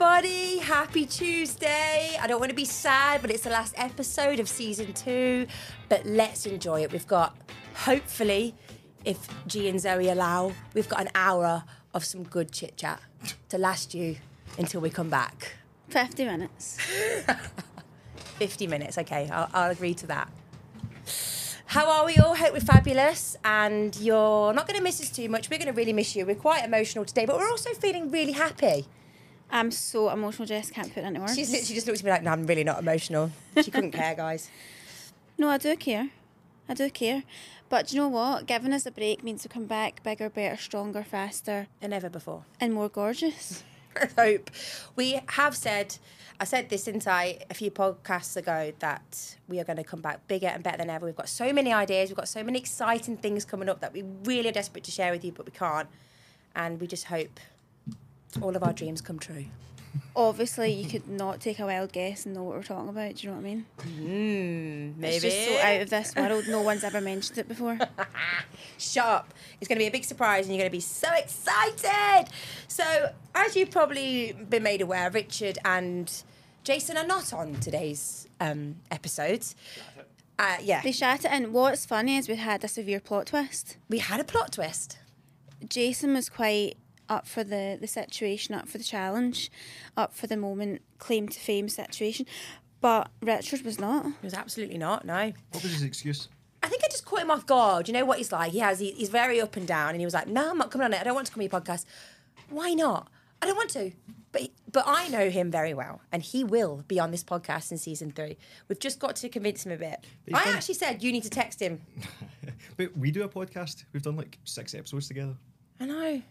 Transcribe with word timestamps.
everybody. 0.00 0.56
Happy 0.60 1.04
Tuesday. 1.04 2.16
I 2.18 2.26
don't 2.26 2.40
want 2.40 2.48
to 2.48 2.56
be 2.56 2.64
sad, 2.64 3.20
but 3.20 3.30
it's 3.30 3.42
the 3.42 3.50
last 3.50 3.74
episode 3.76 4.40
of 4.40 4.48
season 4.48 4.94
two. 4.94 5.46
But 5.90 6.06
let's 6.06 6.46
enjoy 6.46 6.84
it. 6.84 6.92
We've 6.92 7.06
got, 7.06 7.36
hopefully, 7.74 8.54
if 9.04 9.28
G 9.46 9.68
and 9.68 9.78
Zoe 9.78 10.08
allow, 10.08 10.52
we've 10.72 10.88
got 10.88 11.02
an 11.02 11.10
hour 11.14 11.64
of 11.92 12.06
some 12.06 12.22
good 12.22 12.50
chit 12.50 12.78
chat 12.78 12.98
to 13.50 13.58
last 13.58 13.92
you 13.92 14.16
until 14.56 14.80
we 14.80 14.88
come 14.88 15.10
back. 15.10 15.56
50 15.90 16.24
minutes. 16.24 16.78
50 18.38 18.68
minutes, 18.68 18.96
okay, 18.96 19.28
I'll, 19.30 19.50
I'll 19.52 19.70
agree 19.70 19.92
to 19.94 20.06
that. 20.06 20.32
How 21.66 21.90
are 21.90 22.06
we 22.06 22.16
all? 22.16 22.34
Hope 22.34 22.54
we're 22.54 22.60
fabulous 22.60 23.36
and 23.44 23.94
you're 23.96 24.54
not 24.54 24.66
going 24.66 24.78
to 24.78 24.82
miss 24.82 24.98
us 25.02 25.10
too 25.10 25.28
much. 25.28 25.50
We're 25.50 25.58
going 25.58 25.68
to 25.68 25.74
really 25.74 25.92
miss 25.92 26.16
you. 26.16 26.24
We're 26.24 26.36
quite 26.36 26.64
emotional 26.64 27.04
today, 27.04 27.26
but 27.26 27.36
we're 27.36 27.50
also 27.50 27.74
feeling 27.74 28.10
really 28.10 28.32
happy. 28.32 28.86
I'm 29.52 29.70
so 29.70 30.10
emotional, 30.10 30.46
Jess. 30.46 30.70
Can't 30.70 30.92
put 30.92 31.02
it 31.02 31.06
into 31.06 31.20
words. 31.20 31.34
She's 31.34 31.50
literally 31.50 31.74
just 31.74 31.86
looked 31.86 31.98
at 32.00 32.04
me 32.04 32.10
like, 32.10 32.22
no, 32.22 32.30
I'm 32.30 32.46
really 32.46 32.64
not 32.64 32.78
emotional. 32.80 33.30
She 33.62 33.70
couldn't 33.70 33.92
care, 33.92 34.14
guys. 34.14 34.50
No, 35.38 35.48
I 35.48 35.56
do 35.56 35.74
care. 35.74 36.10
I 36.68 36.74
do 36.74 36.90
care. 36.90 37.22
But 37.70 37.86
do 37.86 37.96
you 37.96 38.02
know 38.02 38.08
what? 38.08 38.46
Giving 38.46 38.74
us 38.74 38.84
a 38.84 38.90
break 38.90 39.24
means 39.24 39.42
we 39.42 39.48
come 39.48 39.64
back 39.64 40.02
bigger, 40.02 40.28
better, 40.28 40.58
stronger, 40.58 41.02
faster, 41.02 41.66
Than 41.80 41.94
ever 41.94 42.10
before. 42.10 42.44
and 42.60 42.74
more 42.74 42.90
gorgeous. 42.90 43.64
hope. 44.18 44.50
We 44.96 45.20
have 45.28 45.56
said, 45.56 45.96
I 46.38 46.44
said 46.44 46.68
this 46.68 46.86
inside 46.86 47.46
a 47.48 47.54
few 47.54 47.70
podcasts 47.70 48.36
ago 48.36 48.74
that 48.80 49.36
we 49.48 49.58
are 49.60 49.64
going 49.64 49.78
to 49.78 49.84
come 49.84 50.02
back 50.02 50.28
bigger 50.28 50.48
and 50.48 50.62
better 50.62 50.76
than 50.76 50.90
ever. 50.90 51.06
We've 51.06 51.16
got 51.16 51.30
so 51.30 51.54
many 51.54 51.72
ideas, 51.72 52.10
we've 52.10 52.16
got 52.18 52.28
so 52.28 52.42
many 52.44 52.58
exciting 52.58 53.16
things 53.16 53.46
coming 53.46 53.70
up 53.70 53.80
that 53.80 53.94
we 53.94 54.02
really 54.24 54.50
are 54.50 54.52
desperate 54.52 54.84
to 54.84 54.90
share 54.90 55.10
with 55.10 55.24
you, 55.24 55.32
but 55.32 55.46
we 55.46 55.52
can't. 55.52 55.88
And 56.54 56.80
we 56.82 56.86
just 56.86 57.04
hope 57.04 57.40
all 58.40 58.56
of 58.56 58.62
our 58.62 58.72
dreams 58.72 59.00
come 59.00 59.18
true. 59.18 59.46
Obviously, 60.14 60.70
you 60.72 60.88
could 60.88 61.08
not 61.08 61.40
take 61.40 61.58
a 61.58 61.66
wild 61.66 61.90
guess 61.92 62.24
and 62.24 62.34
know 62.34 62.44
what 62.44 62.54
we're 62.56 62.62
talking 62.62 62.88
about. 62.88 63.16
Do 63.16 63.26
you 63.26 63.32
know 63.32 63.40
what 63.40 63.44
I 63.46 63.54
mean? 63.54 63.66
Mm, 63.78 64.96
Maybe. 64.98 65.16
It's 65.16 65.24
just 65.24 65.44
so 65.48 65.58
out 65.58 65.80
of 65.82 65.90
this 65.90 66.14
world. 66.14 66.44
No 66.48 66.62
one's 66.62 66.84
ever 66.84 67.00
mentioned 67.00 67.38
it 67.38 67.48
before. 67.48 67.76
Shut 68.78 69.04
up. 69.04 69.34
It's 69.60 69.66
going 69.66 69.78
to 69.78 69.82
be 69.82 69.88
a 69.88 69.90
big 69.90 70.04
surprise 70.04 70.46
and 70.46 70.54
you're 70.54 70.60
going 70.62 70.70
to 70.70 70.76
be 70.76 70.80
so 70.80 71.08
excited. 71.14 72.30
So, 72.68 73.12
as 73.34 73.56
you've 73.56 73.70
probably 73.72 74.32
been 74.48 74.62
made 74.62 74.80
aware, 74.80 75.10
Richard 75.10 75.58
and 75.64 76.10
Jason 76.62 76.96
are 76.96 77.06
not 77.06 77.32
on 77.32 77.54
today's 77.56 78.28
um, 78.40 78.76
episodes. 78.92 79.56
Uh, 80.38 80.56
yeah, 80.62 80.82
They 80.82 80.92
shat 80.92 81.24
it 81.24 81.32
in. 81.32 81.52
What's 81.52 81.84
funny 81.84 82.16
is 82.16 82.28
we 82.28 82.36
had 82.36 82.62
a 82.64 82.68
severe 82.68 83.00
plot 83.00 83.26
twist. 83.26 83.76
we 83.88 83.98
had 83.98 84.20
a 84.20 84.24
plot 84.24 84.52
twist. 84.52 84.98
Jason 85.68 86.14
was 86.14 86.28
quite 86.30 86.76
up 87.10 87.26
for 87.26 87.44
the, 87.44 87.76
the 87.78 87.86
situation, 87.86 88.54
up 88.54 88.68
for 88.68 88.78
the 88.78 88.84
challenge, 88.84 89.50
up 89.96 90.14
for 90.14 90.26
the 90.26 90.36
moment, 90.36 90.80
claim 90.98 91.28
to 91.28 91.38
fame 91.38 91.68
situation. 91.68 92.24
But 92.80 93.10
Richard 93.20 93.62
was 93.62 93.78
not. 93.78 94.06
It 94.06 94.12
was 94.22 94.32
absolutely 94.34 94.78
not, 94.78 95.04
no. 95.04 95.32
What 95.50 95.62
was 95.62 95.72
his 95.72 95.82
excuse? 95.82 96.28
I 96.62 96.68
think 96.68 96.82
I 96.84 96.88
just 96.88 97.04
caught 97.04 97.20
him 97.20 97.30
off 97.30 97.44
guard. 97.46 97.88
You 97.88 97.94
know 97.94 98.04
what 98.06 98.18
he's 98.18 98.32
like? 98.32 98.52
He 98.52 98.60
has, 98.60 98.78
he, 98.78 98.92
he's 98.92 99.08
very 99.10 99.40
up 99.40 99.56
and 99.56 99.66
down, 99.66 99.90
and 99.90 99.98
he 100.00 100.04
was 100.06 100.14
like, 100.14 100.28
"No, 100.28 100.50
I'm 100.50 100.58
not 100.58 100.70
coming 100.70 100.86
on 100.86 100.92
it. 100.94 101.00
I 101.00 101.04
don't 101.04 101.14
want 101.14 101.26
to 101.26 101.32
come 101.32 101.40
on 101.40 101.48
your 101.50 101.60
podcast. 101.60 101.84
Why 102.48 102.72
not? 102.72 103.08
I 103.42 103.46
don't 103.46 103.56
want 103.56 103.70
to." 103.70 103.92
But 104.32 104.50
but 104.70 104.84
I 104.86 105.08
know 105.08 105.28
him 105.30 105.50
very 105.50 105.74
well, 105.74 106.02
and 106.12 106.22
he 106.22 106.44
will 106.44 106.84
be 106.86 107.00
on 107.00 107.10
this 107.10 107.24
podcast 107.24 107.72
in 107.72 107.78
season 107.78 108.12
three. 108.12 108.36
We've 108.68 108.78
just 108.78 109.00
got 109.00 109.16
to 109.16 109.28
convince 109.28 109.66
him 109.66 109.72
a 109.72 109.76
bit. 109.76 110.04
I 110.32 110.44
done- 110.44 110.54
actually 110.54 110.74
said 110.74 111.02
you 111.02 111.12
need 111.12 111.24
to 111.24 111.30
text 111.30 111.60
him. 111.60 111.80
But 112.76 112.96
we 112.96 113.10
do 113.10 113.24
a 113.24 113.28
podcast. 113.28 113.84
We've 113.92 114.02
done 114.02 114.16
like 114.16 114.38
six 114.44 114.74
episodes 114.74 115.06
together. 115.08 115.34
I 115.80 115.84
know, 115.84 116.12
shy 116.12 116.14
bag. 116.14 116.22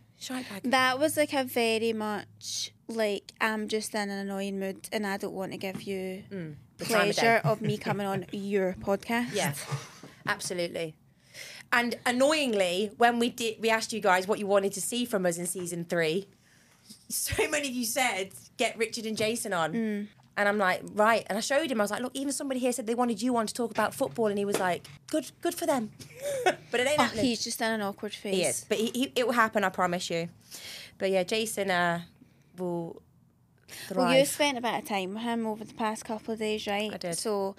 That 0.63 0.99
was 0.99 1.17
like 1.17 1.33
a 1.33 1.43
very 1.43 1.93
much 1.93 2.71
like 2.87 3.31
I'm 3.39 3.67
just 3.67 3.93
in 3.93 4.09
an 4.09 4.19
annoying 4.19 4.59
mood 4.59 4.89
and 4.91 5.05
I 5.05 5.17
don't 5.17 5.33
want 5.33 5.51
to 5.51 5.57
give 5.57 5.83
you 5.83 6.23
Mm, 6.31 6.55
the 6.77 6.85
time 6.85 7.09
of 7.09 7.15
pleasure 7.15 7.41
of 7.43 7.61
me 7.61 7.77
coming 7.87 8.07
on 8.07 8.25
your 8.31 8.75
podcast. 8.81 9.33
Yeah, 9.33 9.53
absolutely. 10.27 10.95
And 11.71 11.95
annoyingly, 12.05 12.91
when 12.97 13.19
we 13.19 13.29
did, 13.29 13.61
we 13.61 13.69
asked 13.69 13.93
you 13.93 13.99
guys 14.01 14.27
what 14.27 14.39
you 14.39 14.47
wanted 14.47 14.73
to 14.73 14.81
see 14.81 15.05
from 15.05 15.25
us 15.25 15.37
in 15.37 15.45
season 15.45 15.85
three. 15.85 16.27
So 17.09 17.47
many 17.47 17.67
of 17.67 17.73
you 17.73 17.85
said, 17.85 18.31
"Get 18.57 18.75
Richard 18.77 19.05
and 19.05 19.15
Jason 19.15 19.53
on," 19.53 19.73
Mm. 19.73 20.07
And 20.39 20.47
I'm 20.49 20.57
like, 20.57 20.81
"Right." 20.93 21.23
And 21.27 21.37
I 21.37 21.41
showed 21.41 21.69
him. 21.71 21.79
I 21.79 21.83
was 21.83 21.91
like, 21.91 22.01
"Look, 22.01 22.15
even 22.15 22.31
somebody 22.33 22.59
here 22.59 22.71
said 22.71 22.87
they 22.87 22.95
wanted 22.95 23.21
you 23.21 23.35
on 23.37 23.45
to 23.47 23.53
talk 23.53 23.71
about 23.71 23.93
football," 23.93 24.27
and 24.27 24.37
he 24.39 24.45
was 24.45 24.57
like, 24.59 24.87
"Good, 25.11 25.31
good 25.41 25.53
for 25.53 25.65
them." 25.67 25.91
but 26.71 26.79
it 26.79 26.87
ain't 26.87 26.99
Oh, 26.99 27.03
happening. 27.03 27.25
he's 27.25 27.43
just 27.43 27.61
in 27.61 27.71
an 27.71 27.81
awkward 27.81 28.13
phase. 28.13 28.33
He 28.35 28.43
is, 28.43 28.65
but 28.69 28.77
he, 28.77 28.87
he, 28.95 29.11
it 29.15 29.27
will 29.27 29.33
happen. 29.33 29.63
I 29.63 29.69
promise 29.69 30.09
you. 30.09 30.29
But 30.97 31.11
yeah, 31.11 31.23
Jason 31.23 31.69
uh, 31.69 32.01
will 32.57 33.01
thrive. 33.67 33.97
Well, 33.97 34.17
you 34.17 34.25
spent 34.25 34.57
a 34.57 34.61
bit 34.61 34.73
of 34.73 34.85
time 34.87 35.13
with 35.13 35.23
him 35.23 35.45
over 35.45 35.63
the 35.65 35.73
past 35.73 36.05
couple 36.05 36.33
of 36.33 36.39
days, 36.39 36.65
right? 36.67 36.91
I 36.93 36.97
did. 36.97 37.17
So 37.17 37.55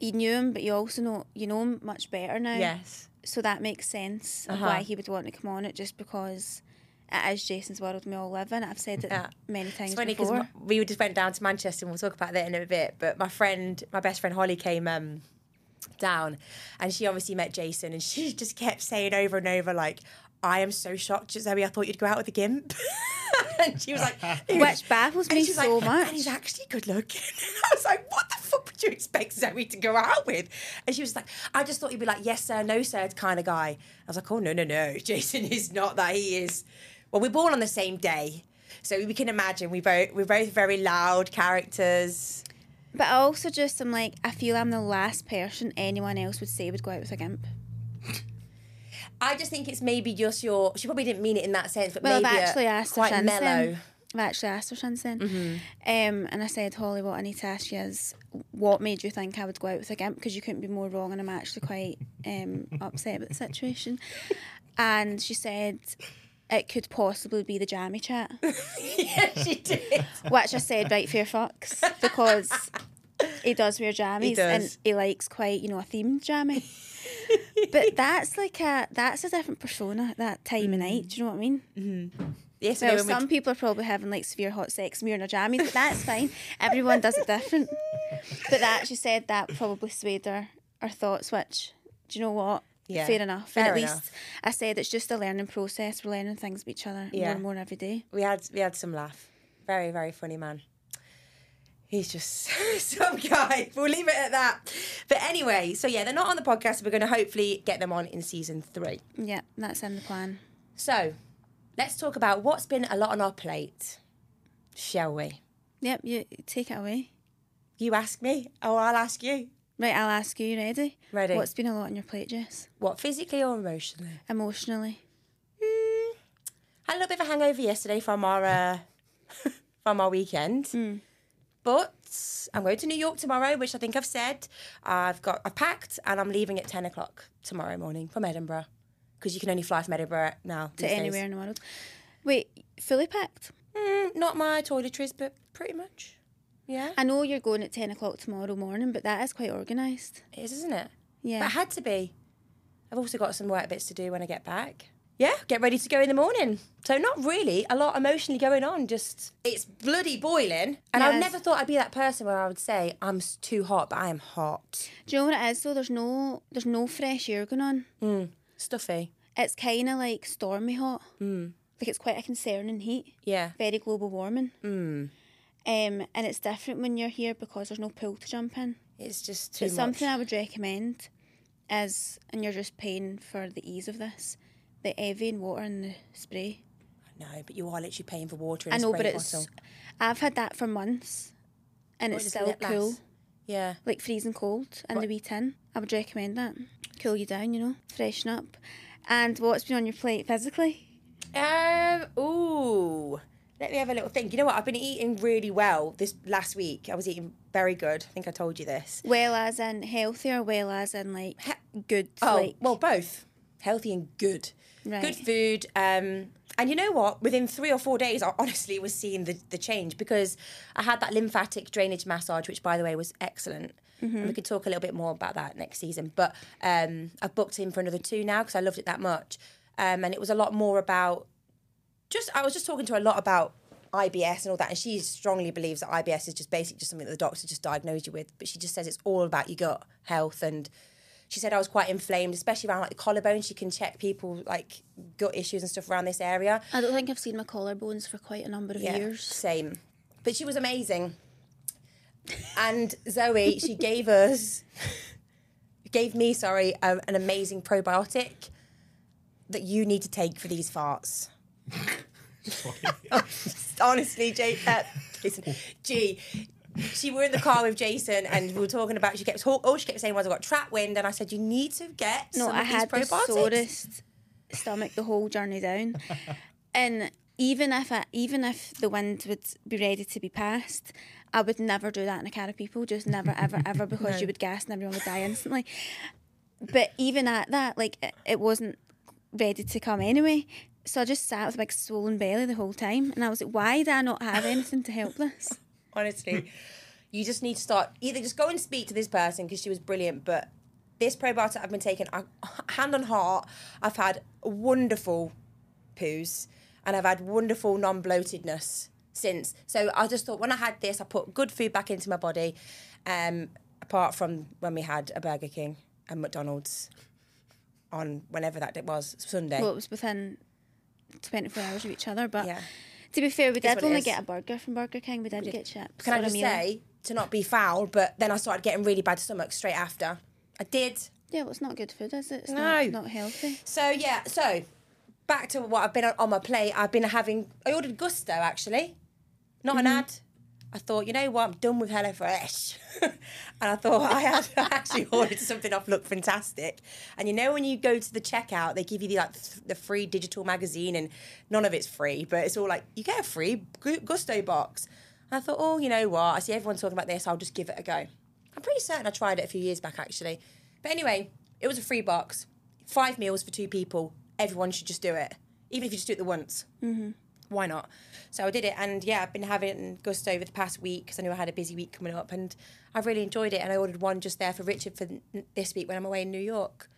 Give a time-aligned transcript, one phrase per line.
[0.00, 2.58] you knew him, but you also know you know him much better now.
[2.58, 3.08] yes.
[3.22, 4.64] So that makes sense Uh-huh.
[4.66, 6.62] why he would want to come on it, just because
[7.12, 8.62] it is Jason's world we all live in.
[8.64, 9.26] I've said it Yeah.
[9.48, 10.48] many times It's funny because before.
[10.64, 12.96] we just went down to Manchester and we'll talk about that in a bit.
[12.98, 15.22] But my friend, my best friend Holly came um,
[15.98, 16.38] down
[16.78, 20.00] and she obviously met Jason and she just kept saying over and over, like,
[20.42, 21.64] I am so shocked, Zoe.
[21.64, 22.72] I thought you'd go out with a gimp.
[23.60, 24.16] and she was like,
[24.48, 26.06] Which baffles and me so like, much.
[26.08, 27.20] And he's actually good looking.
[27.20, 30.48] And I was like, what the fuck would you expect Zoe to go out with?
[30.86, 33.38] And she was like, I just thought you'd be like, yes, sir, no, sir kind
[33.38, 33.76] of guy.
[33.76, 34.96] I was like, oh, no, no, no.
[35.04, 36.14] Jason is not that.
[36.14, 36.64] He is.
[37.10, 38.44] Well, we're born on the same day.
[38.82, 42.44] So we can imagine we both, we're both very loud characters.
[42.94, 46.48] But I also just I'm like, I feel I'm the last person anyone else would
[46.48, 47.46] say would go out with a gimp.
[49.20, 50.72] I just think it's maybe just your.
[50.76, 53.10] She probably didn't mean it in that sense, but Well, maybe I've actually asked quite
[53.12, 53.40] since mellow.
[53.40, 53.78] then.
[54.14, 55.20] I've actually asked her since then.
[55.86, 58.14] Um, and I said, Holly, what I need to ask you is
[58.50, 60.16] what made you think I would go out with a gimp?
[60.16, 63.98] Because you couldn't be more wrong, and I'm actually quite um, upset about the situation.
[64.78, 65.78] And she said,
[66.50, 68.30] it could possibly be the jammy chat.
[68.42, 70.04] yeah, she did.
[70.28, 72.70] Which I said, right, fair fucks, because
[73.44, 74.78] he does wear jammies and does.
[74.84, 76.64] he likes quite, you know, a themed jammy.
[77.72, 80.90] but that's like a that's a different persona at that time of mm.
[80.90, 81.08] night.
[81.08, 81.62] Do you know what I mean?
[81.78, 82.24] Mm-hmm.
[82.60, 85.22] Yes, Well, no, when we- some people are probably having like severe hot sex wearing
[85.22, 86.30] a jammies, but that's fine.
[86.60, 87.70] Everyone does it different.
[88.50, 90.48] But that she said that probably swayed her
[90.82, 91.72] her thoughts, which
[92.08, 92.64] do you know what?
[92.90, 93.50] Yeah, Fair enough.
[93.50, 93.94] fair and at enough.
[93.96, 94.10] least
[94.42, 96.04] I said it's just a learning process.
[96.04, 97.26] We're learning things about each other yeah.
[97.26, 98.04] more and more every day.
[98.12, 99.28] we had we had some laugh.
[99.66, 100.62] Very very funny man.
[101.86, 102.48] He's just
[102.78, 103.70] some guy.
[103.74, 104.60] We'll leave it at that.
[105.08, 106.84] But anyway, so yeah, they're not on the podcast.
[106.84, 109.00] We're going to hopefully get them on in season three.
[109.16, 110.38] Yeah, that's in the plan.
[110.76, 111.14] So
[111.76, 113.98] let's talk about what's been a lot on our plate,
[114.74, 115.40] shall we?
[115.80, 117.10] Yep, you take it away.
[117.76, 119.48] You ask me, or I'll ask you.
[119.80, 120.58] Right, I'll ask you.
[120.58, 120.98] Ready?
[121.10, 121.34] Ready.
[121.36, 122.68] What's been a lot on your plate, Jess?
[122.80, 124.20] What, physically or emotionally?
[124.28, 125.00] Emotionally.
[126.86, 128.78] Had a little bit of a hangover yesterday from our uh,
[129.82, 130.68] from our weekend,
[131.62, 131.94] but
[132.52, 134.48] I'm going to New York tomorrow, which I think I've said.
[134.82, 138.64] I've got I've packed and I'm leaving at ten o'clock tomorrow morning from Edinburgh
[139.18, 140.98] because you can only fly from Edinburgh now To these days.
[140.98, 141.60] anywhere in the world.
[142.24, 142.48] Wait,
[142.80, 143.52] fully packed?
[143.74, 146.16] Mm, not my toiletries, but pretty much.
[146.70, 150.22] Yeah, I know you're going at 10 o'clock tomorrow morning, but that is quite organised.
[150.32, 150.88] it is, isn't it?
[151.22, 151.40] Yeah.
[151.40, 152.12] But it had to be.
[152.92, 154.90] I've also got some work bits to do when I get back.
[155.18, 156.60] Yeah, get ready to go in the morning.
[156.84, 158.86] So not really a lot emotionally going on.
[158.86, 161.20] Just it's bloody boiling, and I Yes.
[161.20, 164.08] never thought I'd be that person where I would say I'm too hot, but I
[164.08, 164.88] am hot.
[165.06, 165.74] Do you know what it is though?
[165.74, 168.30] There's no there's no fresh air going on.
[168.56, 169.12] Stuffy.
[169.36, 171.02] It's kind of like stormy hot.
[171.20, 171.52] Mm.
[171.80, 173.14] Like it's quite a concerning heat.
[173.24, 173.50] Yeah.
[173.58, 174.52] Very global warming.
[174.64, 175.10] Mm.
[175.66, 178.76] Um, and it's different when you're here because there's no pool to jump in.
[178.98, 179.76] It's just too But much.
[179.76, 181.08] something I would recommend
[181.70, 184.36] is, and you're just paying for the ease of this,
[184.82, 186.62] the Evian water and the spray.
[187.18, 189.32] No, but you are literally paying for water I know, spray but it's.
[189.32, 189.46] bottle.
[190.00, 191.32] I've had that for months,
[191.98, 192.72] and What it's still it last?
[192.72, 192.94] cool,
[193.46, 193.74] Yeah.
[193.84, 195.54] like freezing cold in the wee tin.
[195.74, 196.54] I would recommend that.
[196.98, 198.56] Cool you down, you know, freshen up.
[199.08, 200.86] And what's been on your plate physically?
[201.34, 202.06] Um.
[202.18, 203.20] Ooh.
[203.60, 204.32] Let me have a little think.
[204.32, 204.54] You know what?
[204.54, 206.88] I've been eating really well this last week.
[206.90, 208.04] I was eating very good.
[208.08, 209.02] I think I told you this.
[209.04, 211.36] Well, as in healthy, or well, as in like
[211.86, 212.08] good.
[212.22, 213.26] Oh, like, well, both
[213.60, 214.50] healthy and good.
[214.84, 215.02] Right.
[215.02, 215.66] Good food.
[215.76, 217.22] Um, and you know what?
[217.22, 220.38] Within three or four days, I honestly was seeing the, the change because
[220.74, 223.72] I had that lymphatic drainage massage, which, by the way, was excellent.
[224.02, 224.16] Mm-hmm.
[224.16, 226.12] And we could talk a little bit more about that next season.
[226.16, 229.38] But um, I've booked in for another two now because I loved it that much.
[229.76, 231.26] Um, and it was a lot more about
[232.10, 233.52] just I was just talking to her a lot about
[233.92, 237.06] IBS and all that, and she strongly believes that IBS is just basically just something
[237.06, 238.32] that the doctor just diagnosed you with.
[238.38, 240.68] But she just says it's all about your gut health, and
[241.28, 243.42] she said I was quite inflamed, especially around like the collarbone.
[243.42, 244.82] She can check people like
[245.16, 246.60] gut issues and stuff around this area.
[246.72, 249.22] I don't think I've seen my collarbones for quite a number of Yeah, years.
[249.24, 249.74] same.
[250.22, 251.16] But she was amazing.
[252.56, 254.62] And Zoe, she gave us,
[255.90, 258.50] gave me, sorry, um, an amazing probiotic
[259.48, 261.28] that you need to take for these farts.
[263.80, 264.82] Honestly, Jay, uh,
[265.22, 265.44] Jason,
[265.82, 266.18] G,
[266.92, 269.18] she were in the car with Jason and we were talking about.
[269.18, 271.32] She kept talk, all she kept saying was, "I got trap wind," and I said,
[271.32, 274.02] "You need to get No, some I of these had the sorest
[274.52, 275.96] stomach the whole journey down,
[276.74, 280.92] and even if I, even if the wind would be ready to be passed,
[281.32, 282.84] I would never do that in a car of people.
[282.84, 285.64] Just never, ever, ever, because you would gas and everyone would die instantly.
[286.60, 288.78] But even at that, like it, it wasn't
[289.32, 290.46] ready to come anyway.
[290.90, 293.40] So I just sat with a big swollen belly the whole time, and I was
[293.40, 295.56] like, "Why do I not have anything to help this?"
[295.92, 296.50] honestly.
[297.12, 299.68] You just need to start either just go and speak to this person because she
[299.68, 300.48] was brilliant, but
[300.98, 302.24] this probiotic I've been taking, I,
[302.70, 303.46] hand on heart,
[303.80, 305.32] I've had wonderful
[305.94, 306.48] poos
[306.84, 309.54] and I've had wonderful non bloatedness since.
[309.68, 312.16] So I just thought when I had this, I put good food back into my
[312.16, 312.56] body,
[313.06, 315.76] um, apart from when we had a Burger King
[316.08, 316.90] and McDonald's
[317.92, 319.60] on whenever that day was, Sunday.
[319.60, 320.36] Well, it was within
[321.22, 322.60] 24 hours of each other, but Yeah.
[323.12, 325.22] to be fair, we did only get a burger from Burger King.
[325.22, 326.04] We didn't get chips.
[326.04, 329.18] Can I just say, to not be foul, but then I started getting really bad
[329.18, 330.18] stomach straight after.
[330.58, 331.00] I did.
[331.30, 332.42] Yeah, well, it's not good food, is it?
[332.42, 332.82] It's No.
[332.82, 333.60] not, not healthy.
[333.64, 334.62] So yeah, so
[335.26, 336.72] back to what I've been on, on my plate.
[336.76, 337.50] I've been having.
[337.64, 338.96] I ordered Gousto actually,
[339.62, 339.98] not an mm-hmm.
[339.98, 340.12] ad.
[340.72, 342.76] I thought, you know what, I'm done with HelloFresh.
[343.02, 343.12] and
[343.60, 346.78] I thought I had actually ordered something off Look Fantastic.
[347.18, 349.64] And you know when you go to the checkout, they give you the like th-
[349.66, 351.08] the free digital magazine, and
[351.48, 354.86] none of it's free, but it's all like you get a free Gu- Gousto box.
[355.30, 356.36] And I thought, oh, you know what?
[356.36, 357.26] I see everyone talking about this.
[357.26, 358.06] I'll just give it a go.
[358.56, 360.38] I'm pretty certain I tried it a few years back actually.
[360.82, 362.46] But anyway, it was a free box,
[362.86, 364.14] five meals for two people.
[364.38, 365.34] Everyone should just do it,
[365.70, 367.10] even if you just do it the once mm-hmm.
[367.50, 367.90] Why not?
[368.30, 370.80] So I did it, and yeah, I've been having it in Gousto over the past
[370.80, 372.54] week because I knew I had a busy week coming up, and
[372.94, 373.60] I've really enjoyed it.
[373.60, 375.06] And I ordered one just there for Richard for
[375.54, 376.88] this week when I'm away in New York,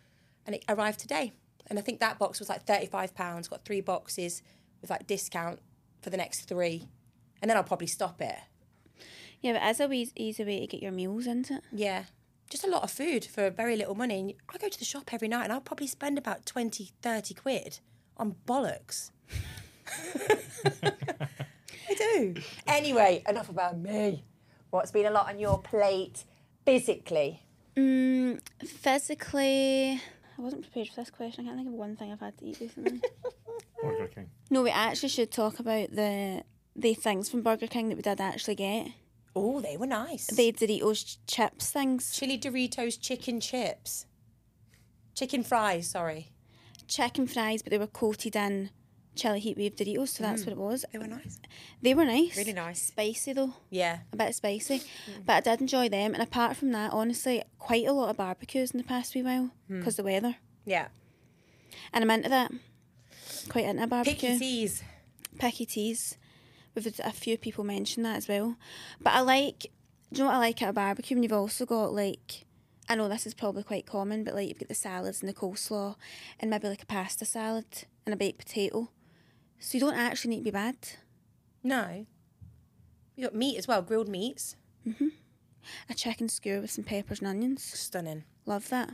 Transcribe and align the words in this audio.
and 0.45 0.55
it 0.55 0.63
arrived 0.69 0.99
today. 0.99 1.33
And 1.67 1.77
I 1.79 1.81
think 1.81 1.99
that 1.99 2.19
box 2.19 2.39
was 2.39 2.49
like 2.49 2.65
thirty 2.65 2.85
five 2.85 3.15
pounds. 3.15 3.47
Got 3.47 3.65
three 3.65 3.81
boxes 3.81 4.43
with 4.79 4.89
like 4.89 5.07
discount 5.07 5.59
for 6.01 6.11
the 6.11 6.17
next 6.17 6.41
three, 6.41 6.87
and 7.41 7.49
then 7.49 7.57
I'll 7.57 7.63
probably 7.63 7.87
stop 7.87 8.21
it. 8.21 8.37
Yeah, 9.43 9.53
but 9.53 9.61
as 9.61 9.81
a 9.81 9.87
wee 9.87 10.09
easy 10.15 10.45
way 10.45 10.61
to 10.61 10.67
get 10.67 10.81
your 10.81 10.93
meals 10.93 11.27
into 11.27 11.55
it. 11.55 11.63
Yeah. 11.73 12.05
Just 12.49 12.63
a 12.63 12.69
lot 12.69 12.83
of 12.83 12.91
food 12.91 13.25
for 13.25 13.49
very 13.49 13.75
little 13.75 13.95
money. 13.95 14.19
And 14.19 14.33
I 14.53 14.57
go 14.57 14.69
to 14.69 14.79
the 14.79 14.85
shop 14.85 15.13
every 15.13 15.27
night 15.27 15.43
and 15.43 15.51
I'll 15.51 15.59
probably 15.59 15.87
spend 15.87 16.17
about 16.17 16.45
20, 16.45 16.91
30 17.01 17.33
quid 17.33 17.79
on 18.15 18.35
bollocks. 18.47 19.11
I 21.89 21.93
do. 21.95 22.35
Anyway, 22.67 23.23
enough 23.27 23.49
about 23.49 23.77
me. 23.77 24.23
What's 24.69 24.91
been 24.91 25.05
a 25.05 25.11
lot 25.11 25.27
on 25.29 25.39
your 25.39 25.59
plate 25.59 26.23
physically? 26.65 27.41
Mm, 27.75 28.39
physically, 28.65 30.01
I 30.37 30.41
wasn't 30.41 30.63
prepared 30.63 30.89
for 30.89 30.95
this 31.01 31.09
question. 31.09 31.45
I 31.45 31.47
can't 31.49 31.57
think 31.57 31.67
of 31.69 31.73
one 31.73 31.95
thing 31.95 32.11
I've 32.11 32.19
had 32.19 32.37
to 32.39 32.45
eat 32.45 32.59
recently. 32.59 33.01
Burger 33.81 34.07
King. 34.07 34.29
no, 34.49 34.61
we 34.63 34.69
actually 34.69 35.09
should 35.09 35.31
talk 35.31 35.59
about 35.59 35.91
the 35.91 36.43
the 36.75 36.93
things 36.93 37.29
from 37.29 37.41
Burger 37.41 37.67
King 37.67 37.89
that 37.89 37.95
we 37.95 38.01
did 38.01 38.19
actually 38.21 38.55
get. 38.55 38.87
Oh, 39.35 39.61
they 39.61 39.77
were 39.77 39.87
nice. 39.87 40.27
The 40.27 40.51
Doritos 40.53 41.17
chips 41.27 41.71
things, 41.71 42.11
Chili 42.11 42.37
Doritos 42.37 42.99
chicken 42.99 43.39
chips. 43.39 44.05
Chicken 45.15 45.43
fries, 45.43 45.89
sorry. 45.89 46.29
chicken 46.87 47.27
fries, 47.27 47.61
but 47.63 47.71
they 47.71 47.77
were 47.77 47.87
coated 47.87 48.35
in 48.35 48.69
chili 49.15 49.39
heat 49.39 49.57
wave 49.57 49.75
Doritos, 49.75 50.09
so 50.09 50.23
that's 50.23 50.43
mm. 50.43 50.47
what 50.47 50.51
it 50.53 50.57
was. 50.57 50.85
They 50.91 50.99
were 50.99 51.07
nice. 51.07 51.39
They 51.81 51.93
were 51.93 52.05
nice, 52.05 52.37
Really 52.37 52.53
nice. 52.53 52.81
spicy 52.81 53.33
though. 53.33 53.53
Yeah. 53.69 53.99
a 54.11 54.15
bit 54.15 54.35
spicy, 54.35 54.79
mm. 54.79 55.25
but 55.25 55.33
I 55.33 55.41
did 55.41 55.61
enjoy 55.61 55.89
them. 55.89 56.13
And 56.13 56.23
apart 56.23 56.57
from 56.57 56.71
that, 56.71 56.91
honestly, 56.93 57.43
quite 57.59 57.85
a 57.85 57.93
lot 57.93 58.09
of 58.09 58.17
barbecues 58.17 58.71
in 58.71 58.77
the 58.77 58.83
past 58.83 59.13
wee 59.15 59.21
while 59.23 59.51
mm. 59.69 59.79
because 59.79 59.95
the 59.95 60.03
weather, 60.03 60.37
Yeah. 60.65 60.87
and 61.93 62.03
I'm 62.03 62.11
into 62.11 62.29
that. 62.29 62.51
Quite 63.49 63.65
into 63.65 63.83
a 63.83 63.87
barbecue. 63.87 64.29
Picky 64.29 64.39
teas. 64.39 64.83
Picky 65.39 65.65
teas. 65.65 66.17
We've 66.75 66.85
had 66.85 66.99
a 67.03 67.11
few 67.11 67.37
people 67.37 67.63
mention 67.63 68.03
that 68.03 68.17
as 68.17 68.27
well. 68.27 68.55
But 69.01 69.13
I 69.13 69.19
like, 69.21 69.59
do 70.11 70.19
you 70.19 70.19
know 70.19 70.25
what 70.25 70.35
I 70.35 70.39
like 70.39 70.61
at 70.61 70.69
a 70.69 70.73
barbecue? 70.73 71.15
When 71.15 71.23
you've 71.23 71.33
also 71.33 71.65
got 71.65 71.93
like, 71.93 72.45
I 72.89 72.95
know 72.95 73.07
this 73.07 73.27
is 73.27 73.33
probably 73.33 73.63
quite 73.63 73.85
common, 73.85 74.23
but 74.23 74.33
like 74.33 74.47
you've 74.49 74.59
got 74.59 74.69
the 74.69 74.75
salads 74.75 75.21
and 75.21 75.29
the 75.29 75.33
coleslaw, 75.33 75.95
and 76.39 76.49
maybe 76.49 76.67
like 76.67 76.81
a 76.83 76.87
pasta 76.87 77.25
salad 77.25 77.65
and 78.05 78.13
a 78.13 78.17
baked 78.17 78.39
potato. 78.39 78.89
So 79.63 79.77
you 79.77 79.79
don't 79.79 79.95
actually 79.95 80.31
need 80.31 80.39
to 80.39 80.43
be 80.43 80.51
bad. 80.51 80.75
No. 81.63 82.05
You 83.15 83.23
got 83.23 83.33
meat 83.33 83.57
as 83.57 83.67
well, 83.67 83.81
grilled 83.81 84.09
meats. 84.09 84.57
Mhm. 84.85 85.11
A 85.89 85.93
chicken 85.93 86.27
skewer 86.27 86.59
with 86.59 86.71
some 86.71 86.83
peppers 86.83 87.19
and 87.19 87.27
onions. 87.29 87.63
Stunning. 87.63 88.25
Love 88.45 88.67
that. 88.69 88.89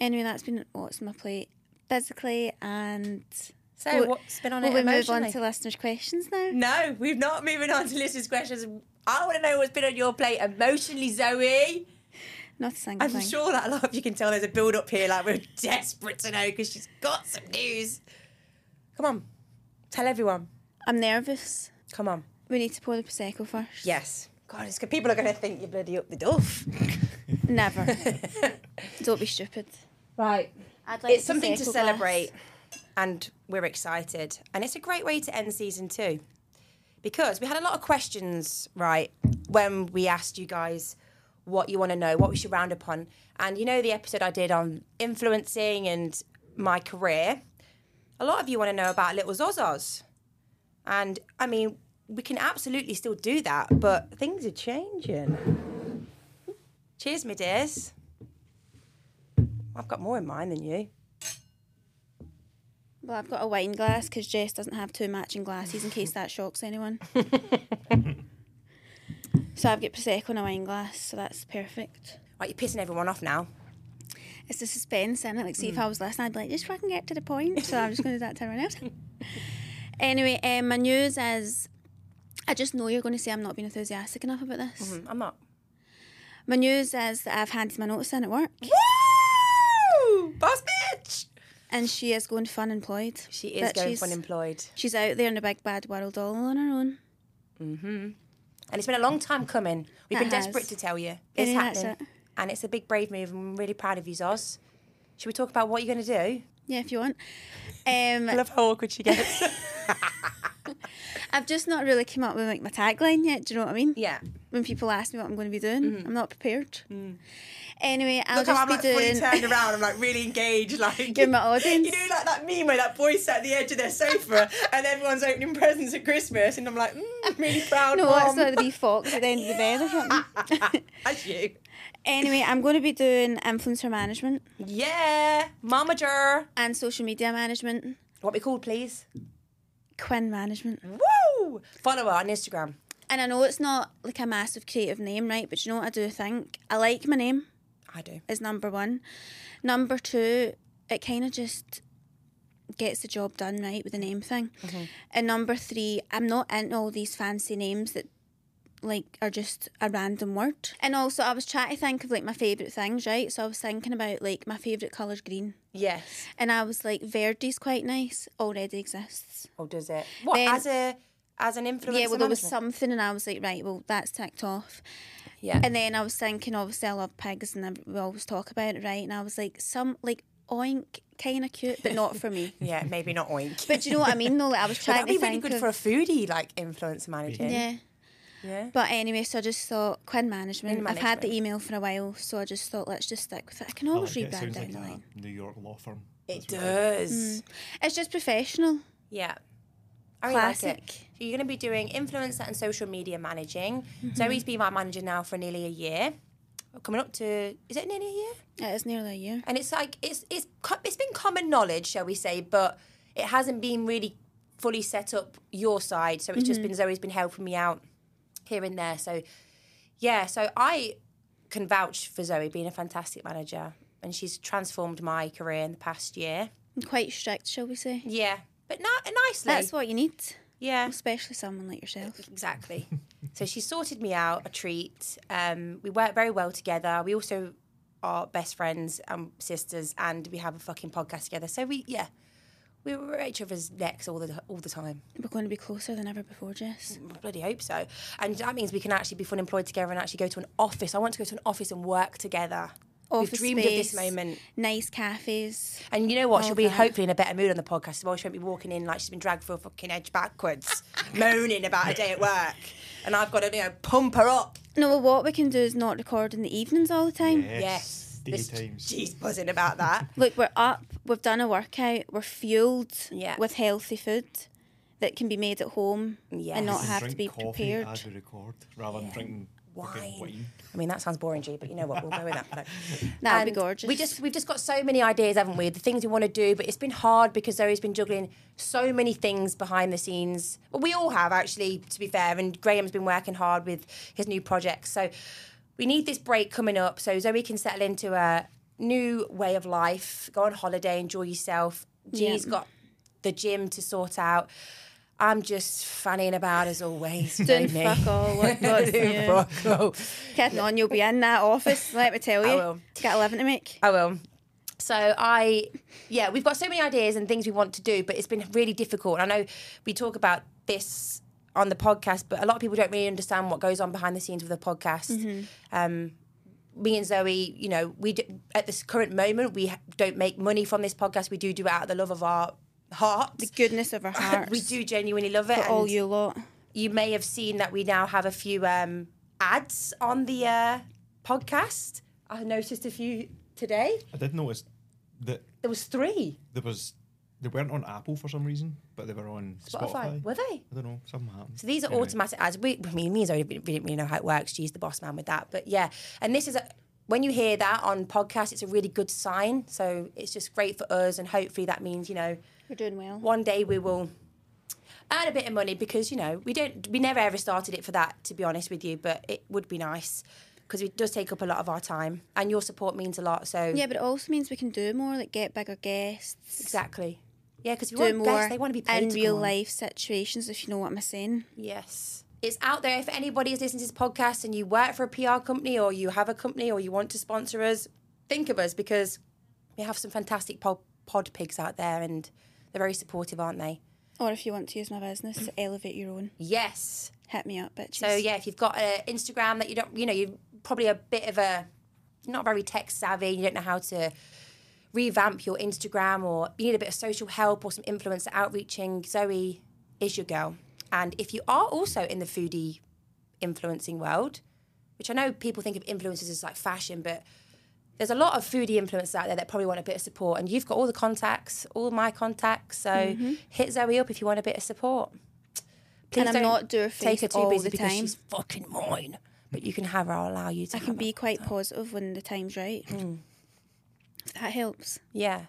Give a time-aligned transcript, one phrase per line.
[0.00, 1.48] Anyway, that's been what's on my plate
[1.88, 3.24] physically and.
[3.76, 6.50] So Will- what's been on Will it we move on to listeners' questions now?
[6.52, 8.66] No, we've not moving on to listeners' questions.
[9.06, 11.86] I want to know what's been on your plate emotionally, Zoe.
[12.58, 13.26] Not a single I'm thing.
[13.26, 15.40] sure that a lot of you can tell there's a build up here, like we're
[15.62, 18.00] desperate to know because she's got some news.
[19.00, 19.24] Come on,
[19.90, 20.48] tell everyone.
[20.86, 21.70] I'm nervous.
[21.90, 22.22] Come on.
[22.50, 23.86] We need to pour the prosecco first.
[23.86, 24.28] Yes.
[24.46, 24.90] God, it's good.
[24.90, 26.66] People are going to think you're bloody up the duff.
[27.48, 27.86] Never.
[29.02, 29.68] Don't be stupid.
[30.18, 30.52] Right.
[30.86, 32.30] I'd like It's something to celebrate,
[32.70, 32.84] glass.
[32.98, 34.38] and we're excited.
[34.52, 36.20] And it's a great way to end season two
[37.00, 39.10] because we had a lot of questions, right,
[39.48, 40.94] when we asked you guys
[41.46, 43.06] what you want to know, what we should round upon.
[43.38, 46.22] And you know, the episode I did on influencing and
[46.54, 47.40] my career,
[48.20, 50.02] a lot of you want to know about Little Zozos.
[50.86, 56.06] And I mean, we can absolutely still do that, but things are changing.
[56.98, 57.94] Cheers, my dears.
[59.74, 60.88] I've got more in mind than you.
[63.02, 66.12] Well, I've got a wine glass because Jess doesn't have two matching glasses in case
[66.12, 67.00] that shocks anyone.
[69.54, 72.18] so I've got prosecco and a wine glass, so that's perfect.
[72.38, 73.46] Right, you're pissing everyone off now.
[74.50, 75.36] It's the suspense it.
[75.36, 77.64] Like, see, if I was listening, I'd be like, just fucking get to the point.
[77.64, 78.74] So I'm just going to do that to everyone else.
[80.00, 81.68] anyway, um, my news is
[82.48, 84.92] I just know you're going to say I'm not being enthusiastic enough about this.
[84.92, 85.36] Mm, I'm not.
[86.48, 90.32] My news is that I've handed my notice in at work Woo!
[90.38, 90.62] Boss
[90.96, 91.26] bitch!
[91.70, 93.20] and she is going fun employed.
[93.30, 94.64] She is That going she's- unemployed.
[94.74, 96.98] She's out there in the big bad world all on her own.
[97.62, 98.14] Mhm.
[98.72, 99.86] And it's been a long time coming.
[100.08, 100.46] We've It been has.
[100.46, 101.18] desperate to tell you.
[101.36, 101.96] It's Yeah, happening.
[102.40, 102.42] It.
[102.42, 103.30] And it's a big, brave move.
[103.32, 104.58] I'm really proud of you, Zoz.
[105.16, 106.42] Should we talk about what you're going to do?
[106.66, 107.16] Yeah, if you want.
[107.86, 109.42] Um, I love how awkward she gets.
[111.32, 113.44] I've just not really come up with like my tagline yet.
[113.44, 113.94] Do you know what I mean?
[113.96, 114.18] yeah.
[114.50, 116.80] When people ask me what I'm going to be doing, I'm not prepared.
[117.80, 119.20] Anyway, I'll Look how just I'm be like fully doing.
[119.20, 119.74] turned around.
[119.74, 120.78] I'm like really engaged.
[120.78, 121.86] Like You're my audience.
[121.86, 124.50] You know, like that meme where that boy sat at the edge of their sofa
[124.72, 127.94] and everyone's opening presents at Christmas, and I'm like, mm, I'm really proud.
[127.94, 128.04] Of you.
[128.04, 128.28] No, mom.
[128.28, 130.82] it's like the wee fox at the end of the bed or something.
[131.04, 131.50] That's you.
[132.04, 136.46] Anyway, I'm going to be doing influencer management Yeah, momager.
[136.56, 139.06] and social media management, What we called, please?
[139.98, 140.80] Quinn management.
[140.84, 141.60] Woo!
[141.82, 142.74] Follow her on Instagram.
[143.08, 145.48] And I know it's not like a massive creative name, right?
[145.50, 146.58] But you know what I do think?
[146.70, 147.46] I like my name.
[147.94, 148.20] I do.
[148.28, 149.00] is number one.
[149.62, 150.52] Number two,
[150.88, 151.82] it kind of just
[152.78, 154.50] gets the job done right with the name thing.
[154.62, 154.84] Mm-hmm.
[155.12, 158.06] And number three, I'm not into all these fancy names that
[158.82, 160.70] like are just a random word.
[160.80, 163.30] And also, I was trying to think of like my favourite things, right?
[163.32, 165.54] So I was thinking about like my favourite colour's green.
[165.72, 166.26] Yes.
[166.38, 169.46] And I was like, Verdi's quite nice, already exists.
[169.58, 170.04] Or does it?
[170.24, 170.96] What Then- as a
[171.38, 171.98] as an influencer?
[172.00, 174.82] yeah, well, there was something, and I was like, right, well, that's ticked off.
[175.40, 175.58] Yeah.
[175.64, 178.74] And then I was thinking, obviously, I love pigs, and I- we always talk about
[178.76, 179.02] it, right?
[179.02, 180.84] And I was like, some like oink,
[181.16, 182.52] kind of cute, but not for me.
[182.60, 183.66] yeah, maybe not oink.
[183.68, 184.36] But do you know what I mean?
[184.36, 186.28] Though, like, I was trying that'd be to really think good of, for a foodie
[186.28, 187.44] like influencer manager.
[187.48, 187.74] yeah.
[188.42, 188.70] Yeah.
[188.72, 190.76] But anyway, so I just thought Quinn management.
[190.76, 193.46] Quinn I've had the email for a while, so I just thought let's just stick
[193.48, 193.66] with it.
[193.68, 194.28] I can always like it.
[194.28, 195.04] It rebrand sounds down like the a line.
[195.16, 196.00] New York law firm.
[196.28, 196.64] It That's what I-
[196.98, 197.42] does.
[197.82, 198.78] It's just professional.
[199.10, 199.34] Yeah.
[200.22, 200.60] I really like it.
[200.60, 200.90] Classic.
[200.90, 203.82] So you're going to be doing influencer and social media managing.
[204.04, 204.14] Mm-hmm.
[204.14, 206.12] Zoe's been my manager now for nearly a year.
[206.82, 207.24] Coming up to
[207.68, 208.32] is it nearly a year?
[208.58, 209.42] Yeah, It is nearly a year.
[209.46, 210.46] And it's like it's it's
[210.84, 212.78] it's been common knowledge, shall we say, but
[213.16, 214.16] it hasn't been really
[214.58, 216.22] fully set up your side.
[216.22, 217.82] So it's just been Zoe's been helping me out
[218.50, 218.98] here and there.
[218.98, 219.22] So
[219.98, 220.96] yeah, so I
[221.48, 225.78] can vouch for Zoe being a fantastic manager, and she's transformed my career in the
[225.78, 226.50] past year.
[226.86, 228.02] Quite strict, shall we say?
[228.04, 228.38] Yeah,
[228.68, 229.52] but not nicely.
[229.52, 230.14] That's what you need,
[230.58, 232.18] yeah, especially someone like yourself.
[232.28, 232.88] exactly.
[233.34, 235.18] so she sorted me out a treat.
[235.28, 237.02] Um, we work very well together.
[237.04, 237.54] We also
[238.02, 241.48] are best friends and sisters, and we have a fucking podcast together.
[241.48, 242.06] So we, yeah,
[242.84, 245.02] we were at each other's necks all the all the time.
[245.18, 246.98] We're going to be closer than ever before, Jess.
[247.00, 247.86] Mm, I bloody hope so.
[248.18, 250.46] And that means we can actually be full employed together and actually go to an
[250.58, 250.94] office.
[250.94, 252.70] I want to go to an office and work together.
[253.10, 254.38] Office We've dreamed of this moment.
[254.56, 255.80] Nice cafes.
[255.90, 256.44] And you know what?
[256.44, 256.70] She'll be that.
[256.70, 258.14] hopefully in a better mood on the podcast as well.
[258.14, 260.84] She won't be walking in like she's been dragged for a fucking edge backwards,
[261.14, 262.54] moaning about a day at work.
[263.04, 264.58] And I've got to, you know, pump her up.
[264.76, 267.42] No, well, what we can do is not record in the evenings all the time.
[267.42, 267.99] Yes.
[268.24, 268.88] This- Daytimes.
[268.88, 270.08] She's buzzing about that.
[270.16, 273.36] Look, we're up, we've done a workout, we're fueled Yeah.
[273.38, 274.28] with healthy food
[275.00, 276.56] that can be made at home Yes.
[276.58, 277.88] and not We have to be coffee prepared.
[277.88, 280.14] as we record, rather than drinking Wine.
[280.20, 280.46] wine.
[280.74, 282.02] I mean, that sounds boring, G, but you know what?
[282.02, 282.46] We'll go with that.
[282.54, 283.08] No.
[283.22, 283.88] That'd be And gorgeous.
[283.88, 285.68] We just we've just got so many ideas, haven't we?
[285.70, 288.92] The things we want to do, but it's been hard because Zoe's been juggling so
[288.92, 290.58] many things behind the scenes.
[290.70, 292.36] Well, we all have actually, to be fair.
[292.36, 295.08] And Graham's been working hard with his new projects, so
[295.80, 298.46] we need this break coming up so Zoe can settle into a
[298.78, 301.86] new way of life, go on holiday, enjoy yourself.
[302.12, 302.66] G's got
[303.22, 304.50] the gym to sort out.
[305.18, 307.38] I'm just fanning about as always.
[307.38, 308.36] Doing fuck all.
[308.36, 309.94] What, Doing fuck all.
[310.58, 312.52] On, you'll be in that office, let me tell you.
[312.52, 312.80] I will.
[313.02, 313.78] Got a living to make.
[313.82, 314.18] I will.
[314.78, 315.68] So I,
[316.10, 318.44] yeah, we've got so many ideas and things we want to do, but it's been
[318.52, 319.18] really difficult.
[319.18, 319.46] I know
[319.86, 321.22] we talk about this
[321.56, 324.14] on the podcast, but a lot of people don't really understand what goes on behind
[324.16, 325.46] the scenes with a podcast.
[325.72, 326.12] Um,
[326.76, 328.22] me and Zoe, you know, we do,
[328.54, 331.30] at this current moment we ha- don't make money from this podcast.
[331.30, 332.52] We do do it out of the love of our
[332.92, 333.32] heart.
[333.38, 334.50] The goodness of our hearts.
[334.50, 335.58] we do genuinely love it.
[335.58, 336.38] For all you lot.
[336.72, 339.08] you may have seen that we now have a few um,
[339.40, 340.78] ads on the uh,
[341.24, 342.02] podcast.
[342.28, 343.98] I noticed a few today.
[344.14, 344.64] I did notice
[345.22, 346.38] that There was three.
[346.54, 346.94] there was
[347.42, 349.90] they weren't on Apple for some reason, but they were on Spotify.
[349.92, 350.22] Spotify.
[350.22, 350.62] Were they?
[350.70, 351.00] I don't know.
[351.06, 351.58] Something happened.
[351.60, 352.02] So these are Anyway.
[352.02, 352.58] automatic ads.
[352.58, 354.52] We, I mean, me and Zoe didn't didn't really know how it works.
[354.54, 355.48] She's the boss man with that.
[355.50, 355.88] But yeah,
[356.20, 356.68] and this is a,
[357.06, 359.66] when you hear that on podcast, it's a really good sign.
[359.68, 362.36] So it's just great for us, and hopefully that means you know
[362.68, 363.18] We're doing well.
[363.18, 364.10] one day we will
[365.12, 367.84] earn a bit of money because you know we don't we never ever started it
[367.84, 368.96] for that to be honest with you.
[368.96, 370.22] But it would be nice
[370.60, 373.22] because it does take up a lot of our time, and your support means a
[373.22, 373.48] lot.
[373.48, 377.18] So Yeah, but it also means we can do more, like get bigger guests, exactly.
[377.62, 379.68] Yeah, because we do want more guests, they want to be paid in real life
[379.68, 381.44] situations, if you know what I'm saying.
[381.56, 382.24] Yes.
[382.42, 382.98] It's out there.
[382.98, 385.92] If anybody is listening to this podcast and you work for a PR company or
[385.92, 387.86] you have a company or you want to sponsor us,
[388.28, 389.18] think of us because
[389.76, 392.30] we have some fantastic pod, pod pigs out there and
[392.72, 393.80] they're very supportive, aren't they?
[394.18, 397.10] Or if you want to use my business to elevate your own, Yes.
[397.28, 397.96] hit me up, bitches.
[397.96, 400.30] So yeah, if you've got an Instagram that you don't, you know, you're
[400.62, 401.66] probably a bit of a
[402.26, 403.30] not very tech savvy.
[403.30, 404.10] You don't know how to
[404.92, 409.04] revamp your Instagram, or you need a bit of social help or some influencer outreaching.
[409.04, 409.60] Zoe
[410.00, 410.56] is your girl.
[410.92, 412.80] And if you are also in the foodie
[413.40, 414.40] influencing world,
[414.98, 417.22] which I know people think of influencers as like fashion, but
[417.98, 420.38] there's a lot of foodie influencers out there that probably want a bit of support.
[420.40, 422.78] And you've got all the contacts, all my contacts.
[422.78, 423.16] So
[423.48, 425.10] hit Zoe up if you want a bit of support.
[426.10, 428.00] Please And I'm don't not door take her too all busy the because time.
[428.00, 429.18] she's fucking mine.
[429.52, 430.12] But you can have her.
[430.12, 430.76] I'll allow you to.
[430.76, 431.12] I can be her.
[431.12, 432.84] quite positive when the time's right.
[432.88, 433.16] Hmm.
[434.34, 434.98] That helps.
[435.12, 435.46] Yeah.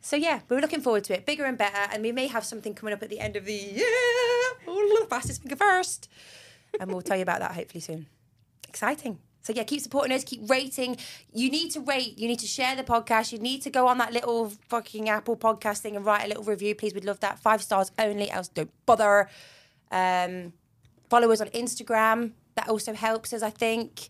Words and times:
So 0.00 0.16
yeah, 0.16 0.40
we're 0.48 0.60
looking 0.60 0.80
forward 0.80 1.04
to 1.04 1.14
it. 1.14 1.26
Bigger 1.26 1.44
and 1.44 1.58
better, 1.58 1.90
and 1.92 2.02
we 2.02 2.12
may 2.12 2.28
have 2.28 2.44
something 2.44 2.74
coming 2.74 2.94
up 2.94 3.02
at 3.02 3.10
the 3.10 3.18
end 3.18 3.36
of 3.36 3.44
the 3.44 3.52
year. 3.52 3.84
Oh, 4.68 5.06
fastest 5.10 5.42
finger 5.42 5.56
first, 5.56 6.08
and 6.78 6.92
we'll 6.92 7.02
tell 7.02 7.16
you 7.16 7.22
about 7.22 7.40
that 7.40 7.52
hopefully 7.52 7.80
soon. 7.80 8.06
Exciting. 8.68 9.18
So 9.42 9.52
yeah, 9.52 9.62
keep 9.62 9.80
supporting 9.80 10.12
us, 10.12 10.24
keep 10.24 10.48
rating. 10.50 10.96
You 11.32 11.50
need 11.50 11.70
to 11.70 11.80
rate. 11.80 12.18
You 12.18 12.26
need 12.26 12.40
to 12.40 12.48
share 12.48 12.74
the 12.74 12.82
podcast. 12.82 13.30
You 13.32 13.38
need 13.38 13.62
to 13.62 13.70
go 13.70 13.86
on 13.86 13.98
that 13.98 14.12
little 14.12 14.50
fucking 14.68 15.08
Apple 15.08 15.36
podcast 15.36 15.78
thing 15.78 15.94
and 15.94 16.04
write 16.04 16.24
a 16.24 16.28
little 16.28 16.42
review, 16.42 16.74
please. 16.74 16.94
We'd 16.94 17.04
love 17.04 17.20
that. 17.20 17.38
Five 17.38 17.62
stars 17.62 17.92
only. 17.96 18.28
Else 18.28 18.48
don't 18.48 18.70
bother. 18.86 19.28
Um, 19.92 20.52
follow 21.08 21.30
us 21.30 21.40
on 21.40 21.46
Instagram. 21.48 22.32
That 22.56 22.68
also 22.70 22.94
helps 22.94 23.34
us, 23.34 23.42
I 23.42 23.50
think. 23.50 24.08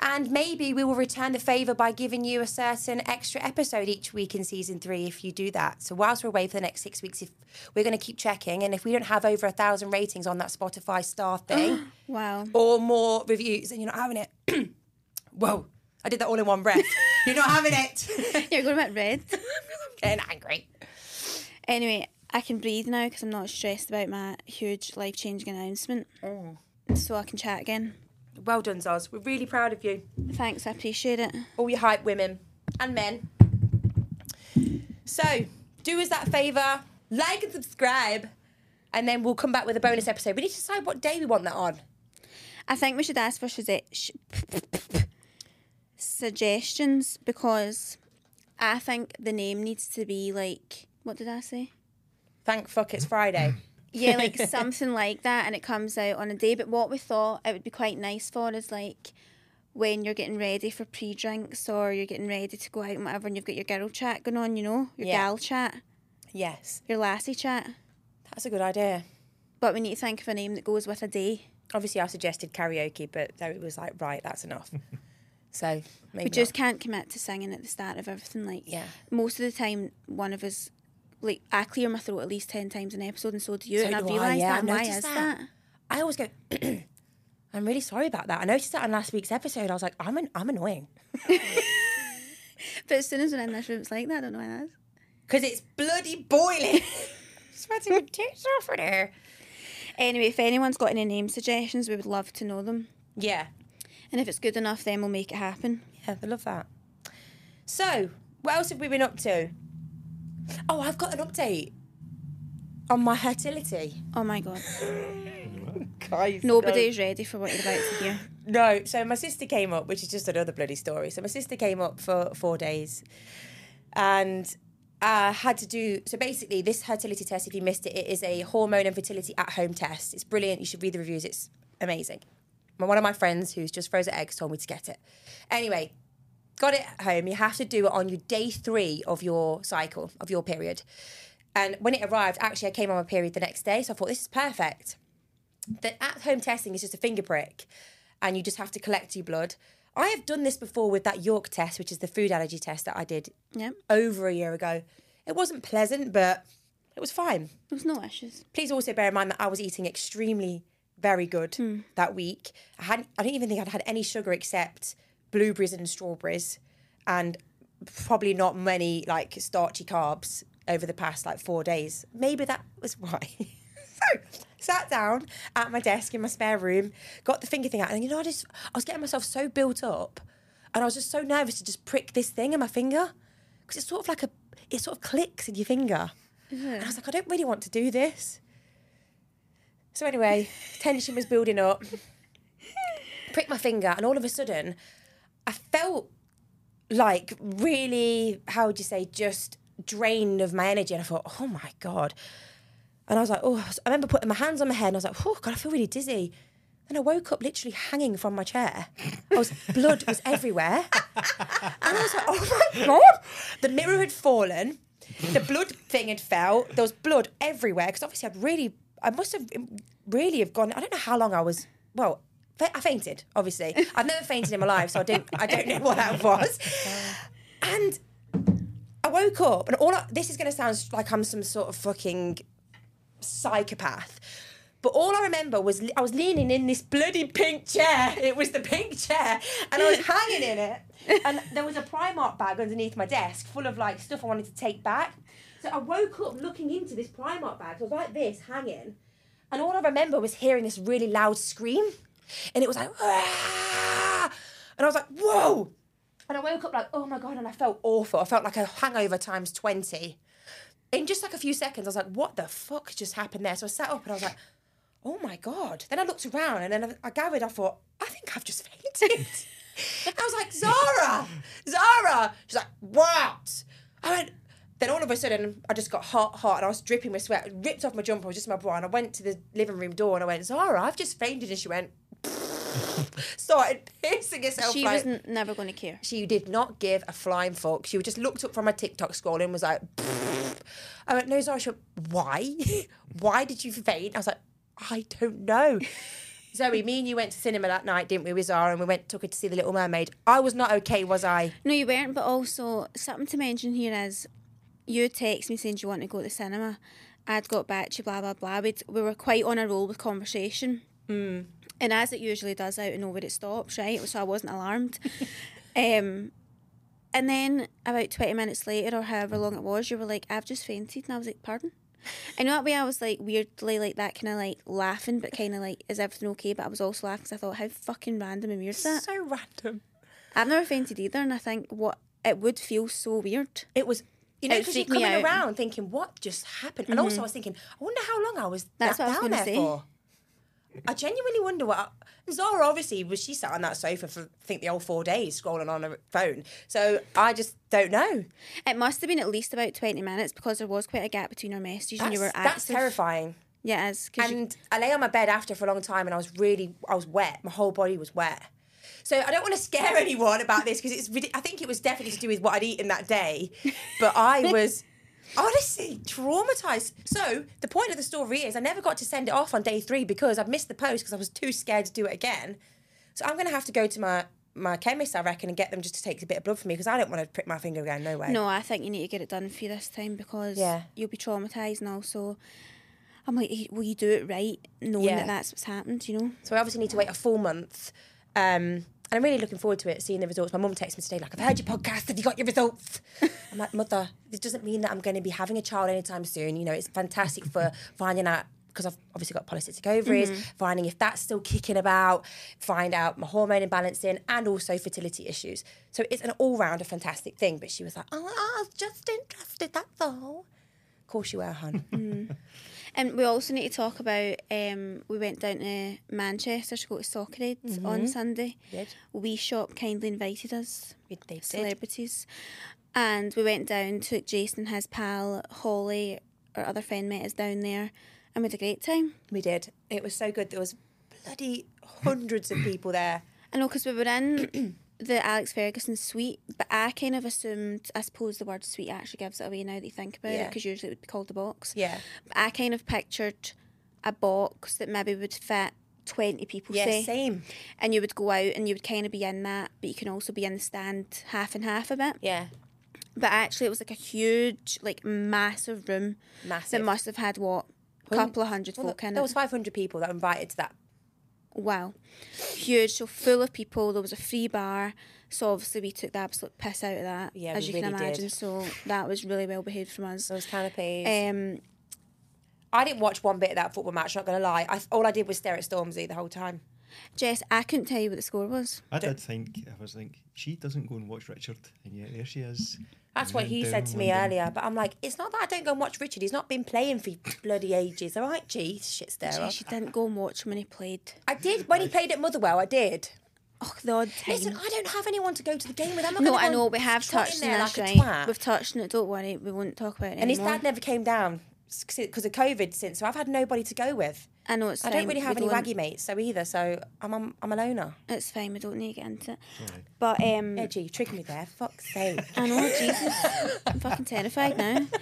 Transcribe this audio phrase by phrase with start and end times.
[0.00, 4.12] And maybe we will return the favour by giving you a certain extra episode each
[4.12, 5.82] week in season three if you do that.
[5.82, 7.30] So whilst we're away for the next six weeks, if
[7.76, 10.38] we're going to keep checking, and if we don't have over a thousand ratings on
[10.38, 12.44] that Spotify star thing Wow.
[12.52, 14.70] or more reviews, then you're not having it.
[15.32, 15.66] Whoa,
[16.04, 16.84] I did that all in one breath.
[17.26, 18.48] you're not having it.
[18.50, 19.20] You're going a bit red.
[19.32, 19.38] I'm
[20.02, 20.68] getting angry.
[21.68, 26.08] Anyway, I can breathe now because I'm not stressed about my huge life changing announcement.
[26.24, 26.58] Oh.
[26.94, 27.94] So I can chat again.
[28.44, 29.10] Well done, Zoz.
[29.12, 30.02] We're really proud of you.
[30.32, 31.34] Thanks, I appreciate it.
[31.56, 32.38] all your hype women
[32.80, 33.28] and men.
[35.04, 35.46] So,
[35.82, 38.28] do us that favour, like and subscribe,
[38.92, 40.36] and then we'll come back with a bonus episode.
[40.36, 41.80] We need to decide what day we want that on.
[42.68, 43.48] I think we should ask for
[45.96, 47.98] suggestions because
[48.58, 51.70] I think the name needs to be like, what did I say?
[52.44, 53.54] Thank fuck it's Friday.
[53.96, 56.54] Yeah, like something like that, and it comes out on a day.
[56.54, 59.12] But what we thought it would be quite nice for is like
[59.72, 63.04] when you're getting ready for pre drinks or you're getting ready to go out and
[63.04, 65.16] whatever, and you've got your girl chat going on, you know, your Yeah.
[65.18, 65.76] gal chat,
[66.32, 67.68] yes, your lassie chat.
[68.30, 69.04] that's a good idea.
[69.60, 71.46] But we need to think of a name that goes with a day.
[71.74, 74.70] Obviously, I suggested karaoke, but there it was like, right, that's enough.
[75.50, 75.82] so
[76.12, 76.56] maybe We just not.
[76.56, 78.46] can't commit to singing at the start of everything.
[78.46, 78.84] Like, Yeah.
[79.10, 80.70] most of the time, one of us,
[81.20, 83.80] like, I clear my throat at least 10 times an episode, and so do you.
[83.80, 84.64] So and I've do realised yeah, that.
[84.64, 85.38] Why is that.
[85.38, 85.40] that?
[85.90, 86.28] I always go.
[87.54, 88.40] I'm really sorry about that.
[88.40, 89.70] I noticed that on last week's episode.
[89.70, 90.88] I was like, I'm an, I'm annoying
[92.88, 94.18] But as soon as we're in this room, it's like that.
[94.18, 94.70] I don't know why that is.
[95.26, 96.82] because it's bloody boiling.
[97.54, 99.12] Sweating tits off in here.
[99.98, 102.88] Anyway, if anyone's got any name suggestions, we would love to know them.
[103.16, 103.46] Yeah,
[104.12, 105.80] And if it's good enough, then we'll make it happen.
[106.06, 106.66] Yeah, I love that.
[107.64, 108.10] So,
[108.42, 109.48] what else have we been up to?
[110.68, 111.72] Oh, I've got an update
[112.90, 114.02] on my fertility.
[114.14, 114.60] Oh my god.
[116.10, 118.20] Guys, Nobody's ready for what you're about to hear.
[118.48, 121.10] No, so my sister came up, which is just another bloody story.
[121.10, 123.02] So my sister came up for four days,
[123.94, 124.56] and
[125.02, 126.00] I had to do.
[126.06, 129.34] So basically, this fertility test, if you missed it, it is a hormone and fertility
[129.36, 130.14] at home test.
[130.14, 130.60] It's brilliant.
[130.60, 131.24] You should read the reviews.
[131.24, 132.20] It's amazing.
[132.78, 134.98] One of my friends who's just frozen eggs told me to get it.
[135.50, 135.90] Anyway,
[136.58, 137.26] got it at home.
[137.26, 140.82] You have to do it on your day three of your cycle of your period.
[141.54, 143.96] And when it arrived, actually, I came on my period the next day, so I
[143.96, 144.96] thought this is perfect
[145.66, 147.66] the at home testing is just a finger prick
[148.22, 149.56] and you just have to collect your blood.
[149.94, 152.84] I have done this before with that York test, which is the food allergy test
[152.84, 153.30] that I did
[153.88, 154.82] over a year ago.
[155.26, 156.44] It wasn't pleasant, but
[156.94, 157.50] it was fine.
[157.70, 158.44] It was no issues.
[158.52, 160.62] Please also bear in mind that I was eating extremely
[160.98, 161.80] very good hmm.
[161.94, 162.52] that week.
[162.78, 164.96] I hadn't I don't even think I'd had any sugar except
[165.36, 166.58] blueberries and strawberries
[167.06, 167.36] and
[168.06, 172.06] probably not many like starchy carbs over the past like 4 days.
[172.14, 173.20] Maybe that was why.
[173.38, 174.20] so,
[174.58, 176.92] sat down at my desk in my spare room,
[177.24, 179.48] got the finger thing out and you know I just I was getting myself so
[179.48, 180.20] built up
[180.74, 183.12] and I was just so nervous to just prick this thing in my finger
[183.60, 184.30] because it's sort of like a
[184.70, 186.10] it sort of clicks in your finger.
[186.52, 186.66] Mm-hmm.
[186.66, 188.40] And I was like, I don't really want to do this.
[189.94, 190.48] So anyway,
[190.80, 191.82] tension was building up.
[193.32, 194.76] Pricked my finger, and all of a sudden,
[195.46, 196.10] I felt
[196.90, 200.94] like really, how would you say, just drained of my energy.
[200.94, 202.14] And I thought, oh my god.
[203.08, 204.98] And I was like, oh, I remember putting my hands on my head, and I
[204.98, 206.32] was like, oh god, I feel really dizzy.
[206.88, 208.86] And I woke up literally hanging from my chair.
[209.30, 210.84] I was blood was everywhere,
[211.16, 213.02] and I was like, oh my god.
[213.60, 214.78] The mirror had fallen.
[215.32, 216.66] The blood thing had fell.
[216.74, 219.48] There was blood everywhere because obviously I'd really, I must have
[220.08, 220.72] really have gone.
[220.72, 221.66] I don't know how long I was.
[221.94, 222.20] Well,
[222.60, 223.24] I fainted.
[223.34, 225.26] Obviously, I've never fainted in my life, so I don't.
[225.38, 226.58] I don't know what that was.
[227.62, 227.98] And
[229.04, 231.68] I woke up, and all I, this is going to sound like I'm some sort
[231.68, 232.38] of fucking
[233.20, 234.20] psychopath.
[234.82, 238.14] But all I remember was I was leaning in this bloody pink chair.
[238.18, 239.40] It was the pink chair,
[239.72, 240.80] and I was hanging in it.
[241.24, 244.46] And there was a Primark bag underneath my desk full of like stuff I wanted
[244.46, 245.14] to take back.
[245.62, 247.78] So I woke up looking into this Primark bag.
[247.78, 248.94] So I was like this, hanging,
[249.50, 251.84] and all I remember was hearing this really loud scream,
[252.54, 254.30] and it was like, "Ah!"
[254.78, 255.70] and I was like, whoa.
[256.28, 258.20] And I woke up like, oh my god, and I felt awful.
[258.20, 260.18] I felt like a hangover times twenty
[260.92, 263.56] in just like a few seconds, I was like, what the fuck just happened there?
[263.56, 264.36] So I sat up and I was like,
[265.04, 265.84] oh my God.
[265.88, 268.68] Then I looked around and then I, I gathered, I thought, I think I've just
[268.68, 269.26] fainted.
[270.06, 271.26] I was like, Zara,
[271.68, 272.34] Zara.
[272.46, 273.64] She's like, what?
[274.02, 274.30] I went,
[274.78, 277.22] then all of a sudden, I just got hot, hot, and I was dripping with
[277.22, 277.44] sweat.
[277.46, 279.38] I ripped off my jumper, it was just my bra, and I went to the
[279.54, 281.50] living room door and I went, Zara, I've just fainted.
[281.50, 281.90] And she went,
[283.36, 284.72] started pissing herself.
[284.72, 285.98] She like, was n- never going to care.
[286.02, 287.86] she did not give a flying fuck.
[287.86, 289.80] She just looked up from her TikTok scroll and was like,
[291.06, 291.60] I went, no, Zara.
[291.66, 291.78] Went,
[292.10, 292.54] why?
[293.20, 294.14] why did you faint?
[294.14, 294.40] I was like,
[294.90, 295.78] I don't know.
[296.54, 298.86] Zoe, me and you went to cinema that night, didn't we, with Zara, and we
[298.86, 300.10] went took her to see The Little Mermaid.
[300.26, 301.52] I was not okay, was I?
[301.64, 302.14] No, you weren't.
[302.14, 304.26] But also something to mention here is
[304.86, 306.78] you text me saying you want to go to the cinema.
[307.26, 308.60] I'd got back to you, blah blah blah.
[308.60, 310.82] We'd, we were quite on a roll with conversation.
[311.08, 311.46] Mm.
[311.80, 314.00] And as it usually does out and nowhere it stops, right?
[314.00, 314.98] So I wasn't alarmed.
[315.76, 316.32] um,
[317.12, 320.44] and then about 20 minutes later, or however long it was, you were like, I've
[320.44, 321.04] just fainted.
[321.04, 321.72] And I was like, pardon?
[322.38, 325.54] And that way I was like weirdly like that kind of like laughing, but kind
[325.54, 326.52] of like, is everything okay?
[326.52, 329.02] But I was also laughing because I thought, how fucking random and weird is that?
[329.04, 329.80] So random.
[330.34, 333.64] I've never fainted either, and I think what it would feel so weird.
[333.74, 334.02] It was.
[334.42, 335.02] You know, because you're coming.
[335.02, 335.24] Mm-hmm.
[335.24, 336.90] around thinking, what just happened?
[336.90, 339.18] And also, I was thinking, I wonder how long I was That's that I was
[339.20, 339.54] down there say.
[339.56, 339.84] for.
[340.88, 341.92] I genuinely wonder what.
[342.30, 345.40] Zara obviously was she sat on that sofa for I think the whole four days
[345.40, 346.42] scrolling on her phone.
[346.66, 348.24] So I just don't know.
[348.66, 351.30] It must have been at least about 20 minutes because there was quite a gap
[351.30, 353.36] between our messages and That's, you were that's terrifying.
[353.62, 354.08] Yeah, it is.
[354.08, 356.16] 'cause you- And I lay on my bed after for a long time, and I
[356.16, 357.40] was really, I was wet.
[357.44, 358.42] My whole body was wet.
[359.04, 361.28] So I don't want to scare anyone about this because it's.
[361.34, 363.50] I think it was definitely to do with what I'd eaten that day,
[364.00, 364.82] but I was
[365.36, 366.92] honestly traumatized.
[367.04, 369.62] So the point of the story is, I never got to send it off on
[369.62, 372.12] day three because I'd missed the post because I was too scared to do it
[372.14, 372.56] again.
[373.14, 374.24] So I'm going to have to go to my
[374.58, 376.68] my chemist, I reckon, and get them just to take a bit of blood from
[376.68, 378.02] me because I don't want to prick my finger again.
[378.02, 378.32] No way.
[378.32, 380.84] no, I think you need to get it done for you this time because Yeah.
[380.94, 382.38] you'll be traumatised and also
[383.26, 385.16] I'm like, will you do it right knowing Yeah.
[385.16, 386.30] that that's what's happened, you know?
[386.44, 387.92] So I obviously need to wait a full month.
[388.34, 390.52] Um, and I'm really looking forward to it, seeing the results.
[390.52, 392.08] My mum texted me today, like, I've heard your podcast.
[392.08, 393.00] Have you got your results?
[393.52, 396.24] I'm like, Mother, this doesn't mean that I'm going to be having a child anytime
[396.24, 396.56] soon.
[396.56, 400.40] You know, it's fantastic for finding out, because I've obviously got polycystic ovaries, mm-hmm.
[400.58, 402.24] finding if that's still kicking about,
[402.58, 405.62] find out my hormone imbalancing, and also fertility issues.
[405.92, 407.58] So it's an all round a fantastic thing.
[407.58, 410.46] But she was like, Oh, I was just interested, that's all.
[411.00, 411.84] Of course you were, hun.
[411.92, 412.36] Mm.
[412.98, 416.96] And we also need to talk about um, we went down to Manchester to go
[416.98, 418.56] to Soccer Aid on Sunday.
[418.70, 418.88] Did.
[419.12, 421.44] We Shop kindly invited us, We- did.
[421.44, 422.26] celebrities.
[422.94, 426.18] And we went down, took Jason and his pal Holly,
[426.54, 427.90] our other friend met us down there,
[428.34, 429.12] and we had a great time.
[429.30, 429.70] We did.
[429.90, 430.48] It was so good.
[430.48, 430.74] There was
[431.24, 433.20] bloody hundreds of people there.
[433.52, 437.90] I know because we were in the Alex Ferguson suite, but I kind of assumed,
[437.94, 440.48] I suppose the word suite actually gives it away now that you think about it,
[440.48, 441.74] because usually it would be called the box.
[441.76, 441.98] Yeah.
[442.28, 443.52] But I kind of pictured
[444.04, 445.72] a box that maybe would fit
[446.06, 447.02] 20 people, Yeah, say.
[447.02, 447.42] same.
[447.78, 449.94] And you would go out and you would kind of be in that, but you
[449.94, 452.16] can also be in the stand half and half a bit.
[452.22, 452.46] Yeah.
[453.16, 456.70] But actually, it was like a huge, like massive room Massive.
[456.70, 457.66] that must have had what?
[458.10, 459.22] A couple of hundred Well, folk in there it.
[459.22, 460.72] was 500 people that were invited to that.
[461.56, 461.94] Wow.
[462.54, 463.92] Huge, so full of people.
[463.92, 464.94] There was a free bar.
[465.28, 467.34] So obviously we took the absolute piss out of that.
[467.34, 468.06] Yeah, as we you can really did.
[468.06, 468.28] imagine.
[468.28, 470.28] So that was really well behaved from us.
[470.28, 471.06] Those canopies.
[471.06, 471.58] Um
[472.72, 474.66] I didn't watch one bit of that football match, not going to lie.
[474.68, 476.60] I, all I did was stare at Stormzy the whole time.
[477.16, 478.82] Jess, I couldn't tell you what the score was.
[478.92, 482.26] I did think I was like, she doesn't go and watch Richard, and yet there
[482.26, 482.78] she is.
[483.16, 484.24] That's what he said to me London.
[484.24, 484.52] earlier.
[484.54, 486.22] But I'm like, it's not that I don't go and watch Richard.
[486.22, 487.10] He's not been playing for
[487.42, 488.16] bloody ages.
[488.16, 489.32] All right, gee, shit stirrer.
[489.32, 491.00] Jess, you didn't go and watch him when he played.
[491.26, 491.66] I did.
[491.68, 493.08] When he played at Motherwell, I did.
[493.60, 494.34] Oh, the odd time.
[494.34, 496.04] Listen, I don't have anyone to go to the game with.
[496.04, 498.26] I'm not no, I know, we have touched in on there this, like right?
[498.26, 499.38] We've touched on it, don't worry.
[499.38, 501.40] We won't talk about it And his dad never came down
[501.86, 504.28] because of COVID since, so I've had nobody to go with.
[504.48, 506.44] I know it's I don't really have any don't- waggy mates, so either.
[506.44, 507.94] So I'm I'm, I'm a loner.
[508.08, 509.38] It's fine, we don't need to get into it.
[509.98, 511.46] But um Yeah, gee, you tricking me there.
[511.46, 512.20] Fuck's sake.
[512.36, 513.14] I know, Jesus.
[513.66, 514.86] I'm fucking terrified now.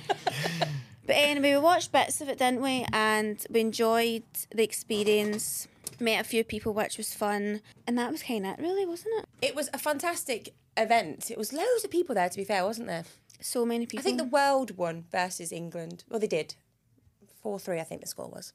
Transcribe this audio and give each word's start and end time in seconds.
But 1.07 1.17
anyway, 1.17 1.51
we 1.53 1.59
watched 1.59 1.93
bits 1.93 2.23
of 2.23 2.31
it, 2.31 2.39
didn't 2.39 2.63
we? 2.63 2.87
And 2.91 3.45
we 3.51 3.61
enjoyed 3.61 4.23
the 4.55 4.63
experience. 4.63 5.69
Met 6.01 6.19
a 6.21 6.25
few 6.25 6.43
people, 6.45 6.73
which 6.73 6.97
was 6.97 7.13
fun. 7.13 7.61
And 7.87 7.99
that 7.99 8.11
was 8.11 8.23
kind 8.23 8.47
of 8.47 8.59
it, 8.59 8.63
really, 8.63 8.87
wasn't 8.87 9.15
it? 9.19 9.29
It 9.49 9.55
was 9.55 9.69
a 9.75 9.79
fantastic 9.79 10.55
event. 10.79 11.31
It 11.31 11.37
was 11.37 11.53
loads 11.53 11.85
of 11.85 11.91
people 11.91 12.15
there, 12.15 12.31
to 12.31 12.37
be 12.37 12.45
fair, 12.45 12.65
wasn't 12.65 12.89
there? 12.89 13.05
So 13.41 13.67
many 13.67 13.85
people. 13.85 14.01
I 14.01 14.03
think 14.03 14.17
the 14.17 14.25
world 14.25 14.79
won 14.79 15.05
versus 15.13 15.53
England. 15.53 16.05
Well, 16.09 16.19
they 16.21 16.27
did. 16.27 16.55
4 17.43 17.59
3, 17.59 17.81
I 17.81 17.85
think 17.85 18.01
the 18.01 18.07
score 18.07 18.29
was. 18.29 18.55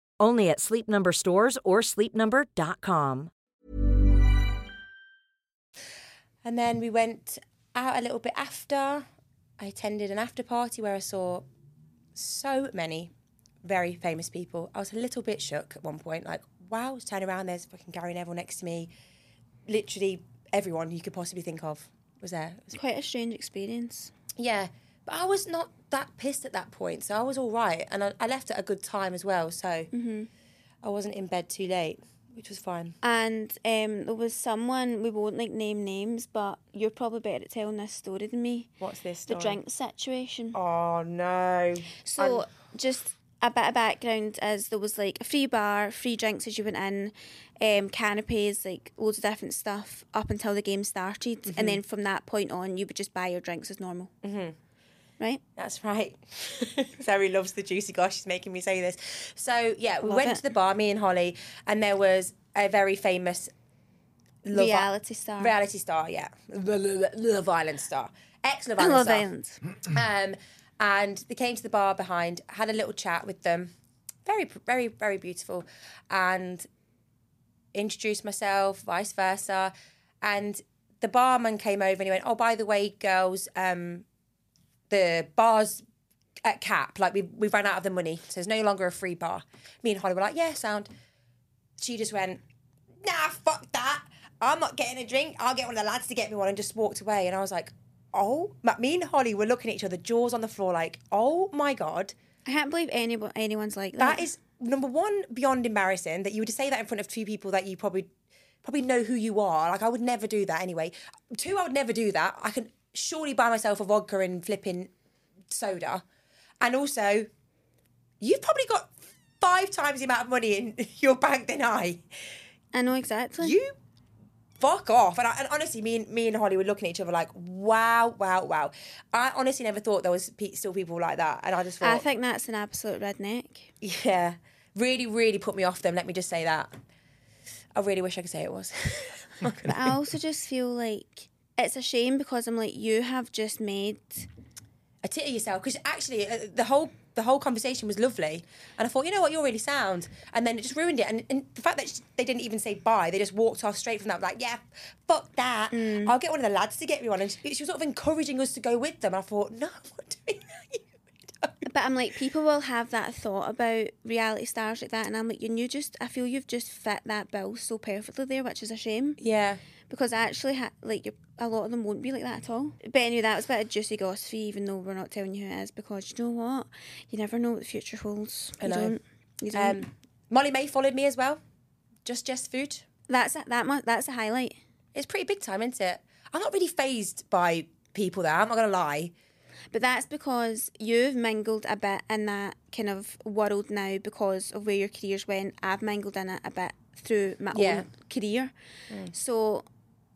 Only 0.21 0.51
at 0.51 0.59
Sleep 0.61 0.87
Number 0.87 1.11
stores 1.11 1.57
or 1.63 1.81
sleepnumber.com. 1.81 3.31
And 6.45 6.57
then 6.57 6.79
we 6.79 6.89
went 6.91 7.39
out 7.75 7.97
a 7.97 8.01
little 8.01 8.19
bit 8.19 8.33
after. 8.35 9.05
I 9.59 9.65
attended 9.65 10.11
an 10.11 10.19
after 10.19 10.43
party 10.43 10.81
where 10.81 10.95
I 10.95 10.99
saw 10.99 11.41
so 12.13 12.69
many 12.71 13.11
very 13.63 13.95
famous 13.95 14.29
people. 14.29 14.69
I 14.75 14.79
was 14.79 14.93
a 14.93 14.95
little 14.97 15.23
bit 15.23 15.41
shook 15.41 15.75
at 15.75 15.83
one 15.83 15.97
point, 15.99 16.25
like, 16.25 16.41
wow, 16.69 16.97
turn 17.03 17.23
around, 17.23 17.47
there's 17.47 17.65
fucking 17.65 17.91
Gary 17.91 18.13
Neville 18.13 18.35
next 18.35 18.57
to 18.59 18.65
me. 18.65 18.89
Literally 19.67 20.23
everyone 20.53 20.91
you 20.91 21.01
could 21.01 21.13
possibly 21.13 21.41
think 21.41 21.63
of 21.63 21.89
was 22.21 22.31
there. 22.31 22.53
It 22.57 22.63
was 22.65 22.73
Quite 22.75 22.97
a 22.97 23.01
strange 23.03 23.33
experience. 23.33 24.11
yeah, 24.37 24.67
but 25.05 25.15
I 25.15 25.25
was 25.25 25.47
not 25.47 25.69
that 25.91 26.09
pissed 26.17 26.43
at 26.45 26.53
that 26.53 26.71
point, 26.71 27.03
so 27.03 27.15
I 27.15 27.21
was 27.21 27.37
all 27.37 27.51
right, 27.51 27.87
and 27.91 28.03
I, 28.03 28.13
I 28.19 28.27
left 28.27 28.49
at 28.51 28.59
a 28.59 28.63
good 28.63 28.81
time 28.83 29.13
as 29.13 29.23
well, 29.23 29.51
so 29.51 29.85
Mm-hmm. 29.93 30.23
I 30.83 30.89
wasn't 30.89 31.13
in 31.15 31.27
bed 31.27 31.47
too 31.47 31.67
late, 31.67 31.99
which 32.33 32.49
was 32.49 32.57
fine. 32.57 32.95
And 33.03 33.51
um, 33.63 34.05
there 34.05 34.15
was 34.15 34.33
someone, 34.33 35.03
we 35.03 35.11
won't 35.11 35.37
like 35.37 35.51
name 35.51 35.83
names, 35.85 36.25
but 36.25 36.57
you're 36.73 36.89
probably 36.89 37.19
better 37.19 37.43
at 37.45 37.51
telling 37.51 37.77
this 37.77 37.93
story 37.93 38.25
than 38.25 38.41
me. 38.41 38.67
What's 38.79 39.01
this? 39.01 39.25
The 39.25 39.35
drink 39.35 39.69
situation. 39.69 40.53
Oh 40.55 41.03
no! 41.05 41.75
So 42.03 42.45
just 42.75 43.13
a 43.43 43.51
bit 43.51 43.67
of 43.67 43.73
background 43.75 44.39
is 44.41 44.69
there 44.69 44.79
was 44.79 44.97
like 44.97 45.17
a 45.21 45.23
free 45.23 45.45
bar, 45.45 45.91
free 45.91 46.15
drinks 46.15 46.47
as 46.47 46.57
you 46.57 46.63
went 46.63 46.77
in, 46.77 47.11
um, 47.61 47.89
canopies, 47.89 48.65
like 48.65 48.91
loads 48.97 49.17
of 49.19 49.23
different 49.23 49.53
stuff 49.53 50.03
up 50.15 50.29
until 50.31 50.55
the 50.55 50.61
game 50.63 50.83
started, 50.83 51.43
Mm-hmm. 51.43 51.59
and 51.59 51.67
then 51.67 51.83
from 51.83 52.01
that 52.03 52.25
point 52.25 52.51
on, 52.51 52.77
you 52.77 52.87
would 52.87 52.95
just 52.95 53.13
buy 53.13 53.27
your 53.27 53.41
drinks 53.41 53.69
as 53.69 53.79
normal. 53.79 54.09
Mm-hmm. 54.25 54.49
Right? 55.21 55.39
That's 55.55 55.83
right. 55.83 56.15
Zoe 57.03 57.29
loves 57.29 57.51
the 57.53 57.61
juicy 57.63 57.93
gosh. 57.93 58.15
She's 58.15 58.25
making 58.27 58.51
me 58.51 58.59
say 58.59 58.81
this. 58.81 58.97
So 59.35 59.75
yeah, 59.77 59.99
we 60.01 60.09
Love 60.09 60.15
went 60.17 60.31
it. 60.31 60.35
to 60.37 60.43
the 60.43 60.49
bar, 60.49 60.73
me 60.73 60.89
and 60.89 60.99
Holly, 60.99 61.37
and 61.67 61.81
there 61.81 61.95
was 61.95 62.33
a 62.55 62.67
very 62.67 62.95
famous 62.95 63.47
Love 64.43 64.65
Reality 64.65 65.13
star. 65.13 65.43
reality 65.43 65.77
star. 65.77 66.09
Yeah, 66.09 66.29
Love 66.49 67.47
Island 67.47 67.79
star, 67.79 68.09
ex 68.43 68.67
Love 68.67 68.79
Island 68.79 68.93
Love 68.93 69.05
star. 69.05 69.15
Island. 69.15 69.49
Um, 69.95 70.35
and 70.79 71.23
they 71.29 71.35
came 71.35 71.55
to 71.55 71.61
the 71.61 71.69
bar 71.69 71.93
behind, 71.93 72.41
had 72.49 72.67
a 72.71 72.73
little 72.73 72.91
chat 72.93 73.27
with 73.27 73.43
them. 73.43 73.69
Very, 74.25 74.45
very, 74.65 74.87
very 74.87 75.19
beautiful. 75.19 75.63
And 76.09 76.65
introduced 77.75 78.25
myself, 78.25 78.81
vice 78.81 79.13
versa. 79.13 79.73
And 80.23 80.59
the 81.01 81.07
barman 81.07 81.59
came 81.59 81.83
over 81.83 82.01
and 82.01 82.03
he 82.03 82.09
went, 82.09 82.23
Oh, 82.25 82.33
by 82.33 82.55
the 82.55 82.65
way, 82.65 82.95
girls, 82.99 83.47
um, 83.55 84.05
the 84.91 85.27
bar's 85.35 85.81
at 86.45 86.61
cap. 86.61 86.99
Like 86.99 87.13
we 87.13 87.23
we 87.23 87.47
ran 87.47 87.65
out 87.65 87.77
of 87.77 87.83
the 87.83 87.89
money. 87.89 88.19
So 88.27 88.35
there's 88.35 88.47
no 88.47 88.61
longer 88.61 88.85
a 88.85 88.91
free 88.91 89.15
bar. 89.15 89.41
Me 89.83 89.91
and 89.91 89.99
Holly 89.99 90.13
were 90.13 90.21
like, 90.21 90.35
Yeah, 90.35 90.53
sound. 90.53 90.87
She 91.81 91.97
just 91.97 92.13
went, 92.13 92.41
Nah, 93.05 93.29
fuck 93.29 93.71
that. 93.71 94.03
I'm 94.39 94.59
not 94.59 94.75
getting 94.75 95.03
a 95.03 95.07
drink. 95.07 95.35
I'll 95.39 95.55
get 95.55 95.67
one 95.67 95.77
of 95.77 95.83
the 95.83 95.87
lads 95.89 96.07
to 96.07 96.15
get 96.15 96.29
me 96.29 96.35
one 96.37 96.47
and 96.47 96.57
just 96.57 96.75
walked 96.75 97.01
away. 97.01 97.27
And 97.27 97.35
I 97.35 97.39
was 97.39 97.51
like, 97.51 97.73
Oh, 98.13 98.53
me 98.79 98.95
and 98.95 99.03
Holly 99.05 99.33
were 99.33 99.45
looking 99.45 99.71
at 99.71 99.75
each 99.75 99.83
other, 99.83 99.97
jaws 99.97 100.33
on 100.33 100.41
the 100.41 100.47
floor, 100.47 100.73
like, 100.73 100.99
oh 101.11 101.49
my 101.53 101.73
God. 101.73 102.13
I 102.45 102.51
can't 102.51 102.69
believe 102.69 102.89
any, 102.91 103.17
anyone's 103.37 103.77
like 103.77 103.93
that. 103.93 104.17
That 104.17 104.19
is 104.19 104.39
number 104.59 104.87
one 104.87 105.23
beyond 105.33 105.65
embarrassing 105.65 106.23
that 106.23 106.33
you 106.33 106.41
would 106.41 106.49
say 106.49 106.69
that 106.69 106.79
in 106.79 106.85
front 106.85 106.99
of 106.99 107.07
two 107.07 107.25
people 107.25 107.51
that 107.51 107.65
you 107.67 107.77
probably 107.77 108.07
probably 108.63 108.81
know 108.81 109.03
who 109.03 109.13
you 109.13 109.39
are. 109.39 109.71
Like 109.71 109.81
I 109.81 109.89
would 109.89 110.01
never 110.01 110.27
do 110.27 110.45
that 110.45 110.61
anyway. 110.61 110.91
Two, 111.37 111.57
I 111.57 111.63
would 111.63 111.73
never 111.73 111.93
do 111.93 112.11
that. 112.11 112.37
I 112.43 112.51
can 112.51 112.69
surely 112.93 113.33
buy 113.33 113.49
myself 113.49 113.79
a 113.79 113.83
vodka 113.83 114.19
and 114.19 114.45
flipping 114.45 114.89
soda. 115.49 116.03
And 116.59 116.75
also, 116.75 117.25
you've 118.19 118.41
probably 118.41 118.65
got 118.67 118.89
five 119.39 119.69
times 119.71 119.99
the 119.99 120.05
amount 120.05 120.23
of 120.23 120.29
money 120.29 120.53
in 120.57 120.75
your 120.97 121.15
bank 121.15 121.47
than 121.47 121.61
I. 121.61 121.99
I 122.73 122.81
know 122.81 122.93
exactly. 122.93 123.47
You 123.49 123.71
fuck 124.59 124.89
off. 124.89 125.17
And, 125.17 125.27
I, 125.27 125.35
and 125.39 125.47
honestly, 125.51 125.81
me 125.81 125.95
and 125.97 126.07
me 126.07 126.27
and 126.27 126.37
Holly 126.37 126.55
were 126.55 126.63
looking 126.63 126.87
at 126.87 126.91
each 126.91 127.01
other 127.01 127.11
like, 127.11 127.29
wow, 127.33 128.15
wow, 128.17 128.45
wow. 128.45 128.71
I 129.11 129.31
honestly 129.35 129.65
never 129.65 129.79
thought 129.79 130.03
there 130.03 130.11
was 130.11 130.29
pe- 130.29 130.51
still 130.51 130.73
people 130.73 130.99
like 130.99 131.17
that. 131.17 131.41
And 131.43 131.55
I 131.55 131.63
just 131.63 131.79
thought, 131.79 131.89
I 131.89 131.97
think 131.97 132.21
that's 132.21 132.47
an 132.47 132.55
absolute 132.55 133.01
redneck. 133.01 133.45
yeah, 134.05 134.35
really, 134.75 135.07
really 135.07 135.39
put 135.39 135.55
me 135.55 135.63
off 135.63 135.81
them. 135.81 135.95
Let 135.95 136.05
me 136.05 136.13
just 136.13 136.29
say 136.29 136.43
that. 136.43 136.69
I 137.75 137.79
really 137.79 138.01
wish 138.01 138.17
I 138.17 138.21
could 138.21 138.29
say 138.31 138.43
it 138.43 138.53
was. 138.53 138.71
But 139.41 139.75
I 139.75 139.89
also 139.95 140.19
just 140.19 140.47
feel 140.47 140.69
like 140.69 141.29
it's 141.57 141.75
a 141.75 141.81
shame 141.81 142.17
because 142.17 142.47
I'm 142.47 142.57
like, 142.57 142.75
you 142.75 143.01
have 143.01 143.31
just 143.31 143.59
made. 143.59 143.99
a 145.03 145.07
tit 145.07 145.25
of 145.25 145.31
yourself 145.33 145.63
because 145.63 145.77
actually 145.83 146.27
uh, 146.27 146.37
the 146.53 146.65
whole 146.65 146.91
the 147.15 147.23
whole 147.23 147.39
conversation 147.39 147.87
was 147.87 147.99
lovely, 147.99 148.43
and 148.77 148.85
I 148.85 148.87
thought, 148.89 149.05
you 149.05 149.11
know 149.11 149.19
what, 149.21 149.31
you're 149.33 149.43
really 149.43 149.57
sound, 149.57 150.07
and 150.33 150.47
then 150.47 150.57
it 150.57 150.61
just 150.61 150.77
ruined 150.77 150.99
it. 150.99 151.07
And, 151.09 151.23
and 151.29 151.45
the 151.55 151.61
fact 151.61 151.77
that 151.79 151.89
sh- 151.89 151.99
they 152.15 152.23
didn't 152.23 152.41
even 152.41 152.57
say 152.59 152.75
bye, 152.75 153.09
they 153.11 153.17
just 153.17 153.33
walked 153.33 153.63
off 153.65 153.75
straight 153.75 153.99
from 153.99 154.09
that, 154.09 154.21
like, 154.21 154.37
yeah, 154.39 154.57
fuck 155.07 155.35
that. 155.35 155.71
Mm. 155.71 156.07
I'll 156.07 156.19
get 156.19 156.31
one 156.31 156.39
of 156.39 156.45
the 156.45 156.49
lads 156.57 156.77
to 156.77 156.85
get 156.85 157.01
me 157.01 157.09
one, 157.09 157.19
and 157.19 157.29
she, 157.31 157.53
she 157.53 157.63
was 157.63 157.67
sort 157.67 157.81
of 157.81 157.81
encouraging 157.81 158.39
us 158.39 158.53
to 158.53 158.59
go 158.61 158.77
with 158.77 159.01
them. 159.01 159.13
I 159.13 159.21
thought, 159.21 159.51
no, 159.51 159.67
I'm 159.67 159.91
not 159.97 160.15
doing 160.27 160.39
that. 160.39 160.79
But 161.73 161.83
I'm 161.85 161.95
like, 161.95 162.15
people 162.15 162.43
will 162.43 162.61
have 162.61 162.89
that 162.91 163.15
thought 163.15 163.49
about 163.49 163.87
reality 164.03 164.45
stars 164.45 164.81
like 164.81 164.91
that, 164.91 165.07
and 165.07 165.15
I'm 165.15 165.27
like, 165.29 165.41
you 165.41 165.67
just, 165.67 165.95
I 166.01 166.07
feel 166.07 166.27
you've 166.27 166.47
just 166.47 166.69
fit 166.69 166.99
that 167.05 167.31
bill 167.31 167.55
so 167.55 167.77
perfectly 167.77 168.25
there, 168.25 168.43
which 168.43 168.61
is 168.61 168.71
a 168.71 168.75
shame 168.77 169.15
Yeah, 169.17 169.55
because 169.89 170.11
I 170.11 170.17
actually, 170.17 170.55
ha- 170.55 170.71
like, 170.81 171.05
you're, 171.05 171.15
a 171.39 171.47
lot 171.47 171.63
of 171.65 171.71
them 171.71 171.83
won't 171.85 172.01
be 172.01 172.11
like 172.11 172.23
that 172.23 172.43
at 172.43 172.49
all. 172.49 172.73
But 172.83 172.97
anyway, 173.01 173.21
that 173.21 173.37
was 173.37 173.45
a 173.45 173.47
bit 173.47 173.61
of 173.61 173.69
juicy 173.69 173.95
gossip, 173.97 174.33
even 174.33 174.65
though 174.65 174.77
we're 174.77 174.93
not 174.93 175.11
telling 175.11 175.33
you 175.33 175.47
who 175.47 175.53
it 175.53 175.61
is, 175.61 175.71
because 175.71 176.11
you 176.11 176.23
know 176.23 176.31
what, 176.31 176.67
you 177.09 177.17
never 177.17 177.39
know 177.39 177.51
what 177.51 177.59
the 177.59 177.65
future 177.65 177.97
holds. 177.97 178.51
I 178.61 178.65
you 178.65 178.69
know. 178.69 178.75
don't. 178.81 179.01
You 179.41 179.51
don't. 179.51 179.83
um, 179.85 179.91
Molly-Mae 180.29 180.67
followed 180.67 180.93
me 180.93 181.05
as 181.05 181.15
well. 181.15 181.39
Just 182.05 182.25
Just 182.25 182.51
Food. 182.51 182.77
that's 183.07 183.35
a, 183.35 183.43
that. 183.47 183.65
mu- 183.65 183.81
That's 183.85 184.07
a 184.07 184.11
highlight. 184.13 184.55
It's 184.93 185.05
pretty 185.05 185.25
big 185.25 185.39
time, 185.39 185.61
isn't 185.61 185.79
it? 185.79 185.99
I'm 186.33 186.41
not 186.41 186.51
really 186.53 186.67
phased 186.67 187.29
by 187.29 187.67
people 187.93 188.23
there. 188.23 188.33
I'm 188.35 188.49
not 188.49 188.55
gonna 188.55 188.67
lie. 188.67 189.11
But 189.71 189.81
that's 189.81 190.05
because 190.05 190.71
you've 190.79 191.15
mingled 191.15 191.65
a 191.67 191.75
bit 191.75 192.01
in 192.09 192.25
that 192.25 192.55
kind 192.75 192.89
of 192.89 193.17
world 193.25 193.69
now 193.69 193.97
because 193.97 194.51
of 194.51 194.65
where 194.65 194.75
your 194.75 194.89
careers 194.89 195.27
went. 195.27 195.55
I've 195.61 195.81
mingled 195.81 196.17
in 196.17 196.29
it 196.29 196.41
a 196.43 196.51
bit 196.51 196.73
through 196.95 197.35
my 197.39 197.53
Yeah. 197.55 197.77
own 197.79 197.91
career. 198.09 198.51
Mm. 198.91 199.15
So 199.15 199.63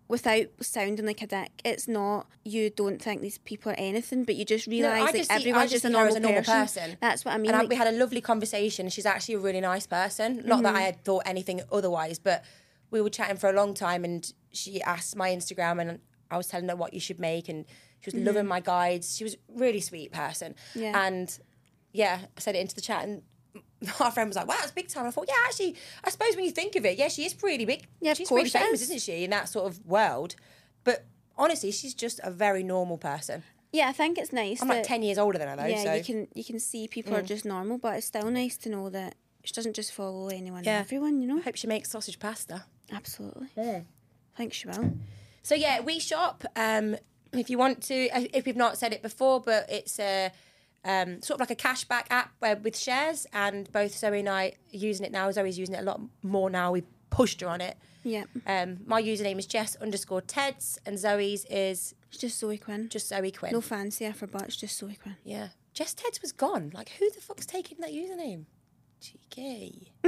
without 0.07 0.45
sounding 0.61 1.05
like 1.05 1.21
a 1.21 1.27
dick, 1.27 1.51
it's 1.63 1.87
not 1.87 2.27
you 2.43 2.69
don't 2.69 3.01
think 3.01 3.21
these 3.21 3.39
people 3.39 3.71
are 3.71 3.75
anything, 3.77 4.23
but 4.23 4.35
you 4.35 4.45
just 4.45 4.67
realise 4.67 5.01
like 5.01 5.15
just 5.15 5.29
see- 5.29 5.35
everyone's 5.35 5.71
just 5.71 5.83
just 5.83 5.85
a 5.85 5.89
normal, 5.89 6.15
a 6.15 6.19
normal 6.19 6.43
person. 6.43 6.61
person. 6.61 6.97
That's 7.01 7.25
what 7.25 7.33
I 7.33 7.37
mean. 7.37 7.51
And 7.51 7.61
I, 7.61 7.65
we 7.65 7.75
had 7.75 7.87
a 7.87 7.97
lovely 7.97 8.21
conversation. 8.21 8.89
She's 8.89 9.05
actually 9.05 9.35
a 9.35 9.39
really 9.39 9.61
nice 9.61 9.87
person. 9.87 10.43
Not 10.45 10.63
that 10.63 10.69
mm-hmm. 10.69 10.77
I 10.77 10.81
had 10.81 11.03
thought 11.03 11.23
anything 11.25 11.61
otherwise, 11.71 12.19
but 12.19 12.43
we 12.91 13.01
were 13.01 13.09
chatting 13.09 13.37
for 13.37 13.49
a 13.49 13.53
long 13.53 13.73
time 13.73 14.05
and 14.05 14.31
she 14.51 14.81
asked 14.81 15.15
my 15.15 15.29
Instagram 15.29 15.81
and 15.81 15.99
I 16.29 16.37
was 16.37 16.47
telling 16.47 16.69
her 16.69 16.75
what 16.75 16.93
you 16.93 16.99
should 16.99 17.19
make 17.19 17.49
and 17.49 17.65
she 18.11 18.15
was 18.17 18.25
loving 18.25 18.47
my 18.47 18.59
guides. 18.59 19.15
She 19.17 19.23
was 19.23 19.33
a 19.35 19.37
really 19.55 19.81
sweet 19.81 20.11
person. 20.11 20.55
Yeah. 20.73 21.05
And 21.05 21.37
yeah, 21.91 22.19
I 22.37 22.39
said 22.39 22.55
it 22.55 22.59
into 22.59 22.75
the 22.75 22.81
chat 22.81 23.03
and 23.03 23.21
our 23.99 24.11
friend 24.11 24.27
was 24.27 24.35
like, 24.35 24.47
wow, 24.47 24.57
it's 24.61 24.71
big 24.71 24.87
time. 24.87 25.05
I 25.05 25.11
thought, 25.11 25.25
yeah, 25.27 25.35
actually, 25.45 25.75
I 26.03 26.09
suppose 26.09 26.35
when 26.35 26.45
you 26.45 26.51
think 26.51 26.75
of 26.75 26.85
it, 26.85 26.97
yeah, 26.97 27.07
she 27.07 27.25
is 27.25 27.33
pretty 27.33 27.65
big. 27.65 27.87
Yeah, 28.01 28.13
she's 28.13 28.29
pretty 28.29 28.49
she 28.49 28.57
famous, 28.57 28.81
is. 28.81 28.89
isn't 28.89 29.01
she, 29.01 29.23
in 29.23 29.29
that 29.31 29.49
sort 29.49 29.65
of 29.65 29.85
world. 29.85 30.35
But 30.83 31.05
honestly, 31.37 31.71
she's 31.71 31.93
just 31.93 32.19
a 32.23 32.31
very 32.31 32.63
normal 32.63 32.97
person. 32.97 33.43
yeah, 33.71 33.87
I 33.89 33.93
think 33.93 34.17
it's 34.17 34.31
nice. 34.33 34.61
I'm 34.61 34.67
that, 34.69 34.75
like 34.77 34.83
10 34.87 35.03
years 35.03 35.17
older 35.17 35.37
than 35.37 35.47
her, 35.47 35.55
though. 35.55 35.65
Yeah, 35.65 35.83
so. 35.83 35.93
you 35.93 36.03
can 36.03 36.27
you 36.33 36.43
can 36.43 36.59
see 36.59 36.87
people 36.87 37.15
are 37.15 37.21
just 37.21 37.45
normal, 37.45 37.77
but 37.77 37.95
it's 37.97 38.07
still 38.07 38.29
nice 38.31 38.57
to 38.57 38.69
know 38.69 38.89
that 38.89 39.15
she 39.43 39.53
doesn't 39.53 39.73
just 39.75 39.91
follow 39.93 40.27
anyone 40.29 40.63
Yeah. 40.63 40.77
and 40.77 40.85
everyone. 40.85 41.21
You 41.21 41.27
know, 41.27 41.37
I 41.37 41.41
hope 41.41 41.55
she 41.55 41.67
makes 41.67 41.89
sausage 41.91 42.19
pasta. 42.19 42.65
absolutely. 42.91 43.47
Yeah. 43.55 43.81
I 44.33 44.37
think 44.37 44.53
she 44.53 44.67
will. 44.67 44.93
So 45.43 45.55
yeah, 45.55 45.79
WeShop. 45.81 46.45
Um, 46.55 46.97
if 47.39 47.49
you 47.49 47.57
want 47.57 47.81
to, 47.83 48.09
uh, 48.09 48.25
if 48.33 48.45
we've 48.45 48.55
not 48.55 48.77
said 48.77 48.93
it 48.93 49.01
before, 49.01 49.39
but 49.41 49.69
it's 49.69 49.99
a 49.99 50.31
um, 50.83 51.21
sort 51.21 51.39
of 51.41 51.49
like 51.49 51.51
a 51.51 51.61
cashback 51.67 52.05
app 52.09 52.31
uh, 52.41 52.55
with 52.61 52.77
shares, 52.77 53.25
and 53.33 53.71
both 53.71 53.95
Zoe 53.97 54.19
and 54.19 54.29
I 54.29 54.47
are 54.47 54.51
using 54.77 55.05
it 55.05 55.11
now. 55.11 55.29
Zoe's 55.31 55.57
using 55.57 55.75
it 55.75 55.79
a 55.79 55.83
lot 55.83 55.99
more 56.23 56.49
now. 56.49 56.71
We've 56.71 56.85
pushed 57.09 57.41
her 57.41 57.47
on 57.47 57.61
it. 57.61 57.77
Yeah, 58.03 58.25
Um, 58.45 58.77
my 58.85 59.01
username 59.01 59.39
is 59.39 59.47
Jess 59.47 59.75
underscore 59.77 60.21
Teds, 60.21 60.77
and 60.85 60.99
Zoe's 60.99 61.43
is 61.45 61.95
it's 62.11 62.19
just 62.19 62.37
Zoe 62.39 62.57
Quinn. 62.59 62.87
just 62.89 63.07
Zoe 63.07 63.31
Quinn. 63.31 63.51
No 63.51 63.61
fancy 63.61 64.05
but 64.31 64.43
it's 64.43 64.55
just 64.55 64.77
Zoe 64.77 64.95
Quinn. 65.01 65.15
yeah, 65.23 65.47
Jess 65.73 65.95
Teds 65.95 66.21
was 66.21 66.31
gone. 66.31 66.71
Like, 66.73 66.89
who 66.99 67.09
the 67.09 67.19
fuck's 67.21 67.47
taking 67.47 67.79
that 67.81 67.91
username? 67.91 68.45
Cheeky. 69.01 69.91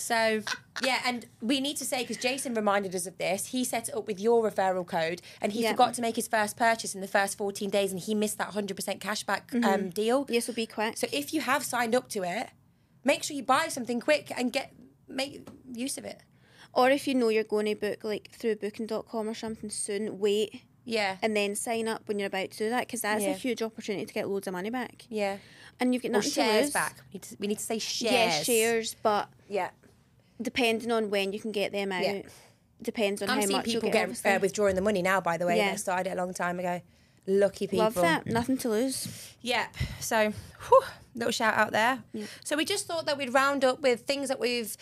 So 0.00 0.42
yeah, 0.84 1.00
and 1.04 1.26
we 1.42 1.60
need 1.60 1.76
to 1.78 1.84
say 1.84 2.02
because 2.02 2.16
Jason 2.16 2.54
reminded 2.54 2.94
us 2.94 3.06
of 3.06 3.18
this. 3.18 3.46
He 3.46 3.64
set 3.64 3.88
it 3.88 3.94
up 3.96 4.06
with 4.06 4.20
your 4.20 4.42
referral 4.48 4.86
code, 4.86 5.20
and 5.40 5.52
he 5.52 5.62
Yeah. 5.62 5.72
forgot 5.72 5.94
to 5.94 6.02
make 6.02 6.16
his 6.16 6.28
first 6.28 6.56
purchase 6.56 6.94
in 6.94 7.00
the 7.00 7.08
first 7.08 7.36
fourteen 7.36 7.68
days, 7.68 7.90
and 7.90 8.00
he 8.00 8.14
missed 8.14 8.38
that 8.38 8.48
hundred 8.54 8.76
percent 8.76 9.00
cashback 9.00 9.62
um, 9.64 9.90
deal. 9.90 10.24
Yes, 10.28 10.46
will 10.46 10.54
be 10.54 10.66
quick. 10.66 10.96
So 10.96 11.08
if 11.12 11.34
you 11.34 11.40
have 11.40 11.64
signed 11.64 11.94
up 11.96 12.08
to 12.10 12.22
it, 12.22 12.48
make 13.04 13.22
sure 13.24 13.36
you 13.36 13.42
buy 13.42 13.68
something 13.68 14.00
quick 14.00 14.30
and 14.36 14.52
get 14.52 14.72
make 15.08 15.48
use 15.72 15.98
of 15.98 16.04
it. 16.04 16.22
Or 16.72 16.90
if 16.90 17.08
you 17.08 17.14
know 17.14 17.28
you're 17.28 17.44
going 17.44 17.66
to 17.66 17.74
book 17.74 18.04
like 18.04 18.30
through 18.32 18.56
booking.com 18.56 19.28
or 19.28 19.34
something 19.34 19.70
soon, 19.70 20.18
wait 20.20 20.62
Yeah, 20.84 21.16
and 21.22 21.34
then 21.36 21.56
sign 21.56 21.88
up 21.88 22.02
when 22.06 22.18
you're 22.18 22.28
about 22.28 22.50
to 22.52 22.58
do 22.58 22.70
that 22.70 22.86
because 22.86 23.00
that's 23.00 23.24
Yeah. 23.24 23.30
a 23.30 23.34
huge 23.34 23.62
opportunity 23.62 24.06
to 24.06 24.14
get 24.14 24.28
loads 24.28 24.46
of 24.46 24.52
money 24.52 24.70
back. 24.70 25.06
yeah. 25.08 25.38
And 25.80 25.94
you've 25.94 26.02
got 26.02 26.08
Or 26.08 26.12
nothing 26.12 26.30
to 26.30 26.34
shares 26.34 26.64
lose. 26.66 26.72
back. 26.72 26.96
We 27.12 27.14
need 27.14 27.22
to, 27.22 27.36
we 27.40 27.46
need 27.46 27.58
to 27.58 27.64
say 27.64 27.78
shares. 27.78 28.12
Yeah, 28.12 28.42
shares, 28.42 28.96
but 29.02 29.28
Yeah. 29.48 29.70
Depending 30.40 30.90
on 30.92 31.10
when 31.10 31.32
you 31.32 31.40
can 31.40 31.52
get 31.52 31.72
them 31.72 31.92
out. 31.92 32.02
Yeah. 32.02 32.22
depends 32.80 33.22
on 33.22 33.28
I'm 33.30 33.40
how 33.40 33.46
much 33.48 33.64
people 33.64 33.90
get. 33.90 34.22
get 34.22 34.36
uh, 34.36 34.38
withdrawing 34.40 34.76
the 34.76 34.80
money 34.80 35.02
now. 35.02 35.20
By 35.20 35.36
the 35.36 35.46
way, 35.46 35.56
Yeah. 35.56 35.72
they 35.72 35.76
started 35.76 36.10
it 36.10 36.12
a 36.12 36.16
long 36.16 36.32
time 36.32 36.58
ago. 36.60 36.80
Lucky 37.26 37.66
people. 37.66 37.84
Love 37.84 37.94
that. 37.96 38.26
Nothing 38.26 38.56
to 38.58 38.68
lose. 38.70 39.34
Yep. 39.42 39.74
So, 40.00 40.32
whew, 40.68 40.82
little 41.14 41.32
shout 41.32 41.54
out 41.54 41.72
there. 41.72 42.02
So 42.44 42.56
we 42.56 42.64
just 42.64 42.86
thought 42.86 43.04
that 43.06 43.18
we'd 43.18 43.34
round 43.34 43.64
up 43.64 43.82
with 43.82 44.02
things 44.02 44.28
that 44.28 44.40
we've 44.40 44.76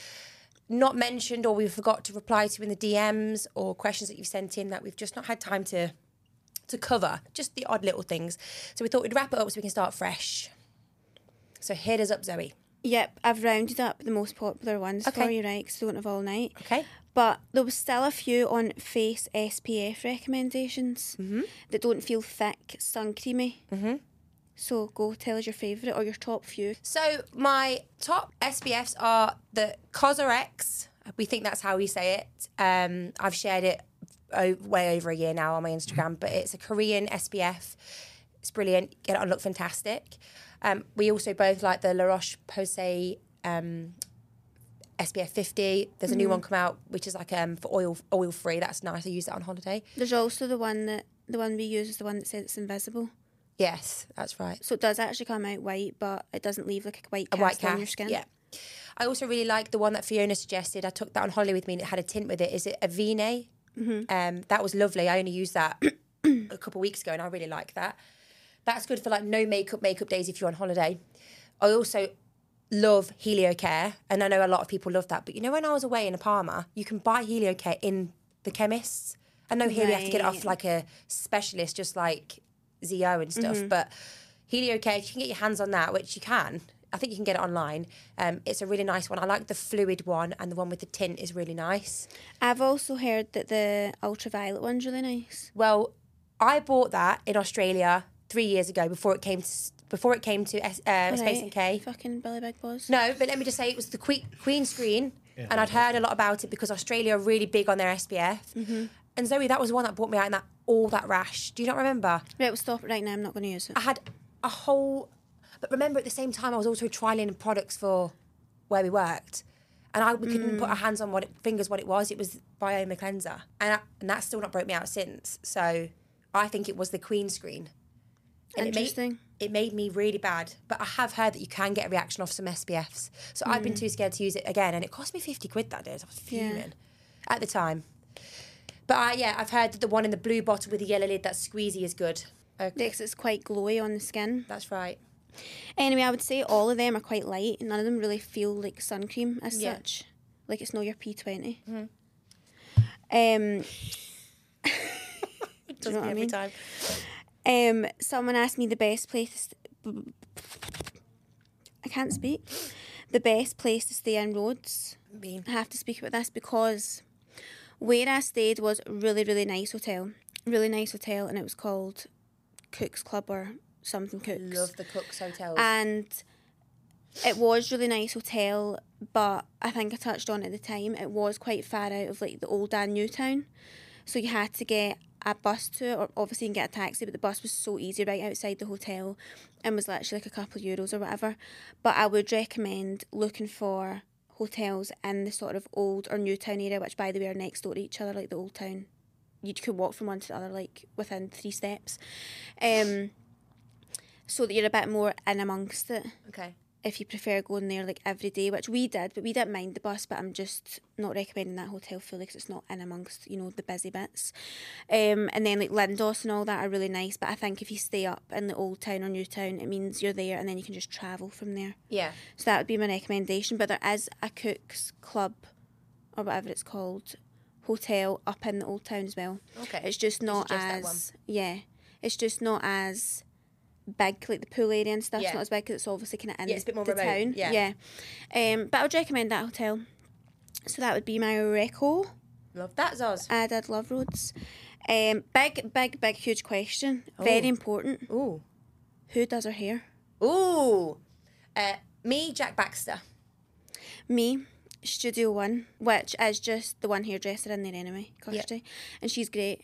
not 0.68 0.94
mentioned 0.96 1.46
or 1.46 1.54
we 1.54 1.68
forgot 1.68 2.04
to 2.04 2.12
reply 2.12 2.48
to 2.48 2.62
in 2.62 2.68
the 2.68 2.76
DMs 2.76 3.46
or 3.54 3.74
questions 3.74 4.08
that 4.10 4.18
you've 4.18 4.26
sent 4.26 4.58
in 4.58 4.70
that 4.70 4.82
we've 4.82 4.96
just 4.96 5.16
not 5.16 5.26
had 5.26 5.40
time 5.40 5.64
to 5.64 5.92
to 6.68 6.76
cover. 6.78 7.20
Just 7.32 7.54
the 7.54 7.64
odd 7.66 7.84
little 7.84 8.02
things. 8.02 8.36
So 8.74 8.84
we 8.84 8.88
thought 8.88 9.02
we'd 9.02 9.14
wrap 9.14 9.32
it 9.32 9.38
up 9.38 9.48
so 9.50 9.56
we 9.58 9.62
can 9.62 9.70
start 9.70 9.94
fresh. 9.94 10.50
So 11.60 11.74
hit 11.74 12.00
us 12.00 12.10
up, 12.10 12.24
Zoe. 12.24 12.54
Yep, 12.86 13.20
I've 13.24 13.42
rounded 13.42 13.80
up 13.80 14.02
the 14.04 14.10
most 14.10 14.36
popular 14.36 14.78
ones 14.78 15.04
for 15.04 15.10
Okay. 15.22 15.36
you, 15.36 15.42
right? 15.44 15.64
Because 15.64 15.80
don't 15.80 15.96
have 15.96 16.06
all 16.06 16.22
night. 16.22 16.52
Okay. 16.62 16.84
But 17.14 17.40
there 17.52 17.64
was 17.64 17.74
still 17.74 18.04
a 18.04 18.10
few 18.10 18.48
on 18.48 18.72
face 18.78 19.28
SPF 19.34 20.04
recommendations 20.04 21.16
Mm-hmm. 21.18 21.40
that 21.70 21.82
don't 21.82 22.02
feel 22.02 22.22
thick, 22.22 22.76
sun 22.78 23.14
creamy. 23.14 23.64
Mm-hmm. 23.72 23.94
So 24.54 24.86
go 24.94 25.14
tell 25.14 25.36
us 25.36 25.46
your 25.46 25.52
favourite 25.52 25.96
or 25.96 26.02
your 26.04 26.14
top 26.14 26.44
few. 26.44 26.74
So 26.82 27.22
my 27.34 27.80
top 28.00 28.32
SPFs 28.40 28.94
are 29.00 29.36
the 29.52 29.76
COSRX. 29.92 30.88
We 31.16 31.24
think 31.24 31.44
that's 31.44 31.60
how 31.60 31.76
we 31.76 31.86
say 31.86 32.14
it. 32.20 32.48
Um, 32.58 33.12
I've 33.20 33.34
shared 33.34 33.64
it 33.64 33.82
o- 34.32 34.56
way 34.62 34.96
over 34.96 35.10
a 35.10 35.16
year 35.16 35.34
now 35.34 35.54
on 35.54 35.62
my 35.62 35.70
Instagram, 35.70 36.18
but 36.20 36.30
it's 36.30 36.54
a 36.54 36.58
Korean 36.58 37.06
SPF. 37.08 37.76
It's 38.40 38.50
brilliant. 38.50 38.94
Get 39.02 39.16
it 39.16 39.22
on 39.22 39.28
Look 39.28 39.40
Fantastic. 39.40 40.04
Um, 40.66 40.84
we 40.96 41.12
also 41.12 41.32
both 41.32 41.62
like 41.62 41.80
the 41.80 41.94
La 41.94 42.04
Roche 42.04 42.36
Posay 42.48 43.18
um, 43.44 43.94
SPF 44.98 45.28
50. 45.28 45.90
There's 45.98 46.10
a 46.10 46.16
new 46.16 46.28
one 46.28 46.40
come 46.40 46.58
out 46.58 46.78
which 46.88 47.06
is 47.06 47.14
like 47.14 47.32
um, 47.32 47.56
for 47.56 47.72
oil 47.72 47.96
oil 48.12 48.32
free. 48.32 48.58
That's 48.58 48.82
nice. 48.82 49.06
I 49.06 49.10
use 49.10 49.26
that 49.26 49.36
on 49.36 49.42
holiday. 49.42 49.84
There's 49.96 50.12
also 50.12 50.48
the 50.48 50.58
one 50.58 50.86
that 50.86 51.06
the 51.28 51.38
one 51.38 51.56
we 51.56 51.62
use 51.62 51.88
is 51.88 51.98
the 51.98 52.04
one 52.04 52.18
that 52.18 52.26
says 52.26 52.42
it's 52.42 52.58
invisible. 52.58 53.10
Yes, 53.58 54.06
that's 54.16 54.40
right. 54.40 54.62
So 54.62 54.74
it 54.74 54.80
does 54.80 54.98
actually 54.98 55.26
come 55.26 55.46
out 55.46 55.62
white, 55.62 55.94
but 56.00 56.26
it 56.34 56.42
doesn't 56.42 56.66
leave 56.66 56.84
like 56.84 57.06
a 57.06 57.08
white 57.10 57.28
a 57.32 57.36
cast 57.36 57.64
on 57.64 57.78
your 57.78 57.86
skin. 57.86 58.08
Yeah. 58.08 58.24
I 58.98 59.06
also 59.06 59.26
really 59.26 59.44
like 59.44 59.70
the 59.70 59.78
one 59.78 59.92
that 59.92 60.04
Fiona 60.04 60.34
suggested. 60.34 60.84
I 60.84 60.90
took 60.90 61.12
that 61.14 61.22
on 61.22 61.30
holiday 61.30 61.52
with 61.52 61.66
me 61.66 61.74
and 61.74 61.82
it 61.82 61.86
had 61.86 61.98
a 61.98 62.02
tint 62.02 62.26
with 62.26 62.40
it. 62.40 62.52
Is 62.52 62.66
it 62.66 62.76
Avene? 62.82 63.46
Mm-hmm. 63.78 64.04
Um, 64.08 64.42
that 64.48 64.62
was 64.62 64.74
lovely. 64.74 65.08
I 65.08 65.18
only 65.18 65.30
used 65.30 65.54
that 65.54 65.80
a 66.24 66.58
couple 66.58 66.80
of 66.80 66.82
weeks 66.82 67.02
ago 67.02 67.12
and 67.12 67.22
I 67.22 67.26
really 67.26 67.46
like 67.46 67.74
that. 67.74 67.96
That's 68.66 68.84
good 68.84 69.00
for 69.02 69.10
like 69.10 69.24
no 69.24 69.46
makeup 69.46 69.80
makeup 69.80 70.08
days 70.08 70.28
if 70.28 70.40
you're 70.40 70.48
on 70.48 70.54
holiday. 70.54 70.98
I 71.60 71.70
also 71.70 72.08
love 72.70 73.12
HelioCare 73.18 73.94
and 74.10 74.22
I 74.22 74.28
know 74.28 74.44
a 74.44 74.48
lot 74.48 74.60
of 74.60 74.68
people 74.68 74.92
love 74.92 75.08
that. 75.08 75.24
But 75.24 75.34
you 75.34 75.40
know 75.40 75.52
when 75.52 75.64
I 75.64 75.72
was 75.72 75.84
away 75.84 76.06
in 76.06 76.18
Palma, 76.18 76.66
you 76.74 76.84
can 76.84 76.98
buy 76.98 77.24
HelioCare 77.24 77.78
in 77.80 78.12
the 78.42 78.50
chemists. 78.50 79.16
I 79.48 79.54
know 79.54 79.68
here 79.68 79.86
you 79.86 79.92
have 79.92 80.04
to 80.04 80.10
get 80.10 80.20
it 80.20 80.24
off 80.26 80.44
like 80.44 80.64
a 80.64 80.84
specialist, 81.06 81.76
just 81.76 81.94
like 81.94 82.40
ZO 82.84 83.20
and 83.20 83.32
stuff. 83.32 83.62
But 83.68 83.92
HelioCare, 84.52 84.98
if 84.98 85.08
you 85.08 85.12
can 85.12 85.20
get 85.20 85.28
your 85.28 85.36
hands 85.36 85.60
on 85.60 85.70
that, 85.70 85.92
which 85.92 86.16
you 86.16 86.20
can, 86.20 86.60
I 86.92 86.98
think 86.98 87.12
you 87.12 87.16
can 87.16 87.24
get 87.24 87.36
it 87.36 87.42
online. 87.42 87.86
Um, 88.18 88.40
it's 88.44 88.60
a 88.62 88.66
really 88.66 88.82
nice 88.84 89.08
one. 89.08 89.20
I 89.20 89.24
like 89.26 89.46
the 89.46 89.54
fluid 89.54 90.06
one, 90.06 90.34
and 90.40 90.50
the 90.50 90.56
one 90.56 90.68
with 90.68 90.80
the 90.80 90.86
tint 90.86 91.20
is 91.20 91.34
really 91.34 91.54
nice. 91.54 92.08
I've 92.40 92.60
also 92.60 92.96
heard 92.96 93.32
that 93.34 93.48
the 93.48 93.92
Ultra 94.02 94.30
Violette 94.32 94.62
one's 94.62 94.86
really 94.86 95.02
nice. 95.02 95.52
Well, 95.54 95.92
I 96.40 96.58
bought 96.58 96.90
that 96.90 97.20
in 97.26 97.36
Australia 97.36 98.04
three 98.28 98.44
years 98.46 98.68
ago 98.68 98.88
before 98.88 99.14
it 99.14 99.22
came 99.22 99.42
to 99.42 99.48
before 99.88 100.14
it 100.14 100.22
came 100.22 100.44
to 100.44 100.58
S- 100.64 100.80
uh, 100.86 101.14
Space 101.16 101.42
Right. 101.56 101.76
NK. 101.78 101.82
Fucking 101.84 102.20
Billy 102.20 102.40
Big 102.40 102.60
Boss. 102.60 102.88
No, 102.90 103.14
but 103.18 103.28
let 103.28 103.38
me 103.38 103.44
just 103.44 103.56
say 103.56 103.68
it 103.70 103.76
was 103.76 103.86
the 103.90 103.98
Queen, 103.98 104.26
Queen 104.42 104.64
screen, 104.64 105.12
and 105.36 105.60
I'd 105.60 105.70
heard 105.70 105.94
a 105.94 106.00
lot 106.00 106.12
about 106.12 106.42
it 106.42 106.50
because 106.50 106.70
Australia 106.72 107.14
are 107.14 107.20
really 107.20 107.46
big 107.46 107.68
on 107.68 107.78
their 107.78 107.94
SPF. 107.94 108.40
Mm-hmm. 108.54 108.86
And 109.16 109.26
Zoe, 109.28 109.46
that 109.46 109.60
was 109.60 109.68
the 109.70 109.74
one 109.76 109.84
that 109.84 109.94
brought 109.94 110.10
me 110.10 110.18
out 110.18 110.26
in 110.26 110.32
that 110.32 110.44
all 110.66 110.88
that 110.88 111.06
rash. 111.06 111.52
Do 111.52 111.62
you 111.62 111.68
not 111.68 111.76
remember? 111.76 112.20
Right, 112.40 112.48
we'll 112.50 112.56
stop 112.56 112.82
right 112.82 113.02
now. 113.02 113.12
I'm 113.12 113.22
not 113.22 113.32
going 113.32 113.44
to 113.44 113.48
use 113.50 113.70
it. 113.70 113.76
I 113.78 113.80
had 113.80 114.00
a 114.42 114.48
whole, 114.48 115.08
but 115.60 115.70
remember 115.70 115.98
at 116.00 116.04
the 116.04 116.10
same 116.10 116.32
time 116.32 116.52
I 116.52 116.56
was 116.56 116.66
also 116.66 116.88
trialing 116.88 117.38
products 117.38 117.76
for 117.76 118.12
where 118.66 118.82
we 118.82 118.90
worked, 118.90 119.44
and 119.94 120.02
I 120.02 120.14
we 120.14 120.26
couldn't 120.26 120.56
Mm. 120.56 120.58
put 120.58 120.68
our 120.68 120.74
hands 120.76 121.00
on 121.00 121.12
what 121.12 121.22
it, 121.22 121.30
fingers 121.44 121.70
what 121.70 121.78
it 121.78 121.86
was. 121.86 122.10
It 122.10 122.18
was 122.18 122.40
Bioma 122.60 122.98
cleanser, 122.98 123.42
and 123.60 123.74
I, 123.74 123.78
and 124.00 124.10
that's 124.10 124.26
still 124.26 124.40
not 124.40 124.50
broke 124.50 124.66
me 124.66 124.74
out 124.74 124.88
since. 124.88 125.38
So 125.44 125.88
I 126.34 126.48
think 126.48 126.68
it 126.68 126.76
was 126.76 126.90
the 126.90 126.98
Queen 126.98 127.28
screen. 127.28 127.68
And 128.56 128.68
Interesting. 128.68 129.18
It 129.38 129.50
made, 129.52 129.66
it 129.66 129.72
made 129.72 129.72
me 129.74 129.90
really 129.90 130.18
bad, 130.18 130.54
but 130.68 130.80
I 130.80 130.84
have 130.84 131.12
heard 131.14 131.34
that 131.34 131.40
you 131.40 131.46
can 131.46 131.74
get 131.74 131.86
a 131.86 131.88
reaction 131.90 132.22
off 132.22 132.32
some 132.32 132.46
SPFs. 132.46 133.10
So 133.34 133.44
I've 133.46 133.62
been 133.62 133.74
too 133.74 133.88
scared 133.88 134.12
to 134.12 134.24
use 134.24 134.34
it 134.36 134.44
again, 134.46 134.74
and 134.74 134.82
it 134.84 134.90
cost 134.90 135.12
me 135.12 135.20
fifty 135.20 135.46
quid 135.48 135.68
that 135.70 135.84
day. 135.84 135.90
I 135.90 135.94
was 135.94 136.04
Mm. 136.04 136.32
Yeah. 136.32 136.48
fuming 136.48 136.72
at 137.28 137.40
the 137.40 137.46
time. 137.46 137.84
But 138.86 138.96
I, 138.98 139.12
yeah, 139.14 139.34
I've 139.36 139.50
heard 139.50 139.72
that 139.72 139.80
the 139.80 139.88
one 139.88 140.04
in 140.04 140.10
the 140.10 140.16
blue 140.16 140.40
bottle 140.42 140.70
with 140.70 140.80
the 140.80 140.86
yellow 140.86 141.06
lid, 141.06 141.22
that 141.24 141.34
squeezy, 141.34 141.82
is 141.82 141.92
good. 141.92 142.24
Okay, 142.60 142.72
Because 142.76 143.00
it's 143.00 143.14
quite 143.14 143.44
glowy 143.44 143.82
on 143.82 143.92
the 143.92 144.00
skin. 144.00 144.44
that's 144.48 144.70
right. 144.70 144.98
Anyway, 145.76 146.00
I 146.02 146.10
would 146.10 146.22
say 146.22 146.42
all 146.42 146.70
of 146.70 146.78
them 146.78 146.96
are 146.96 147.00
quite 147.00 147.26
light. 147.26 147.60
None 147.60 147.78
of 147.78 147.84
them 147.84 147.98
really 147.98 148.18
feel 148.18 148.54
like 148.54 148.80
sun 148.80 149.06
cream 149.08 149.38
as 149.42 149.60
Yeah. 149.60 149.74
such. 149.74 150.04
Like 150.48 150.62
it's 150.62 150.72
not 150.72 150.86
your 150.86 150.94
P20. 150.94 151.58
Um, 151.68 151.88
Does 155.80 155.92
know 155.94 156.00
me 156.00 156.06
what 156.06 156.08
I 156.10 156.14
mean? 156.14 156.28
time. 156.28 156.50
Um, 157.46 157.86
someone 158.00 158.36
asked 158.36 158.58
me 158.58 158.66
the 158.66 158.76
best 158.76 159.08
place. 159.08 159.48
I 161.84 161.88
can't 161.88 162.12
speak. 162.12 162.42
The 163.12 163.20
best 163.20 163.56
place 163.56 163.84
to 163.86 163.94
stay 163.94 164.16
in 164.16 164.34
Rhodes. 164.34 164.96
I 165.22 165.40
have 165.46 165.68
to 165.70 165.78
speak 165.78 166.00
about 166.00 166.12
this 166.12 166.28
because 166.30 167.02
where 167.78 168.08
I 168.08 168.20
stayed 168.20 168.58
was 168.58 168.80
really, 168.88 169.24
really 169.24 169.44
nice 169.44 169.72
hotel. 169.72 170.10
Really 170.44 170.68
nice 170.68 170.92
hotel, 170.92 171.26
and 171.26 171.38
it 171.38 171.42
was 171.42 171.54
called 171.54 172.06
Cook's 172.72 173.02
Club 173.02 173.24
or 173.28 173.52
something 173.82 174.20
Cook's. 174.20 174.42
I 174.56 174.60
love 174.60 174.76
the 174.76 174.84
Cooks 174.84 175.18
hotels. 175.20 175.56
and 175.58 176.06
it 177.24 177.36
was 177.38 177.72
really 177.72 177.88
nice 177.88 178.12
hotel 178.12 178.78
but 179.14 179.46
i 179.62 179.70
think 179.70 179.94
i 179.94 179.96
touched 179.96 180.28
on 180.28 180.42
it 180.42 180.46
at 180.46 180.52
the 180.52 180.58
time 180.58 180.94
it 180.94 181.10
was 181.10 181.38
quite 181.38 181.64
far 181.64 181.86
out 181.86 182.08
of 182.08 182.20
like 182.20 182.40
the 182.40 182.46
old 182.46 182.74
and 182.74 182.92
new 182.92 183.08
town 183.08 183.46
so 184.04 184.18
you 184.18 184.28
had 184.28 184.52
to 184.52 184.64
get 184.66 184.98
a 185.26 185.34
bus 185.34 185.68
to 185.68 185.84
it 185.84 185.98
or 185.98 186.08
obviously 186.16 186.46
you 186.46 186.54
can 186.54 186.62
get 186.62 186.70
a 186.70 186.72
taxi 186.72 187.04
but 187.04 187.12
the 187.12 187.18
bus 187.18 187.42
was 187.42 187.50
so 187.50 187.78
easy 187.78 188.04
right 188.04 188.22
outside 188.22 188.60
the 188.60 188.66
hotel 188.66 189.18
and 189.64 189.74
was 189.74 189.88
literally 189.88 190.20
like 190.20 190.26
a 190.26 190.30
couple 190.30 190.60
of 190.60 190.64
euros 190.64 190.94
or 190.94 191.00
whatever. 191.00 191.36
But 191.82 191.96
i 191.96 192.06
would 192.06 192.30
recommend 192.30 193.04
looking 193.12 193.48
for 193.48 194.02
hotels 194.34 194.92
in 195.02 195.24
the 195.24 195.32
sort 195.32 195.56
of 195.56 195.66
old 195.72 196.06
or 196.10 196.18
new 196.18 196.36
town 196.36 196.60
area 196.60 196.80
which 196.80 196.96
by 196.96 197.10
the 197.10 197.18
way 197.18 197.26
are 197.26 197.34
next 197.34 197.62
door 197.62 197.74
to 197.74 197.80
each 197.80 198.00
other 198.00 198.14
like 198.14 198.30
the 198.30 198.36
old 198.36 198.54
town. 198.54 198.86
You 199.42 199.52
could 199.52 199.76
walk 199.76 199.94
from 199.94 200.06
one 200.06 200.20
to 200.20 200.28
the 200.28 200.36
other 200.36 200.48
like 200.48 200.84
within 200.96 201.28
three 201.28 201.50
steps. 201.50 201.98
Um 202.62 203.10
so 204.28 204.46
that 204.46 204.54
you're 204.54 204.66
a 204.66 204.70
bit 204.70 204.88
more 204.88 205.14
in 205.26 205.40
amongst 205.40 205.90
it. 205.90 206.06
Okay. 206.28 206.54
If 206.86 207.00
you 207.00 207.06
prefer 207.06 207.42
going 207.42 207.66
there 207.66 207.84
like 207.84 208.00
every 208.06 208.30
day, 208.30 208.48
which 208.48 208.68
we 208.68 208.86
did, 208.86 209.12
but 209.12 209.24
we 209.24 209.32
didn't 209.32 209.52
mind 209.52 209.74
the 209.74 209.80
bus. 209.80 210.06
But 210.06 210.18
I'm 210.18 210.32
just 210.32 210.78
not 210.96 211.16
recommending 211.16 211.56
that 211.56 211.68
hotel 211.68 211.98
fully 211.98 212.20
because 212.20 212.36
it's 212.36 212.48
not 212.48 212.62
in 212.70 212.80
amongst 212.80 213.28
you 213.28 213.36
know 213.36 213.50
the 213.50 213.64
busy 213.64 213.90
bits. 213.90 214.32
Um, 214.88 215.28
and 215.32 215.44
then 215.44 215.58
like 215.58 215.70
Lindos 215.70 216.22
and 216.22 216.30
all 216.30 216.44
that 216.44 216.64
are 216.64 216.68
really 216.68 216.88
nice, 216.88 217.16
but 217.16 217.28
I 217.28 217.34
think 217.34 217.60
if 217.60 217.72
you 217.72 217.76
stay 217.76 218.06
up 218.06 218.22
in 218.32 218.46
the 218.46 218.54
old 218.54 218.80
town 218.80 219.02
or 219.02 219.08
new 219.08 219.26
town, 219.26 219.60
it 219.60 219.66
means 219.66 220.00
you're 220.00 220.12
there 220.12 220.38
and 220.38 220.48
then 220.48 220.58
you 220.58 220.64
can 220.64 220.74
just 220.74 220.90
travel 220.90 221.28
from 221.28 221.56
there. 221.56 221.74
Yeah. 221.88 222.12
So 222.36 222.44
that 222.44 222.58
would 222.58 222.68
be 222.68 222.78
my 222.78 222.86
recommendation. 222.86 223.56
But 223.56 223.68
there 223.68 223.80
is 223.84 224.08
a 224.22 224.30
Cook's 224.30 224.92
Club 225.00 225.34
or 226.16 226.22
whatever 226.22 226.48
it's 226.50 226.62
called 226.62 227.16
hotel 227.64 228.20
up 228.28 228.46
in 228.46 228.60
the 228.60 228.66
old 228.66 228.84
town 228.84 229.04
as 229.06 229.16
well. 229.16 229.40
Okay. 229.62 229.80
It's 229.82 229.96
just 229.96 230.22
not 230.22 230.48
that 230.48 230.84
one. 230.84 230.92
as 230.92 231.12
yeah. 231.26 231.58
It's 232.00 232.16
just 232.16 232.40
not 232.40 232.60
as 232.62 233.24
big 233.98 234.28
like 234.28 234.40
the 234.40 234.46
pool 234.46 234.70
area 234.70 234.92
and 234.92 235.02
stuff's 235.04 235.24
Yeah. 235.24 235.34
not 235.34 235.40
as 235.42 235.48
big 235.48 235.64
because 235.64 235.76
it's 235.76 235.88
obviously 235.88 236.18
kind 236.18 236.30
of 236.30 236.36
in 236.40 236.48
Yeah, 236.48 236.54
it's 236.54 236.64
a 236.64 236.66
bit 236.66 236.74
more 236.74 236.84
the 236.84 236.94
remote, 236.94 237.04
town. 237.04 237.34
yeah. 237.36 237.72
Um, 238.34 238.66
but 238.66 238.78
I 238.78 238.82
would 238.82 238.94
recommend 238.94 239.30
that 239.30 239.44
hotel. 239.44 239.80
So 240.66 240.82
that 240.82 240.94
would 240.94 241.04
be 241.04 241.18
my 241.18 241.34
reco. 241.34 242.06
Love 242.54 242.74
that, 242.76 242.94
Zoz. 242.94 243.30
I 243.30 243.46
did 243.46 243.68
love 243.68 243.90
Rhodes. 243.90 244.32
Um, 244.88 245.24
big, 245.34 245.72
big, 245.72 246.00
big, 246.00 246.16
huge 246.16 246.42
question. 246.42 247.02
Oh. 247.18 247.24
Very 247.24 247.48
important. 247.48 248.08
Ooh. 248.10 248.42
Who 249.08 249.26
does 249.26 249.44
her 249.44 249.50
hair? 249.52 249.84
Ooh. 250.22 250.96
Uh, 251.54 251.74
me, 252.02 252.32
Jack 252.32 252.56
Baxter. 252.56 253.02
Me, 254.08 254.44
Studio 254.82 255.30
One, 255.32 255.66
which 255.78 256.14
is 256.20 256.40
just 256.40 256.80
the 256.80 256.88
one 256.88 257.04
hairdresser 257.04 257.52
in 257.52 257.62
there 257.62 257.74
anyway, 257.74 258.12
Yeah. 258.28 258.40
Kirsty. 258.40 258.64
And 259.02 259.10
she's 259.10 259.28
great. 259.28 259.62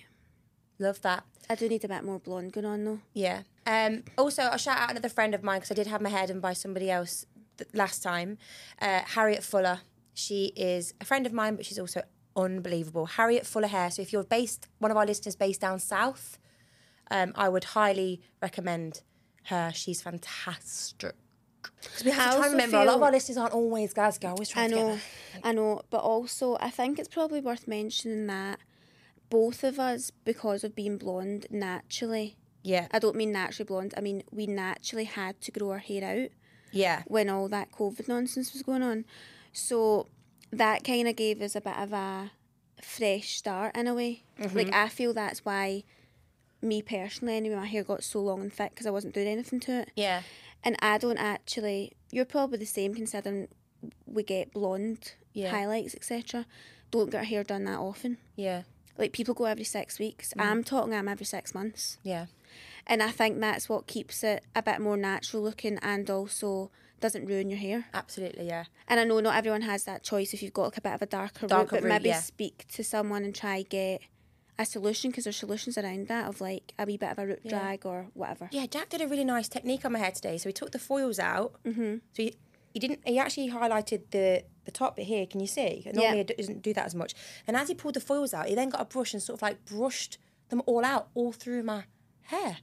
Love 0.82 1.00
that. 1.02 1.22
I 1.48 1.54
do 1.54 1.68
need 1.68 1.84
a 1.84 1.88
bit 1.88 2.02
more 2.02 2.18
blonde 2.18 2.52
going 2.52 2.66
on 2.66 2.84
though. 2.84 2.98
Yeah. 3.14 3.42
Um, 3.64 4.02
also, 4.18 4.42
I'll 4.42 4.58
shout 4.58 4.78
out 4.78 4.90
another 4.90 5.08
friend 5.08 5.32
of 5.32 5.44
mine 5.44 5.60
because 5.60 5.70
I 5.70 5.74
did 5.74 5.86
have 5.86 6.00
my 6.00 6.08
hair 6.08 6.26
done 6.26 6.40
by 6.40 6.54
somebody 6.54 6.90
else 6.90 7.24
th- 7.56 7.70
last 7.72 8.02
time. 8.02 8.36
Uh, 8.80 9.02
Harriet 9.06 9.44
Fuller. 9.44 9.82
She 10.12 10.46
is 10.56 10.92
a 11.00 11.04
friend 11.04 11.24
of 11.24 11.32
mine, 11.32 11.54
but 11.54 11.64
she's 11.64 11.78
also 11.78 12.02
unbelievable. 12.34 13.06
Harriet 13.06 13.46
Fuller 13.46 13.68
Hair. 13.68 13.92
So 13.92 14.02
if 14.02 14.12
you're 14.12 14.24
based, 14.24 14.66
one 14.80 14.90
of 14.90 14.96
our 14.96 15.06
listeners 15.06 15.36
based 15.36 15.60
down 15.60 15.78
south, 15.78 16.40
um, 17.12 17.32
I 17.36 17.48
would 17.48 17.64
highly 17.64 18.20
recommend 18.42 19.02
her. 19.44 19.70
She's 19.72 20.02
fantastic. 20.02 21.14
Because 21.80 22.04
we 22.04 22.10
have 22.10 22.20
I 22.20 22.24
to 22.24 22.30
try 22.30 22.36
also 22.38 22.42
and 22.42 22.52
remember, 22.54 22.76
a 22.78 22.84
lot 22.84 22.96
of 22.96 23.02
our 23.04 23.12
listeners 23.12 23.38
aren't 23.38 23.54
always 23.54 23.94
Glasgow. 23.94 24.28
I 24.28 24.30
always 24.32 24.56
I 24.56 24.66
know, 24.66 24.98
I 25.44 25.52
know, 25.52 25.82
but 25.90 26.00
also 26.00 26.56
I 26.60 26.70
think 26.70 26.98
it's 26.98 27.08
probably 27.08 27.40
worth 27.40 27.68
mentioning 27.68 28.26
that 28.26 28.58
both 29.32 29.64
of 29.64 29.78
us, 29.80 30.10
because 30.24 30.62
of 30.64 30.74
being 30.74 30.98
blonde 30.98 31.46
naturally, 31.50 32.36
Yeah. 32.62 32.86
I 32.92 32.98
don't 32.98 33.16
mean 33.16 33.32
naturally 33.32 33.66
blonde, 33.66 33.94
I 33.96 34.00
mean 34.00 34.22
we 34.30 34.46
naturally 34.46 35.04
had 35.04 35.40
to 35.40 35.50
grow 35.50 35.70
our 35.70 35.78
hair 35.78 36.04
out 36.04 36.30
Yeah. 36.70 37.02
when 37.06 37.28
all 37.30 37.48
that 37.48 37.72
COVID 37.72 38.06
nonsense 38.08 38.52
was 38.52 38.62
going 38.62 38.82
on. 38.82 39.04
So 39.52 40.06
that 40.50 40.84
kind 40.84 41.08
of 41.08 41.16
gave 41.16 41.40
us 41.42 41.56
a 41.56 41.60
bit 41.62 41.76
of 41.78 41.92
a 41.92 42.30
fresh 42.82 43.36
start 43.38 43.76
in 43.76 43.86
a 43.86 43.94
way. 43.94 44.22
Mm-hmm. 44.38 44.56
Like 44.58 44.72
I 44.72 44.88
feel 44.88 45.12
that's 45.14 45.44
why 45.44 45.84
me 46.60 46.82
personally, 46.82 47.36
anyway, 47.36 47.56
my 47.56 47.66
hair 47.66 47.82
got 47.84 48.04
so 48.04 48.20
long 48.20 48.40
and 48.42 48.52
thick 48.52 48.70
because 48.70 48.86
I 48.86 48.90
wasn't 48.90 49.14
doing 49.14 49.28
anything 49.28 49.60
to 49.60 49.72
it. 49.80 49.90
Yeah. 49.96 50.22
And 50.62 50.76
I 50.80 50.98
don't 50.98 51.18
actually. 51.18 51.92
You're 52.12 52.24
probably 52.36 52.58
the 52.58 52.66
same 52.66 52.94
considering 52.94 53.48
we 54.06 54.22
get 54.22 54.52
blonde 54.52 55.14
Yeah. 55.32 55.50
highlights, 55.50 55.94
etc. 55.94 56.46
Don't 56.92 57.10
get 57.10 57.18
our 57.18 57.24
hair 57.24 57.42
done 57.42 57.64
that 57.64 57.78
often. 57.78 58.18
Yeah. 58.36 58.62
Like 58.98 59.12
people 59.12 59.34
go 59.34 59.44
every 59.44 59.64
six 59.64 59.98
weeks. 59.98 60.32
Mm. 60.36 60.44
I'm 60.44 60.64
talking. 60.64 60.94
I'm 60.94 61.08
every 61.08 61.26
six 61.26 61.54
months, 61.54 61.98
Yeah. 62.02 62.26
and 62.86 63.02
I 63.02 63.10
think 63.10 63.40
that's 63.40 63.68
what 63.68 63.86
keeps 63.86 64.22
it 64.22 64.44
a 64.54 64.62
bit 64.62 64.80
more 64.80 64.96
natural 64.96 65.42
looking, 65.42 65.78
and 65.82 66.08
also 66.10 66.70
doesn't 67.00 67.26
ruin 67.26 67.50
your 67.50 67.58
hair. 67.58 67.86
Absolutely. 67.92 68.46
Yeah. 68.46 68.64
And 68.86 69.00
I 69.00 69.04
know 69.04 69.18
not 69.20 69.34
everyone 69.34 69.62
has 69.62 69.84
that 69.84 70.04
choice 70.04 70.32
if 70.34 70.42
you've 70.42 70.52
got 70.52 70.64
like 70.64 70.76
a 70.76 70.80
bit 70.82 70.92
of 70.92 71.02
a 71.02 71.06
darker, 71.06 71.46
Darker 71.46 71.62
root, 71.62 71.70
but 71.70 71.82
root, 71.82 71.88
maybe 71.88 72.08
yeah. 72.10 72.20
speak 72.20 72.66
to 72.72 72.84
someone 72.84 73.24
and 73.24 73.34
try 73.34 73.62
get 73.62 74.02
a 74.58 74.64
solution 74.66 75.10
because 75.10 75.24
there's 75.24 75.36
solutions 75.36 75.76
around 75.76 76.06
that 76.08 76.28
of 76.28 76.40
like 76.40 76.72
a 76.78 76.84
wee 76.84 76.96
bit 76.96 77.10
of 77.10 77.18
a 77.18 77.26
root 77.26 77.46
drag 77.48 77.84
or 77.84 78.06
whatever. 78.14 78.48
Yeah, 78.52 78.66
Jack 78.66 78.90
did 78.90 79.00
a 79.00 79.08
really 79.08 79.24
nice 79.24 79.48
technique 79.48 79.84
on 79.84 79.92
my 79.92 79.98
hair 79.98 80.12
today. 80.12 80.38
So 80.38 80.48
he 80.48 80.52
took 80.52 80.70
the 80.70 80.78
foils 80.78 81.18
out. 81.18 81.54
Mm-hmm. 81.64 81.94
So 82.12 82.22
he, 82.22 82.34
he 82.72 82.78
didn't. 82.78 83.00
He 83.04 83.18
actually 83.18 83.50
highlighted 83.50 84.02
the 84.10 84.44
the 84.64 84.70
top 84.70 84.96
bit 84.96 85.06
here. 85.06 85.26
Can 85.26 85.40
you 85.40 85.46
see? 85.46 85.82
Normally 85.86 86.18
Yeah. 86.18 86.24
he 86.28 86.34
doesn't 86.34 86.62
do 86.62 86.72
that 86.74 86.86
as 86.86 86.94
much. 86.94 87.14
And 87.46 87.56
as 87.56 87.68
he 87.68 87.74
pulled 87.74 87.94
the 87.94 88.00
foils 88.00 88.34
out, 88.34 88.46
he 88.46 88.54
then 88.54 88.70
got 88.70 88.80
a 88.80 88.84
brush 88.84 89.12
and 89.12 89.22
sort 89.22 89.38
of 89.38 89.42
like 89.42 89.64
brushed 89.64 90.18
them 90.48 90.62
all 90.66 90.84
out 90.84 91.08
all 91.14 91.32
through 91.32 91.62
my 91.62 91.84
hair. 92.22 92.58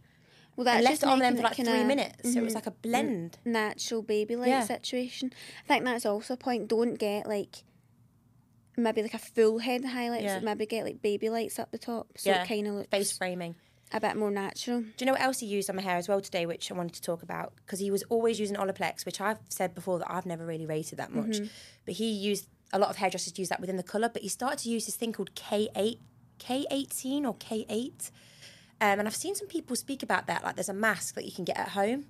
Well, 0.56 0.66
that's 0.66 0.78
and 0.78 0.86
left 0.86 1.04
it 1.04 1.10
on 1.10 1.20
them 1.20 1.38
for 1.38 1.44
like 1.44 1.56
three 1.56 1.68
uh, 1.68 1.86
minutes. 1.86 2.34
So 2.34 2.40
it 2.40 2.44
was 2.44 2.54
mm-hmm. 2.54 2.56
like 2.56 2.68
a 2.68 2.72
blend. 2.72 3.38
natural 3.46 4.02
baby 4.02 4.36
light 4.36 4.50
Yeah. 4.50 4.64
situation. 4.64 5.32
I 5.64 5.68
think 5.68 5.86
that's 5.86 6.06
also 6.06 6.34
a 6.34 6.38
point. 6.38 6.68
Don't 6.68 6.96
get 6.96 7.28
like 7.28 7.64
maybe 8.76 9.02
like 9.02 9.14
a 9.14 9.20
full 9.20 9.60
head 9.60 9.86
highlights. 9.86 10.24
Yeah. 10.24 10.40
Maybe 10.40 10.66
get 10.66 10.84
like 10.84 11.02
baby 11.02 11.30
lights 11.30 11.60
up 11.60 11.72
the 11.72 11.78
top, 11.78 12.08
so 12.18 12.30
yeah, 12.30 12.44
it 12.44 12.48
kind 12.48 12.68
of 12.68 12.74
looks 12.76 12.90
face 12.90 13.18
framing. 13.18 13.56
A 13.92 14.00
bit 14.00 14.16
more 14.16 14.32
natural. 14.32 14.82
Do 14.82 14.94
you 15.00 15.06
know 15.06 15.14
what 15.14 15.22
else 15.22 15.40
he 15.40 15.46
used 15.46 15.70
on 15.70 15.76
my 15.76 15.82
hair 15.82 15.98
as 15.98 16.08
well 16.08 16.22
today, 16.22 16.46
which 16.46 16.72
I 16.72 16.76
wanted 16.76 16.94
to 16.94 17.02
talk 17.02 17.24
about? 17.24 17.54
Because 17.66 17.80
he 17.80 17.90
was 17.90 18.04
always 18.04 18.40
using 18.40 18.56
Olaplex, 18.56 19.06
which 19.06 19.20
I've 19.20 19.40
said 19.50 19.74
before 19.74 20.00
that 20.00 20.12
I've 20.12 20.26
never 20.26 20.46
really 20.46 20.66
rated 20.66 21.00
that 21.00 21.12
much. 21.12 21.38
Mm-hmm. 21.38 21.46
But 21.86 21.96
he 21.96 22.12
used 22.12 22.48
a 22.72 22.80
lot 22.80 22.90
of 22.90 22.98
hairdressers 22.98 23.38
use 23.38 23.50
that 23.50 23.60
within 23.60 23.78
the 23.78 23.84
colour, 23.84 24.10
but 24.10 24.22
he 24.22 24.30
started 24.30 24.60
to 24.60 24.70
use 24.70 24.86
this 24.86 24.96
thing 24.96 25.12
called 25.12 25.34
K8, 25.34 25.98
K18 26.40 27.26
or 27.26 27.36
K8. 27.36 28.12
Um, 28.82 29.00
and 29.00 29.08
I've 29.08 29.16
seen 29.16 29.36
some 29.36 29.48
people 29.48 29.76
speak 29.76 30.04
about 30.04 30.28
that, 30.28 30.44
like 30.44 30.56
there's 30.56 30.70
a 30.70 30.74
mask 30.74 31.16
that 31.16 31.26
you 31.26 31.32
can 31.32 31.46
get 31.46 31.58
at 31.58 31.70
home. 31.70 32.06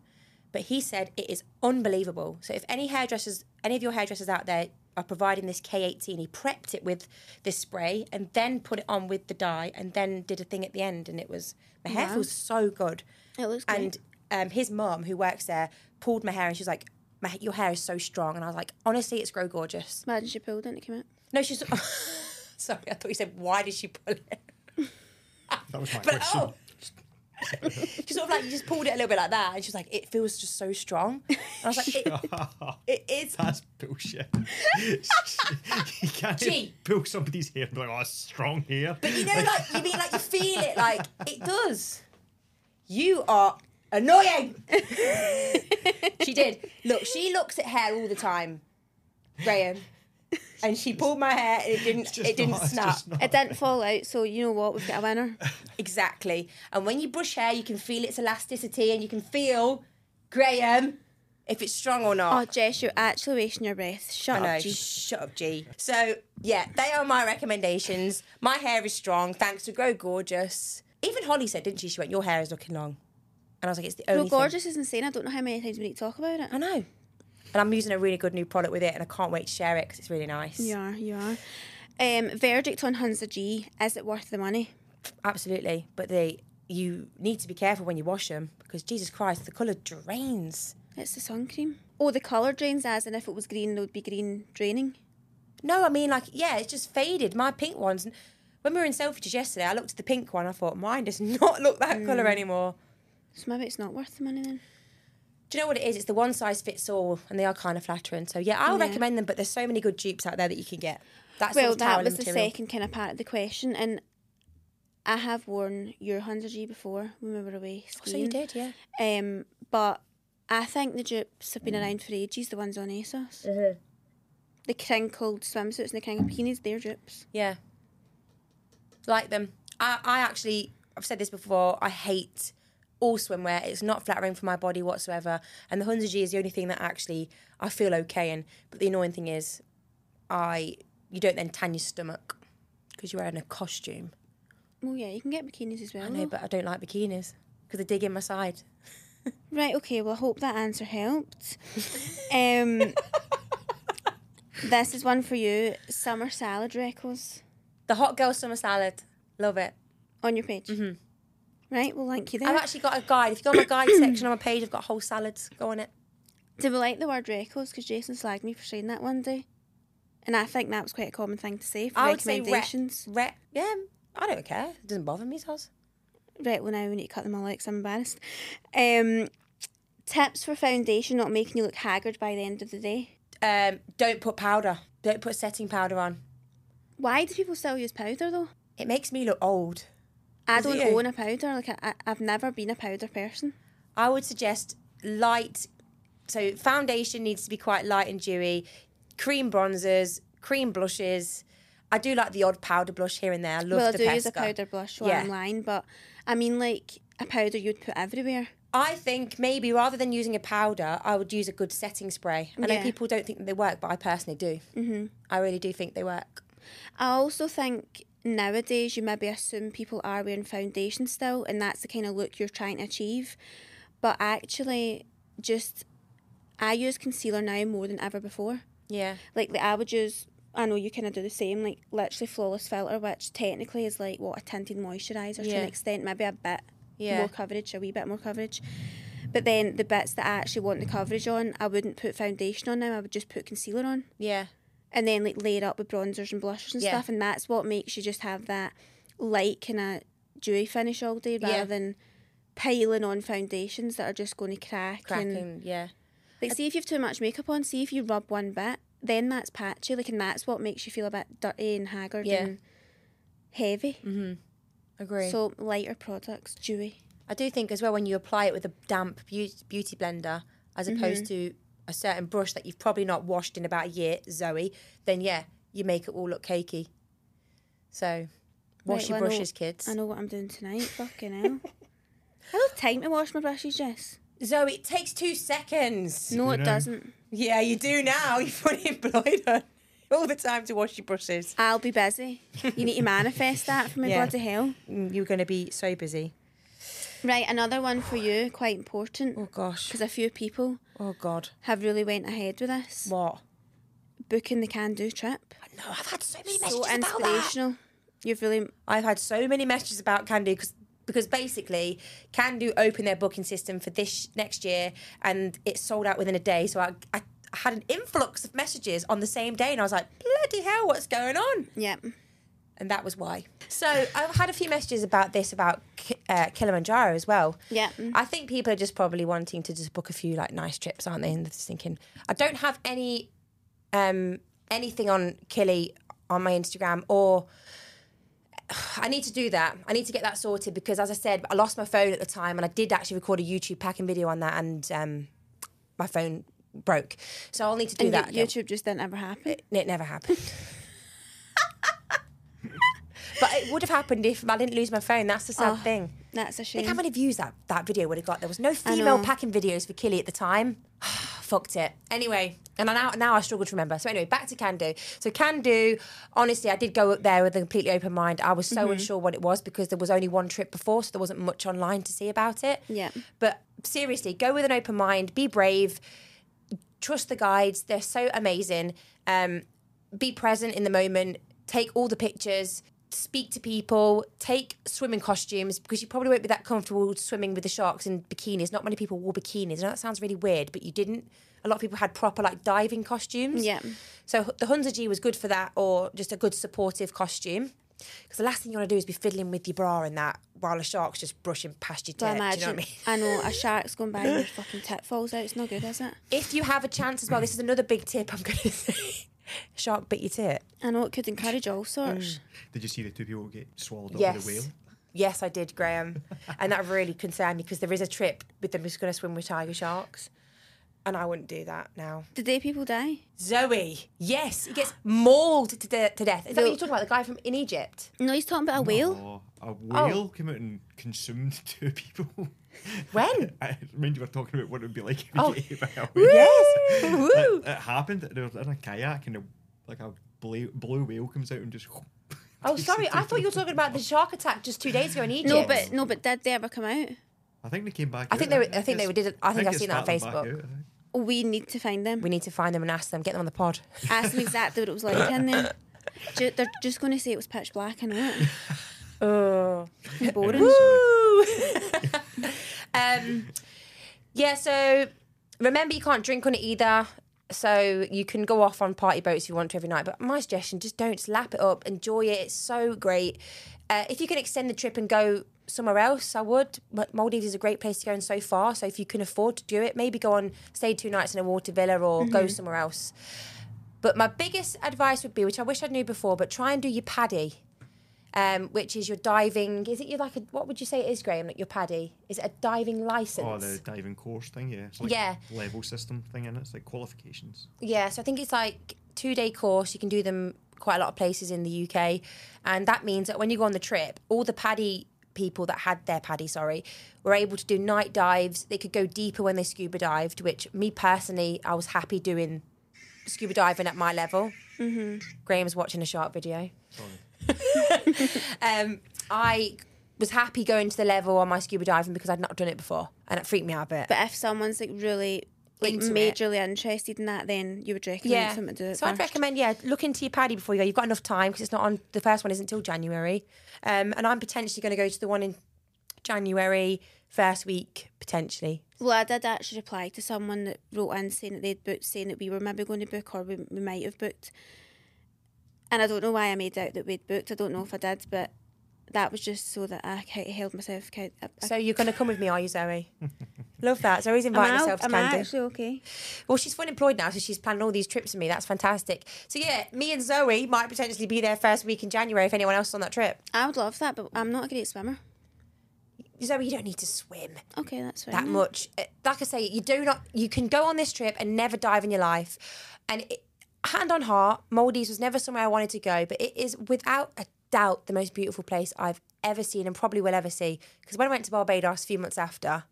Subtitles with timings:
[0.51, 2.39] But he said it is unbelievable.
[2.41, 6.27] So if any hairdressers, any of your hairdressers out there are providing this K18, he
[6.27, 7.07] prepped it with
[7.43, 10.65] this spray and then put it on with the dye and then did a thing
[10.65, 11.55] at the end, and it was
[11.85, 13.03] my hair feels so good.
[13.37, 13.77] It looks great.
[13.77, 13.97] And
[14.31, 15.69] um, his mum, who works there,
[15.99, 16.85] pulled my hair and she was like,
[17.21, 20.29] my, "Your hair is so strong," and I was like, "Honestly, it's Grow Gorgeous." Imagine
[20.29, 21.03] she pulled it and it came out.
[21.33, 21.61] No, she's
[22.57, 22.79] sorry.
[22.89, 24.39] I thought you said, "Why did she pull it?"
[25.71, 26.41] That was my But question.
[26.41, 26.53] oh.
[27.69, 29.69] she sort of like you just pulled it a little bit like that, and she
[29.69, 32.07] was like, "It feels just so strong." And I was like, "It,
[32.87, 34.27] it is." That's bullshit.
[36.01, 36.73] you can't Gee.
[36.83, 38.97] pull somebody's hair and be like, oh, strong hair.
[38.99, 42.01] But you know, like you mean like you feel it, like it does.
[42.87, 43.57] You are
[43.91, 44.55] annoying.
[46.23, 46.69] she did.
[46.83, 48.61] Look, she looks at hair all the time,
[49.43, 49.77] Graham,
[50.63, 52.17] and she pulled my hair and it didn't.
[52.17, 52.97] It didn't not- snap.
[53.21, 54.73] It didn't fall out, so you know what?
[54.75, 55.37] We've got a winner.
[55.77, 56.49] Exactly.
[56.73, 59.83] And when you brush hair, you can feel its elasticity, and you can feel,
[60.29, 60.99] Graham,
[61.47, 62.41] if it's strong or not.
[62.41, 62.51] Oh.
[62.51, 64.11] Jess, you're actually wasting your breath.
[64.11, 64.55] Shut I know.
[64.57, 64.71] up, G.
[64.71, 65.65] Shut up, G.
[65.77, 68.23] So yeah, they are my recommendations.
[68.41, 70.83] My hair is strong, thanks to Grow Gorgeous.
[71.01, 71.87] Even Holly said, didn't she?
[71.87, 72.97] She went, "Your hair is looking long,"
[73.61, 75.03] and I was like, "It's the only thing." gorgeous is insane.
[75.05, 76.49] I don't know how many times we need to talk about it.
[76.51, 76.83] I know.
[77.53, 79.53] And I'm using a really good new product with it, and I can't wait to
[79.53, 80.59] share it because it's really nice.
[80.59, 81.37] You are, you are.
[81.99, 83.67] Um, verdict on Hunza G.
[83.81, 84.71] Is it worth the money?
[85.23, 85.87] Absolutely.
[85.95, 89.51] But they, you need to be careful when you wash them because Jesus Christ, the
[89.51, 90.75] colour drains.
[90.95, 91.79] It's the sun cream.
[91.99, 94.95] Oh, the colour drains as and if it was green, it would be green draining.
[95.63, 97.35] No, I mean like yeah, it's just faded.
[97.35, 98.07] My pink ones.
[98.61, 100.45] When we were in Selfridges yesterday, I looked at the pink one.
[100.45, 102.75] I thought mine does not look that colour anymore.
[103.33, 104.59] So maybe it's not worth the money then.
[105.49, 105.95] Do you know what it is?
[105.95, 108.27] It's the one size fits all, and they are kind of flattering.
[108.27, 108.85] So yeah, I'll Yeah.
[108.87, 109.25] recommend them.
[109.25, 111.01] But there's so many good dupes out there that you can get.
[111.39, 112.49] That's well, that towel was the material.
[112.51, 114.01] second kind of part of the question, and
[115.05, 118.53] I have worn your Hunza G before when we were away Oh, So you did,
[118.53, 118.71] yeah.
[118.99, 120.01] Um, but
[120.49, 122.49] I think the dupes have been around for ages.
[122.49, 123.73] The ones on ASOS, Uh-huh.
[124.67, 127.25] the crinkled swimsuits and the crinkled bikinis, they're dupes.
[127.33, 127.55] Yeah.
[129.07, 129.53] Like them.
[129.79, 132.53] I, I actually, I've said this before, I hate
[132.99, 133.65] all swimwear.
[133.65, 135.39] It's not flattering for my body whatsoever.
[135.69, 137.29] And the Hunza G is the only thing that actually
[137.59, 138.45] I feel okay in.
[138.71, 139.61] But the annoying thing is,
[140.29, 140.75] I
[141.09, 142.37] you don't then tan your stomach
[142.91, 144.11] because you're wearing a costume.
[144.81, 146.05] Well, yeah, you can get bikinis as well.
[146.05, 147.33] I know, but I don't like bikinis
[147.67, 148.61] because they dig in my side.
[149.51, 151.57] Right, okay, well, I hope that answer helped.
[152.31, 152.93] um,
[154.63, 157.43] this is one for you summer salad records
[157.87, 159.03] The hot girl summer salad,
[159.37, 159.73] love it.
[160.23, 160.67] on your page.
[160.67, 160.93] Mm-hmm.
[161.71, 162.49] Right, we'll link you there.
[162.49, 163.31] I've actually got a guide.
[163.33, 165.49] If you go on my guide section on my page, I've got whole salads.
[165.59, 165.89] Go on it.
[166.59, 167.69] Do we like the word records?
[167.69, 169.45] Because Jason slagged me for saying that one day.
[170.23, 172.39] And I think that was quite a common thing to say for I would say
[172.41, 173.05] re- recommendations.
[173.07, 173.73] re- yeah,
[174.15, 174.71] I don't care.
[174.71, 175.69] It doesn't bother me, Toz.
[176.43, 178.19] Right, well, now we need to cut them all out 'cause I'm embarrassed.
[178.75, 179.27] Um,
[180.05, 183.17] tips for foundation not making you look haggard by the end of the day.
[183.41, 184.79] Um, don't put powder.
[185.01, 186.21] Don't put setting powder on.
[186.97, 188.49] Why do people still use powder though?
[188.77, 189.85] It makes me look old.
[190.49, 191.53] I don't own a powder.
[191.53, 193.53] Like I, I've never been a powder person.
[193.95, 195.67] I would suggest light
[196.29, 198.65] so foundation needs to be quite light and dewy.
[199.17, 201.43] Cream bronzers, cream blushes.
[201.91, 203.57] I do like the odd powder blush here and there.
[203.57, 205.21] I love well, I the do use a powder blush while Yeah.
[205.21, 205.85] I'm lying, but
[206.27, 208.49] I mean, like a powder you'd put everywhere.
[208.71, 212.53] I think maybe rather than using a powder, I would use a good setting spray.
[212.61, 214.59] I know people don't think they work, but I personally do.
[214.77, 215.05] Mm-hmm.
[215.31, 216.43] I really do think they work.
[216.99, 221.87] I also think nowadays you maybe assume people are wearing foundation still, and that's the
[221.87, 223.37] kind of look you're trying to achieve.
[224.01, 225.05] But actually,
[225.39, 225.85] just
[226.59, 228.61] I use concealer now more than ever before.
[228.87, 229.15] Yeah.
[229.35, 230.27] Like, the I would use.
[230.55, 233.99] I know you kind of do the same, like literally flawless filter, which technically is
[233.99, 236.61] like what a tinted moisturizer to an extent, maybe a bit
[236.97, 237.19] Yeah.
[237.19, 238.61] more coverage, a wee bit more coverage.
[239.31, 242.67] But then the bits that I actually want the coverage on, I wouldn't put foundation
[242.67, 242.91] on them.
[242.91, 244.47] I would just put concealer on Yeah.
[244.91, 246.91] And then like layer up with bronzers and blushes and Yeah.
[246.91, 248.73] stuff, and that's what makes you just have that
[249.17, 250.03] light kind of
[250.39, 251.63] dewy finish all day, rather Yeah.
[251.65, 251.95] than
[252.55, 254.99] piling on foundations that are just going to crack.
[255.11, 255.61] And, Cracking.
[255.63, 255.87] Yeah.
[256.41, 259.29] like, see if you've too much makeup on, see if you rub one bit, then
[259.29, 262.43] that's patchy, like, and that's what makes you feel a bit dirty and haggard Yeah.
[262.43, 262.59] and
[263.51, 263.99] heavy.
[264.05, 264.33] Mm-hmm.
[265.01, 265.29] Agree.
[265.29, 266.99] So lighter products, dewy.
[267.27, 270.41] I do think as well when you apply it with a damp beauty, beauty blender
[270.75, 270.97] as Mm-hmm.
[271.03, 271.53] opposed to
[271.89, 274.71] a certain brush that you've probably not washed in about a year, Zoe,
[275.05, 276.87] then yeah, you make it all look cakey.
[277.91, 278.27] So
[278.85, 279.87] wash Right, your well, I know- brushes, kids.
[279.87, 280.83] I know what I'm doing tonight.
[280.83, 281.59] Fucking hell.
[282.51, 284.17] I don't have time to wash my brushes, Jess.
[284.43, 286.31] Zoe, it takes two seconds.
[286.31, 286.63] No, do it now.
[286.65, 287.13] doesn't.
[287.31, 288.37] Yeah, you do now.
[288.39, 289.63] You're fully employed on
[290.11, 291.53] all the time to wash your brushes.
[291.57, 292.41] I'll be busy.
[292.63, 294.25] You need to manifest that for me, Yeah.
[294.25, 294.73] bloody hell.
[294.89, 296.33] Mm, You're going to be so busy.
[297.23, 299.87] Right, another one for you, quite important, Oh gosh.
[299.87, 301.49] because a few people Oh God.
[301.61, 303.07] have really went ahead with this.
[303.09, 303.39] What?
[304.29, 305.53] Booking the can-do trip.
[305.77, 306.95] No, I've had so many So messages about that.
[307.25, 307.75] inspirational.
[308.23, 310.73] You've really I've had so many messages about Candu because
[311.05, 311.99] because basically
[312.33, 314.91] Candu opened their booking system for this next year
[315.21, 316.67] and it sold out within a day.
[316.67, 317.21] So I, I
[317.53, 320.85] had an influx of messages on the same day and I was like, bloody hell,
[320.87, 321.67] what's going on?
[321.75, 321.95] yeah.
[322.79, 323.43] And that was why.
[323.67, 325.81] So I've had a few messages about this about
[326.29, 327.57] uh, Kilimanjaro as well.
[327.69, 327.89] Yeah.
[328.13, 331.05] I think people are just probably wanting to just book a few like nice trips,
[331.05, 331.31] aren't they?
[331.33, 331.99] And they're just thinking,
[332.29, 333.29] I don't have any
[333.91, 334.39] um
[334.71, 335.93] anything on Killy
[336.29, 337.47] on my Instagram or
[338.97, 339.75] I need to do that.
[339.87, 342.19] I need to get that sorted because, as I said, I lost my phone at
[342.19, 345.27] the time, and I did actually record a YouTube packing video on that, and um,
[345.97, 346.43] my phone
[346.85, 347.17] broke.
[347.51, 348.23] So I'll need to do And that.
[348.25, 348.45] y- again.
[348.47, 349.55] YouTube just didn't ever happen.
[349.71, 350.39] It never happened.
[353.39, 355.27] but it would have happened if I didn't lose my phone.
[355.27, 356.11] That's the sad Oh, thing.
[356.33, 356.79] That's a shame.
[356.81, 358.39] Think how many views that, that video would have got.
[358.39, 360.77] There was no female packing videos for Killy at the time.
[361.01, 361.93] Fucked it.
[362.11, 363.97] Anyway, and I now now I struggle to remember.
[363.97, 364.93] So anyway, back to Can Do.
[365.19, 365.97] So Can Do,
[366.33, 368.39] honestly, I did go up there with a completely open mind.
[368.41, 368.91] I was so Mm-hmm.
[368.93, 371.65] unsure what it was because there was only one trip before, so there wasn't much
[371.65, 372.83] online to see about it.
[372.87, 373.09] Yeah.
[373.39, 375.33] But seriously, go with an open mind.
[375.33, 375.99] Be brave.
[377.01, 377.83] Trust the guides.
[377.83, 378.93] They're so amazing.
[379.25, 379.63] Um,
[380.15, 381.37] be present in the moment.
[381.65, 382.83] Take all the pictures.
[383.11, 384.25] Speak to people.
[384.37, 388.21] Take swimming costumes because you probably won't be that comfortable swimming with the sharks in
[388.23, 388.71] bikinis.
[388.71, 389.79] Not many people wore bikinis.
[389.79, 391.27] I know that sounds really weird, but you didn't.
[391.65, 393.65] A lot of people had proper like diving costumes.
[393.65, 393.79] Yeah.
[394.25, 397.71] So the Hunza G was good for that, or just a good supportive costume.
[398.23, 400.17] Because the last thing you want to do is be fiddling with your bra and
[400.17, 402.53] that while a shark's just brushing past your But tit.
[402.53, 402.85] Do you know what I mean?
[403.07, 405.43] I know a shark's going by and your fucking tit falls out.
[405.43, 406.13] It's no good, is it?
[406.31, 408.69] If you have a chance as well, this is another big tip I'm going to
[408.71, 409.27] say.
[409.75, 410.63] Shark bit your tit.
[410.83, 412.25] I know it could encourage all sorts.
[412.35, 412.39] Mm.
[412.73, 414.35] Did you see the two people get swallowed up Yes.
[414.45, 414.71] with a whale?
[415.13, 416.21] Yes, I did, Graham.
[416.59, 419.17] and that really concerned me because there is a trip with them who's going to
[419.17, 420.29] swim with tiger sharks.
[421.05, 422.25] And I wouldn't do that now.
[422.35, 423.19] Did they people die?
[423.39, 426.45] Zoe, yes, he gets mauled to, de- to death.
[426.45, 426.99] Is that what you're talking about?
[427.01, 428.11] The guy from in Egypt?
[428.19, 429.41] No, he's talking about a whale.
[429.61, 432.49] Oh, a whale came out and consumed two people.
[433.11, 433.51] When?
[433.61, 435.53] I mean, you were talking about what it would be like if you Oh.
[435.53, 436.25] get hit by a whale.
[436.33, 437.03] Yes.
[437.03, 437.61] It, Woo.
[437.65, 438.21] it happened.
[438.21, 439.43] They were in a kayak and a,
[439.87, 441.87] like a blue, blue whale comes out and just.
[442.61, 443.07] Oh, sorry.
[443.13, 445.47] I thought you were talking about the shark attack just two days ago in Egypt.
[445.49, 447.07] No, but no, but did they ever come out?
[447.63, 448.27] I think they came back.
[448.31, 449.75] I out, think they were- I think they it's- were- did it- I think I've
[449.77, 450.33] seen that on Facebook.
[450.55, 450.65] out,
[451.13, 452.19] oh, We need to find them.
[452.19, 453.79] we need to find them and ask them, get them on the pod.
[454.09, 455.71] Ask them exactly what it was like in there.
[456.35, 458.01] Ju- They're just going to say it was pitch black.
[458.03, 458.47] and know it.
[459.21, 459.87] Oh.
[460.33, 460.69] Boring.
[462.93, 463.47] Um,
[464.33, 465.07] yeah, so
[465.59, 467.07] remember you can't drink on it either.
[467.51, 470.05] So you can go off on party boats if you want to every night.
[470.05, 471.85] But my suggestion, just don't slap it up.
[471.87, 472.39] Enjoy it.
[472.39, 473.39] It's so great.
[473.89, 476.79] Uh, if you can extend the trip and go somewhere else, I would.
[476.93, 478.75] But Maldives is a great place to go and so far.
[478.75, 481.39] So if you can afford to do it, maybe go on, stay two nights in
[481.39, 483.13] a water villa or go somewhere else.
[484.01, 486.81] But my biggest advice would be, which I wish I knew before, but try and
[486.81, 487.55] do your PADI.
[488.35, 489.85] Um, which is your diving.
[489.87, 491.47] Is it your like a what would you say it is, Graham?
[491.47, 492.13] Like your PADI?
[492.29, 493.47] Is it a diving license?
[493.47, 494.85] Oh, the diving course thing, yeah.
[494.85, 495.35] It's like Yeah.
[495.51, 496.59] level system thing in it.
[496.59, 497.67] It's like qualifications.
[497.81, 499.95] Yeah, so I think it's like two day course.
[499.95, 502.21] You can do them quite a lot of places in the UK,
[502.63, 505.79] and that means that when you go on the trip, all the PADI people that
[505.79, 506.83] had their PADI, sorry,
[507.23, 508.65] were able to do night dives.
[508.65, 512.61] They could go deeper when they scuba dived, which me personally, I was happy doing
[513.25, 514.51] scuba diving at my level.
[514.77, 515.17] Mm-hmm.
[515.45, 516.69] Graham's watching a shark video.
[518.61, 519.77] um, I
[520.19, 522.77] was happy going to the level on my scuba diving because I'd not done it
[522.77, 524.07] before, and it freaked me out a bit.
[524.09, 525.45] But if someone's like really
[525.81, 526.35] like Into it.
[526.35, 528.97] majorly interested in that, then you would recommend to do it.
[528.97, 530.85] So I'd recommend, yeah, look into your PADI before you go.
[530.85, 531.99] You've got enough time because it's not on.
[532.11, 533.45] The first one isn't until January,
[533.83, 535.55] um, and I'm potentially going to go to the one in
[536.23, 538.81] January first week potentially.
[538.99, 542.27] Well, I did actually reply to someone that wrote in saying that they'd booked, saying
[542.27, 544.51] that we were maybe going to book or we, we might have booked.
[545.91, 547.51] And I don't know why I made out that we'd booked.
[547.51, 548.51] I don't know if I did, but
[549.11, 551.09] that was just so that I ca- held myself.
[551.17, 553.11] I- I- So you're going to come with me, are you, Zoe?
[553.81, 554.23] Love that.
[554.23, 555.39] Zoe's inviting am I, herself to am I Camden.
[555.39, 556.01] actually okay?
[556.47, 558.47] Well, she's full employed now, so she's planning all these trips with me.
[558.49, 559.25] That's fantastic.
[559.47, 562.75] So yeah, me and Zoe might potentially be there first week in January if anyone
[562.75, 563.41] else is on that trip.
[563.53, 565.17] I would love that, but I'm not a great swimmer.
[566.43, 567.51] Zoe, you don't need to swim.
[567.77, 568.33] Okay, that's fine.
[568.33, 568.89] that much.
[568.97, 570.21] Uh, Like I say, you do not.
[570.33, 572.57] You can go on this trip and never dive in your life.
[573.09, 573.43] And it,
[573.85, 577.31] hand on heart, Maldives was never somewhere I wanted to go, but it is without
[577.37, 580.79] a doubt the most beautiful place I've ever seen and probably will ever see.
[581.01, 582.83] Because when I went to Barbados a few months after,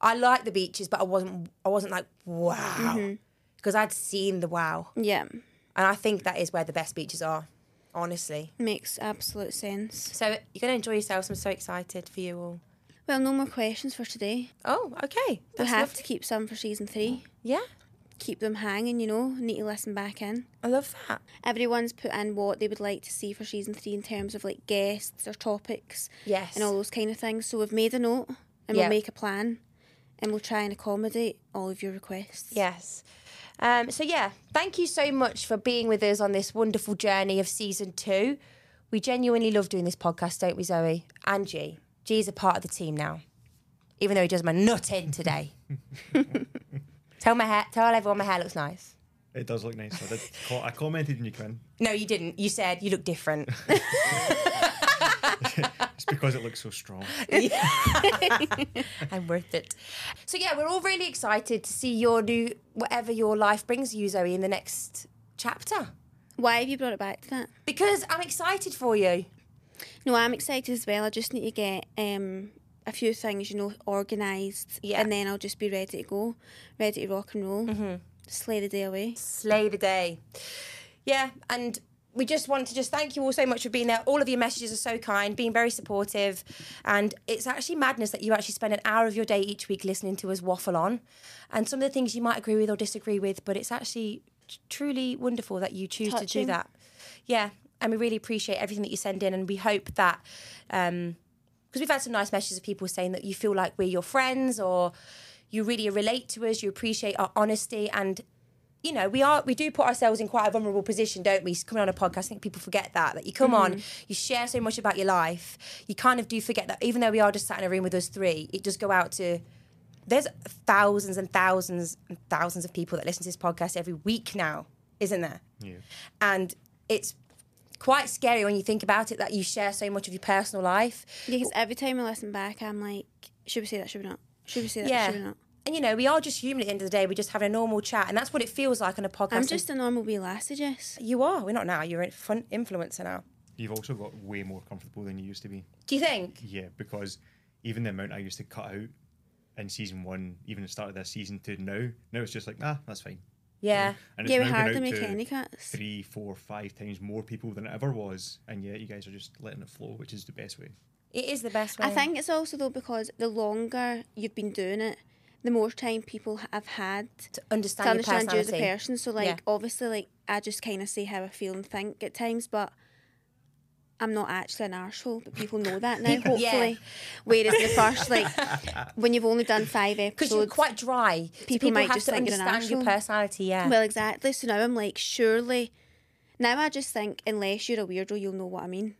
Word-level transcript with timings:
I 0.00 0.14
liked 0.14 0.44
the 0.44 0.52
beaches, 0.52 0.88
but 0.88 1.00
I 1.00 1.04
wasn't. 1.04 1.50
I 1.64 1.68
wasn't 1.68 1.92
like 1.92 2.06
wow, 2.24 2.54
mm-hmm. 2.56 3.14
because 3.56 3.74
I'd 3.74 3.92
seen 3.92 4.40
the 4.40 4.48
wow, 4.48 4.88
Yeah, 4.96 5.22
and 5.30 5.42
I 5.86 5.94
think 5.94 6.22
that 6.22 6.38
is 6.38 6.52
where 6.52 6.64
the 6.64 6.72
best 6.72 6.94
beaches 6.94 7.22
are. 7.22 7.48
Honestly, 7.94 8.52
makes 8.58 8.98
absolute 9.00 9.52
sense. 9.52 10.10
so 10.16 10.28
you're 10.28 10.60
gonna 10.60 10.74
enjoy 10.74 10.92
yourselves. 10.92 11.28
I'm 11.28 11.36
so 11.36 11.50
excited 11.50 12.08
for 12.08 12.20
you 12.20 12.38
all. 12.38 12.60
Well, 13.06 13.18
no 13.18 13.32
more 13.32 13.46
questions 13.46 13.94
for 13.94 14.04
today. 14.04 14.50
Oh, 14.64 14.92
okay. 15.02 15.18
We 15.28 15.40
That's 15.56 15.70
have 15.70 15.88
lovely. 15.88 15.96
to 15.96 16.02
keep 16.04 16.24
some 16.24 16.46
for 16.46 16.54
season 16.54 16.86
three. 16.86 17.24
Yeah, 17.42 17.60
Keep 18.20 18.38
them 18.38 18.56
hanging, 18.56 19.00
you 19.00 19.06
know. 19.08 19.28
Need 19.30 19.56
to 19.58 19.64
listen 19.64 19.94
back 19.94 20.22
in. 20.22 20.44
I 20.62 20.68
love 20.68 20.94
that. 21.08 21.20
Everyone's 21.42 21.92
put 21.92 22.12
in 22.12 22.36
what 22.36 22.60
they 22.60 22.68
would 22.68 22.78
like 22.78 23.02
to 23.02 23.10
see 23.12 23.32
for 23.32 23.44
season 23.44 23.74
three 23.74 23.94
in 23.94 24.02
terms 24.02 24.34
of 24.36 24.44
like 24.44 24.64
guests 24.68 25.26
or 25.26 25.32
topics 25.34 26.08
Yes. 26.26 26.54
and 26.54 26.62
all 26.62 26.74
those 26.74 26.90
kind 26.90 27.10
of 27.10 27.16
things. 27.16 27.46
So 27.46 27.58
we've 27.58 27.72
made 27.72 27.94
a 27.94 27.98
note 27.98 28.28
and 28.68 28.76
Yeah. 28.76 28.84
we'll 28.84 28.90
make 28.90 29.08
a 29.08 29.12
plan 29.12 29.58
and 30.20 30.30
we'll 30.30 30.38
try 30.40 30.60
and 30.60 30.72
accommodate 30.72 31.38
all 31.54 31.70
of 31.70 31.82
your 31.82 31.92
requests. 31.92 32.52
Yes. 32.52 33.02
Um, 33.58 33.90
so 33.90 34.04
yeah, 34.04 34.30
thank 34.52 34.78
you 34.78 34.86
so 34.86 35.10
much 35.10 35.46
for 35.46 35.56
being 35.56 35.88
with 35.88 36.02
us 36.02 36.20
on 36.20 36.32
this 36.32 36.54
wonderful 36.54 36.94
journey 36.94 37.40
of 37.40 37.48
season 37.48 37.92
two. 37.92 38.36
We 38.90 39.00
genuinely 39.00 39.50
love 39.50 39.68
doing 39.70 39.84
this 39.84 39.96
podcast, 39.96 40.40
don't 40.40 40.56
we, 40.56 40.62
Zoe? 40.62 41.04
And 41.26 41.46
G. 41.46 41.78
G's 42.04 42.28
a 42.28 42.32
part 42.32 42.56
of 42.56 42.62
the 42.62 42.68
team 42.68 42.96
now, 42.96 43.20
even 43.98 44.14
though 44.14 44.22
he 44.22 44.28
does 44.28 44.42
my 44.44 44.52
nut 44.52 44.92
in 44.92 45.10
today. 45.10 45.52
tell 47.20 47.34
my 47.34 47.44
hair, 47.44 47.64
tell 47.72 47.94
everyone 47.94 48.18
my 48.18 48.24
hair 48.24 48.38
looks 48.38 48.56
nice. 48.56 48.94
It 49.32 49.46
does 49.46 49.64
look 49.64 49.76
nice. 49.76 50.02
I 50.02 50.06
did. 50.08 50.20
Co- 50.48 50.62
I 50.62 50.70
commented 50.70 51.16
when 51.16 51.24
you 51.24 51.30
can. 51.30 51.60
No, 51.78 51.92
you 51.92 52.06
didn't. 52.06 52.38
You 52.38 52.48
said 52.48 52.82
you 52.82 52.90
look 52.90 53.04
different. 53.04 53.48
It's 56.00 56.06
because 56.06 56.34
it 56.34 56.42
looks 56.42 56.62
so 56.62 56.70
strong. 56.70 57.04
I'm 59.12 59.26
worth 59.26 59.54
it. 59.54 59.74
So 60.24 60.38
yeah, 60.38 60.56
we're 60.56 60.66
all 60.66 60.80
really 60.80 61.06
excited 61.06 61.62
to 61.62 61.70
see 61.70 61.94
your 61.94 62.22
new 62.22 62.54
whatever 62.72 63.12
your 63.12 63.36
life 63.36 63.66
brings 63.66 63.94
you, 63.94 64.08
Zoe, 64.08 64.34
in 64.34 64.40
the 64.40 64.48
next 64.48 65.06
chapter. 65.36 65.90
Why 66.36 66.60
have 66.60 66.70
you 66.70 66.78
brought 66.78 66.94
it 66.94 66.98
back 66.98 67.20
to 67.22 67.30
that? 67.30 67.50
Because 67.66 68.06
I'm 68.08 68.22
excited 68.22 68.72
for 68.72 68.96
you. 68.96 69.26
No, 70.06 70.14
I'm 70.14 70.32
excited 70.32 70.72
as 70.72 70.86
well. 70.86 71.04
I 71.04 71.10
just 71.10 71.34
need 71.34 71.44
to 71.44 71.50
get 71.50 71.84
um, 71.98 72.52
a 72.86 72.92
few 72.92 73.14
things, 73.14 73.50
you 73.50 73.58
know, 73.58 73.72
organised. 73.86 74.80
Yeah. 74.82 75.00
And 75.00 75.10
then 75.12 75.26
I'll 75.26 75.38
just 75.38 75.58
be 75.58 75.70
ready 75.70 75.98
to 75.98 76.02
go, 76.02 76.36
ready 76.78 77.06
to 77.06 77.14
rock 77.14 77.34
and 77.34 77.44
roll. 77.48 77.66
Mm-hmm. 77.66 77.94
Slay 78.26 78.60
the 78.60 78.68
day 78.68 78.84
away. 78.84 79.14
slay 79.16 79.68
the 79.68 79.78
day. 79.78 80.18
Yeah, 81.04 81.30
and 81.48 81.78
we 82.12 82.24
just 82.24 82.48
want 82.48 82.66
to 82.68 82.74
just 82.74 82.90
thank 82.90 83.16
you 83.16 83.22
all 83.22 83.32
so 83.32 83.46
much 83.46 83.62
for 83.62 83.70
being 83.70 83.86
there. 83.86 84.02
All 84.06 84.20
of 84.20 84.28
your 84.28 84.38
messages 84.38 84.72
are 84.72 84.76
so 84.76 84.98
kind, 84.98 85.34
being 85.36 85.52
very 85.52 85.70
supportive, 85.70 86.44
and 86.84 87.14
it's 87.26 87.46
actually 87.46 87.76
madness 87.76 88.10
that 88.10 88.22
you 88.22 88.32
actually 88.32 88.54
spend 88.54 88.74
an 88.74 88.80
hour 88.84 89.06
of 89.06 89.16
your 89.16 89.24
day 89.24 89.40
each 89.40 89.68
week 89.68 89.84
listening 89.84 90.16
to 90.16 90.30
us 90.30 90.42
waffle 90.42 90.76
on, 90.76 91.00
and 91.52 91.68
some 91.68 91.80
of 91.80 91.88
the 91.88 91.92
things 91.92 92.14
you 92.14 92.22
might 92.22 92.38
agree 92.38 92.56
with 92.56 92.70
or 92.70 92.76
disagree 92.76 93.18
with, 93.18 93.44
but 93.44 93.56
it's 93.56 93.72
actually 93.72 94.22
truly 94.68 95.16
wonderful 95.16 95.60
that 95.60 95.72
you 95.72 95.86
choose 95.86 96.14
to 96.14 96.26
do 96.26 96.44
that. 96.46 96.68
Yeah, 97.26 97.50
and 97.80 97.90
we 97.90 97.96
really 97.96 98.16
appreciate 98.16 98.56
everything 98.56 98.82
that 98.82 98.90
you 98.90 98.96
send 98.96 99.22
in, 99.22 99.34
and 99.34 99.48
we 99.48 99.56
hope 99.56 99.94
that. 99.94 100.20
Um, 100.70 101.16
because 101.70 101.80
we've 101.80 101.90
had 101.90 102.02
some 102.02 102.12
nice 102.12 102.32
messages 102.32 102.58
of 102.58 102.64
people 102.64 102.88
saying 102.88 103.12
that 103.12 103.24
you 103.24 103.34
feel 103.34 103.54
like 103.54 103.72
we're 103.76 103.88
your 103.88 104.02
friends 104.02 104.58
or 104.58 104.92
you 105.50 105.62
really 105.62 105.88
relate 105.88 106.28
to 106.30 106.46
us, 106.46 106.62
you 106.62 106.68
appreciate 106.68 107.14
our 107.18 107.30
honesty 107.36 107.88
and 107.90 108.20
you 108.82 108.92
know, 108.92 109.10
we 109.10 109.22
are 109.22 109.42
we 109.44 109.54
do 109.54 109.70
put 109.70 109.86
ourselves 109.86 110.20
in 110.20 110.28
quite 110.28 110.48
a 110.48 110.50
vulnerable 110.50 110.82
position, 110.82 111.22
don't 111.22 111.44
we? 111.44 111.54
Coming 111.54 111.82
on 111.82 111.88
a 111.90 111.92
podcast, 111.92 112.18
I 112.18 112.22
think 112.22 112.42
people 112.42 112.62
forget 112.62 112.90
that. 112.94 113.14
That 113.14 113.26
you 113.26 113.32
come 113.32 113.54
on, 113.54 113.72
mm-hmm. 113.72 114.04
you 114.08 114.14
share 114.14 114.46
so 114.46 114.58
much 114.58 114.78
about 114.78 114.96
your 114.96 115.06
life, 115.06 115.84
you 115.86 115.94
kind 115.94 116.18
of 116.18 116.28
do 116.28 116.40
forget 116.40 116.66
that 116.68 116.82
even 116.82 117.02
though 117.02 117.10
we 117.10 117.20
are 117.20 117.30
just 117.30 117.46
sat 117.46 117.58
in 117.58 117.64
a 117.64 117.68
room 117.68 117.82
with 117.82 117.94
us 117.94 118.08
three, 118.08 118.48
it 118.54 118.62
does 118.62 118.78
go 118.78 118.90
out 118.90 119.12
to 119.12 119.38
there's 120.06 120.26
thousands 120.66 121.18
and 121.18 121.30
thousands 121.30 121.98
and 122.08 122.18
thousands 122.30 122.64
of 122.64 122.72
people 122.72 122.96
that 122.96 123.06
listen 123.06 123.22
to 123.22 123.28
this 123.28 123.36
podcast 123.36 123.76
every 123.76 123.92
week 123.92 124.34
now, 124.34 124.66
isn't 124.98 125.20
there? 125.20 125.40
Yeah. 125.60 125.74
And 126.20 126.54
it's 126.88 127.14
quite 127.80 128.08
scary 128.08 128.44
when 128.44 128.54
you 128.54 128.62
think 128.62 128.84
about 128.84 129.10
it 129.10 129.18
that 129.18 129.32
you 129.32 129.42
share 129.42 129.72
so 129.72 129.90
much 129.90 130.06
of 130.06 130.14
your 130.14 130.20
personal 130.20 130.62
life. 130.62 131.04
Because 131.26 131.50
every 131.52 131.74
time 131.74 131.98
I 131.98 132.04
listen 132.04 132.30
back, 132.30 132.62
I'm 132.62 132.80
like, 132.80 133.06
should 133.46 133.62
we 133.62 133.66
say 133.66 133.78
that? 133.78 133.90
Should 133.90 134.02
we 134.02 134.08
not? 134.08 134.20
Should 134.44 134.62
we 134.62 134.68
say 134.68 134.82
that? 134.82 134.90
Yeah. 134.90 135.06
Should 135.06 135.14
we 135.16 135.22
not? 135.22 135.36
And 135.66 135.74
you 135.74 135.80
know, 135.80 135.94
we 135.96 136.06
are 136.06 136.20
just 136.20 136.40
human 136.40 136.62
at 136.62 136.66
the 136.66 136.70
end 136.70 136.82
of 136.82 136.86
the 136.86 136.90
day. 136.90 137.06
We're 137.06 137.14
just 137.14 137.30
having 137.30 137.46
a 137.46 137.52
normal 137.52 137.80
chat, 137.80 138.08
and 138.08 138.16
that's 138.16 138.32
what 138.32 138.42
it 138.42 138.48
feels 138.48 138.80
like 138.80 138.98
on 138.98 139.04
a 139.04 139.08
podcast. 139.08 139.32
I'm 139.32 139.46
just 139.46 139.68
a 139.68 139.74
normal 139.74 140.02
wee 140.02 140.18
lassie, 140.18 140.54
Jess. 140.54 140.96
You 141.00 141.22
are. 141.22 141.44
We're 141.44 141.52
not 141.52 141.66
now. 141.66 141.82
You're 141.82 142.02
a 142.02 142.10
fun 142.10 142.44
influencer 142.50 143.04
now. 143.04 143.24
You've 143.56 143.72
also 143.72 143.92
got 143.92 144.14
way 144.22 144.42
more 144.42 144.62
comfortable 144.62 145.04
than 145.04 145.18
you 145.18 145.26
used 145.26 145.42
to 145.42 145.48
be. 145.48 145.64
Do 145.86 145.94
you 145.94 146.00
think? 146.00 146.38
Yeah, 146.42 146.68
because 146.78 147.18
even 147.62 147.82
the 147.82 147.90
amount 147.90 148.12
I 148.12 148.18
used 148.18 148.38
to 148.38 148.44
cut 148.44 148.66
out 148.66 148.88
in 149.58 149.68
season 149.68 150.02
one, 150.02 150.36
even 150.46 150.62
the 150.62 150.68
start 150.68 150.88
of 150.88 150.94
this 150.94 151.10
season 151.10 151.40
to 151.40 151.62
now, 151.62 151.88
now 152.12 152.20
it's 152.20 152.32
just 152.32 152.46
like, 152.46 152.56
ah, 152.62 152.78
that's 152.86 153.02
fine. 153.02 153.18
Yeah. 153.60 153.90
Um, 153.90 153.96
and 154.18 154.28
Yeah, 154.28 154.38
we 154.38 154.44
now 154.44 154.50
gone 154.50 154.60
hardly 154.60 154.76
out 154.76 154.82
make 154.82 155.02
any 155.02 155.24
cuts. 155.24 155.70
Three, 155.70 156.02
four, 156.02 156.34
five 156.34 156.74
times 156.74 157.00
more 157.00 157.22
people 157.22 157.52
than 157.52 157.66
it 157.66 157.72
ever 157.72 157.92
was, 157.92 158.38
and 158.48 158.64
yet 158.64 158.80
you 158.80 158.86
guys 158.86 159.06
are 159.06 159.10
just 159.12 159.32
letting 159.40 159.62
it 159.62 159.68
flow, 159.68 159.94
which 159.96 160.12
is 160.12 160.24
the 160.24 160.32
best 160.32 160.58
way. 160.58 160.68
It 161.12 161.24
is 161.26 161.42
the 161.42 161.50
best 161.50 161.78
way. 161.78 161.86
I 161.86 161.90
think 161.90 162.18
it's 162.18 162.28
also 162.28 162.56
though 162.56 162.70
because 162.70 163.10
the 163.18 163.28
longer 163.28 164.04
you've 164.14 164.34
been 164.34 164.52
doing 164.52 164.80
it, 164.80 164.98
the 165.42 165.50
more 165.50 165.70
time 165.70 166.02
people 166.02 166.40
have 166.52 166.66
had 166.66 167.08
to 167.32 167.42
understand, 167.50 167.84
to 167.84 167.88
your 167.90 168.14
understand 168.14 168.32
you 168.32 168.38
as 168.40 168.48
a 168.48 168.52
person. 168.52 168.96
So 168.96 169.10
like 169.10 169.26
Yeah. 169.26 169.36
obviously 169.46 169.88
like 169.88 170.08
I 170.28 170.40
just 170.40 170.62
kind 170.62 170.82
of 170.82 170.88
say 170.88 171.04
how 171.04 171.24
I 171.24 171.28
feel 171.28 171.54
and 171.54 171.66
think 171.66 172.02
at 172.02 172.14
times, 172.14 172.46
but 172.46 172.72
I'm 174.02 174.14
not 174.14 174.30
actually 174.30 174.66
an 174.66 174.72
arsehole, 174.72 175.22
but 175.22 175.34
people 175.34 175.58
know 175.58 175.78
that 175.78 176.00
now, 176.02 176.14
hopefully. 176.14 176.38
Yeah. 176.42 176.74
Whereas 177.24 177.52
the 177.52 177.68
first, 177.68 178.08
like, 178.10 178.26
when 178.96 179.12
you've 179.12 179.26
only 179.26 179.44
done 179.44 179.66
five 179.66 179.98
episodes. 179.98 180.30
Because 180.30 180.32
you're 180.32 180.46
quite 180.46 180.76
dry. 180.76 181.30
So 181.40 181.44
people 181.46 181.70
might 181.70 181.82
have 181.88 181.96
just 181.96 182.06
to 182.06 182.12
think 182.12 182.26
you're 182.28 182.40
an 182.40 182.46
understand 182.46 182.70
your 182.70 182.82
personality. 182.92 183.44
Yeah. 183.44 183.68
well, 183.68 183.82
exactly. 183.82 184.32
So 184.32 184.46
now 184.46 184.58
I'm 184.58 184.74
like, 184.74 184.96
surely, 184.96 185.72
now 186.38 186.58
I 186.58 186.70
just 186.70 186.92
think 186.92 187.20
unless 187.26 187.68
you're 187.68 187.84
a 187.84 187.86
weirdo, 187.86 188.18
you'll 188.18 188.32
know 188.32 188.46
what 188.46 188.62
I 188.62 188.66
mean. 188.66 188.94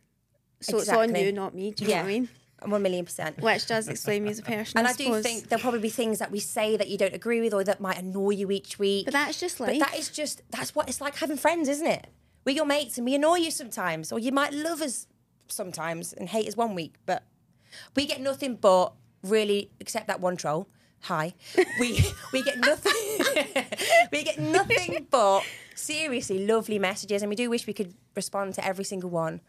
So 0.61 0.77
it's 0.77 0.89
on 0.89 1.15
you, 1.15 1.31
not 1.31 1.55
me. 1.55 1.71
Do 1.71 1.83
you 1.85 1.89
know 1.89 1.95
what 1.97 2.05
I 2.05 2.07
mean? 2.07 2.29
One 2.63 2.83
million 2.83 3.05
percent. 3.05 3.39
Which 3.41 3.65
does 3.65 3.87
explain 3.87 4.23
me 4.23 4.29
as 4.29 4.37
a 4.37 4.43
person. 4.43 4.77
and 4.77 4.87
I, 4.87 4.91
I 4.91 4.93
do 4.93 5.05
suppose. 5.05 5.23
think 5.23 5.49
there'll 5.49 5.63
probably 5.63 5.79
be 5.79 5.89
things 5.89 6.19
that 6.19 6.29
we 6.29 6.39
say 6.39 6.77
that 6.77 6.89
you 6.89 6.97
don't 6.99 7.15
agree 7.15 7.41
with 7.41 7.55
or 7.55 7.63
that 7.63 7.81
might 7.81 7.97
annoy 7.97 8.29
you 8.31 8.51
each 8.51 8.77
week. 8.77 9.05
But 9.05 9.13
that's 9.15 9.39
just 9.39 9.57
But 9.57 9.69
life. 9.69 9.79
that 9.79 9.97
is 9.97 10.09
just 10.09 10.43
that's 10.51 10.75
what 10.75 10.87
it's 10.87 11.01
like 11.01 11.15
having 11.15 11.37
friends, 11.37 11.67
isn't 11.67 11.87
it? 11.87 12.05
We're 12.45 12.55
your 12.55 12.65
mates 12.65 12.97
and 12.97 13.05
we 13.05 13.15
annoy 13.15 13.35
you 13.37 13.51
sometimes, 13.51 14.11
or 14.11 14.19
you 14.19 14.31
might 14.31 14.53
love 14.53 14.81
us 14.81 15.07
sometimes, 15.47 16.13
and 16.13 16.29
hate 16.29 16.47
us 16.47 16.55
one 16.57 16.73
week. 16.75 16.95
But 17.05 17.23
we 17.95 18.05
get 18.05 18.21
nothing 18.21 18.55
but 18.55 18.93
really, 19.23 19.69
except 19.79 20.07
that 20.07 20.19
one 20.19 20.37
troll. 20.37 20.67
Hi, 21.05 21.33
we 21.79 22.03
we 22.33 22.43
get 22.43 22.59
nothing. 22.59 22.93
we 24.11 24.23
get 24.23 24.39
nothing 24.39 25.07
but 25.11 25.41
seriously 25.75 26.45
lovely 26.45 26.79
messages, 26.79 27.21
and 27.21 27.29
we 27.29 27.35
do 27.35 27.49
wish 27.49 27.65
we 27.67 27.73
could 27.73 27.93
respond 28.15 28.53
to 28.55 28.65
every 28.65 28.83
single 28.83 29.09
one. 29.09 29.41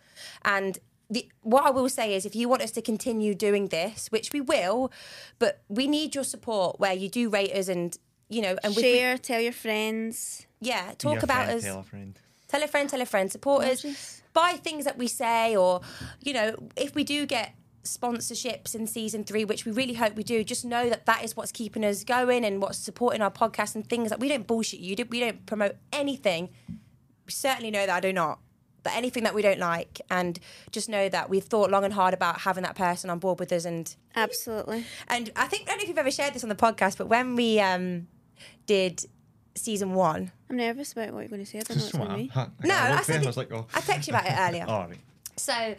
And 0.44 0.78
the, 1.10 1.28
what 1.42 1.64
I 1.66 1.70
will 1.70 1.90
say 1.90 2.14
is, 2.14 2.24
if 2.24 2.34
you 2.34 2.48
want 2.48 2.62
us 2.62 2.70
to 2.72 2.80
continue 2.82 3.34
doing 3.34 3.68
this, 3.68 4.08
which 4.08 4.32
we 4.32 4.40
will, 4.40 4.90
but 5.38 5.62
we 5.68 5.86
need 5.86 6.14
your 6.14 6.24
support 6.24 6.80
where 6.80 6.94
you 6.94 7.08
do 7.10 7.28
rate 7.28 7.52
us 7.52 7.68
and 7.68 7.96
you 8.30 8.40
know 8.40 8.56
and 8.64 8.74
we- 8.74 8.82
Share, 8.82 9.18
tell 9.18 9.40
your 9.40 9.52
friends. 9.52 10.46
yeah, 10.60 10.92
talk 10.96 11.14
Your 11.14 11.24
about 11.24 11.46
friend, 11.46 11.58
us. 11.58 11.86
Tell 12.52 12.62
a 12.62 12.68
friend. 12.68 12.86
Tell 12.86 13.00
a 13.00 13.06
friend, 13.06 13.32
support 13.32 13.64
us. 13.64 14.22
Buy 14.34 14.52
things 14.62 14.84
that 14.84 14.98
we 14.98 15.08
say, 15.08 15.56
or, 15.56 15.80
you 16.20 16.34
know, 16.34 16.54
if 16.76 16.94
we 16.94 17.02
do 17.02 17.24
get 17.24 17.54
sponsorships 17.82 18.74
in 18.74 18.86
season 18.86 19.24
three, 19.24 19.46
which 19.46 19.64
we 19.64 19.72
really 19.72 19.94
hope 19.94 20.16
we 20.16 20.22
do, 20.22 20.44
just 20.44 20.62
know 20.62 20.90
that 20.90 21.06
that 21.06 21.24
is 21.24 21.34
what's 21.34 21.50
keeping 21.50 21.82
us 21.82 22.04
going 22.04 22.44
and 22.44 22.60
what's 22.60 22.76
supporting 22.76 23.22
our 23.22 23.30
podcast 23.30 23.74
and 23.74 23.88
things 23.88 24.10
that 24.10 24.20
we 24.20 24.28
don't 24.28 24.46
bullshit 24.46 24.80
you. 24.80 24.94
We 25.08 25.20
don't 25.20 25.46
promote 25.46 25.76
anything. 25.94 26.50
We 27.24 27.32
certainly 27.32 27.70
know 27.70 27.86
that 27.86 27.96
I 27.96 28.00
do 28.00 28.12
not. 28.12 28.38
But 28.82 28.94
anything 28.96 29.22
that 29.24 29.32
we 29.32 29.40
don't 29.40 29.60
like, 29.60 30.02
and 30.10 30.38
just 30.72 30.90
know 30.90 31.08
that 31.08 31.30
we've 31.30 31.44
thought 31.44 31.70
long 31.70 31.84
and 31.84 31.94
hard 31.94 32.12
about 32.12 32.40
having 32.40 32.64
that 32.64 32.74
person 32.74 33.08
on 33.08 33.18
board 33.18 33.38
with 33.38 33.50
us. 33.52 33.64
And 33.64 33.94
Absolutely. 34.14 34.84
and 35.08 35.30
I 35.36 35.46
think 35.46 35.68
I 35.68 35.70
don't 35.70 35.78
know 35.78 35.82
if 35.84 35.88
you've 35.88 35.98
ever 35.98 36.10
shared 36.10 36.34
this 36.34 36.42
on 36.42 36.50
the 36.50 36.54
podcast, 36.56 36.98
but 36.98 37.06
when 37.06 37.34
we 37.34 37.60
um, 37.60 38.08
did 38.66 39.06
season 39.54 39.94
one, 39.94 40.32
I'm 40.50 40.56
nervous 40.56 40.92
about 40.92 41.12
what 41.12 41.20
you're 41.20 41.28
going 41.28 41.44
to 41.44 41.50
say. 41.50 41.58
I 41.58 41.62
don't 41.62 41.76
know 41.78 41.82
what's 41.84 41.96
going 41.96 42.08
to 42.08 42.16
be. 42.16 42.68
No, 42.68 42.74
I, 42.74 42.92
I 42.98 43.02
said 43.02 43.14
there 43.14 43.20
it- 43.22 43.24
I 43.24 43.28
was 43.28 43.36
like, 43.36 43.52
oh, 43.52 43.66
I 43.74 43.80
texted 43.80 44.08
you 44.08 44.12
about 44.14 44.26
it 44.26 44.34
earlier. 44.38 44.64
all 44.68 44.88
right. 44.88 44.98
So 45.36 45.74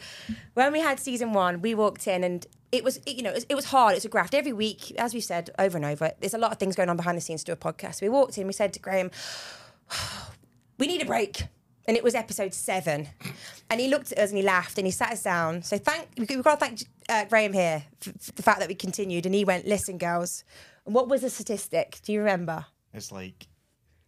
when 0.55 0.71
we 0.73 0.79
had 0.79 0.99
season 0.99 1.33
one, 1.33 1.61
we 1.61 1.75
walked 1.75 2.07
in 2.07 2.23
and 2.23 2.45
it 2.71 2.83
was, 2.83 2.99
you 3.05 3.21
know, 3.21 3.29
it 3.29 3.35
was, 3.35 3.45
it 3.49 3.55
was 3.55 3.65
hard. 3.65 3.95
It's 3.95 4.03
a 4.05 4.09
graft 4.09 4.33
every 4.33 4.51
week, 4.53 4.91
as 4.97 5.13
we 5.13 5.19
said 5.21 5.51
over 5.59 5.77
and 5.77 5.85
over. 5.85 6.11
There's 6.19 6.33
a 6.33 6.39
lot 6.39 6.51
of 6.51 6.57
things 6.57 6.75
going 6.75 6.89
on 6.89 6.97
behind 6.97 7.15
the 7.17 7.21
scenes 7.21 7.43
to 7.43 7.51
do 7.51 7.53
a 7.53 7.55
podcast. 7.55 8.01
We 8.01 8.09
walked 8.09 8.37
in, 8.39 8.47
we 8.47 8.53
said 8.53 8.73
to 8.73 8.79
Graham, 8.79 9.11
"We 10.79 10.87
need 10.87 11.01
a 11.01 11.05
break," 11.05 11.43
and 11.87 11.95
it 11.95 12.03
was 12.03 12.15
episode 12.15 12.53
seven. 12.53 13.09
And 13.69 13.79
he 13.79 13.87
looked 13.89 14.11
at 14.11 14.17
us 14.17 14.29
and 14.29 14.37
he 14.37 14.43
laughed 14.43 14.77
and 14.77 14.87
he 14.87 14.91
sat 14.91 15.11
us 15.13 15.23
down. 15.23 15.61
So 15.63 15.77
thank 15.77 16.07
we've 16.17 16.43
got 16.43 16.59
to 16.59 16.65
thank 16.65 16.79
uh, 17.09 17.25
Graham 17.25 17.53
here 17.53 17.83
for, 17.99 18.11
for 18.19 18.31
the 18.33 18.43
fact 18.43 18.59
that 18.59 18.67
we 18.69 18.75
continued. 18.75 19.25
And 19.25 19.35
he 19.35 19.45
went, 19.45 19.67
"Listen, 19.67 19.97
girls, 19.99 20.43
what 20.85 21.07
was 21.07 21.21
the 21.21 21.29
statistic? 21.29 21.99
Do 22.03 22.11
you 22.11 22.19
remember?" 22.19 22.65
It's 22.93 23.11
like 23.11 23.47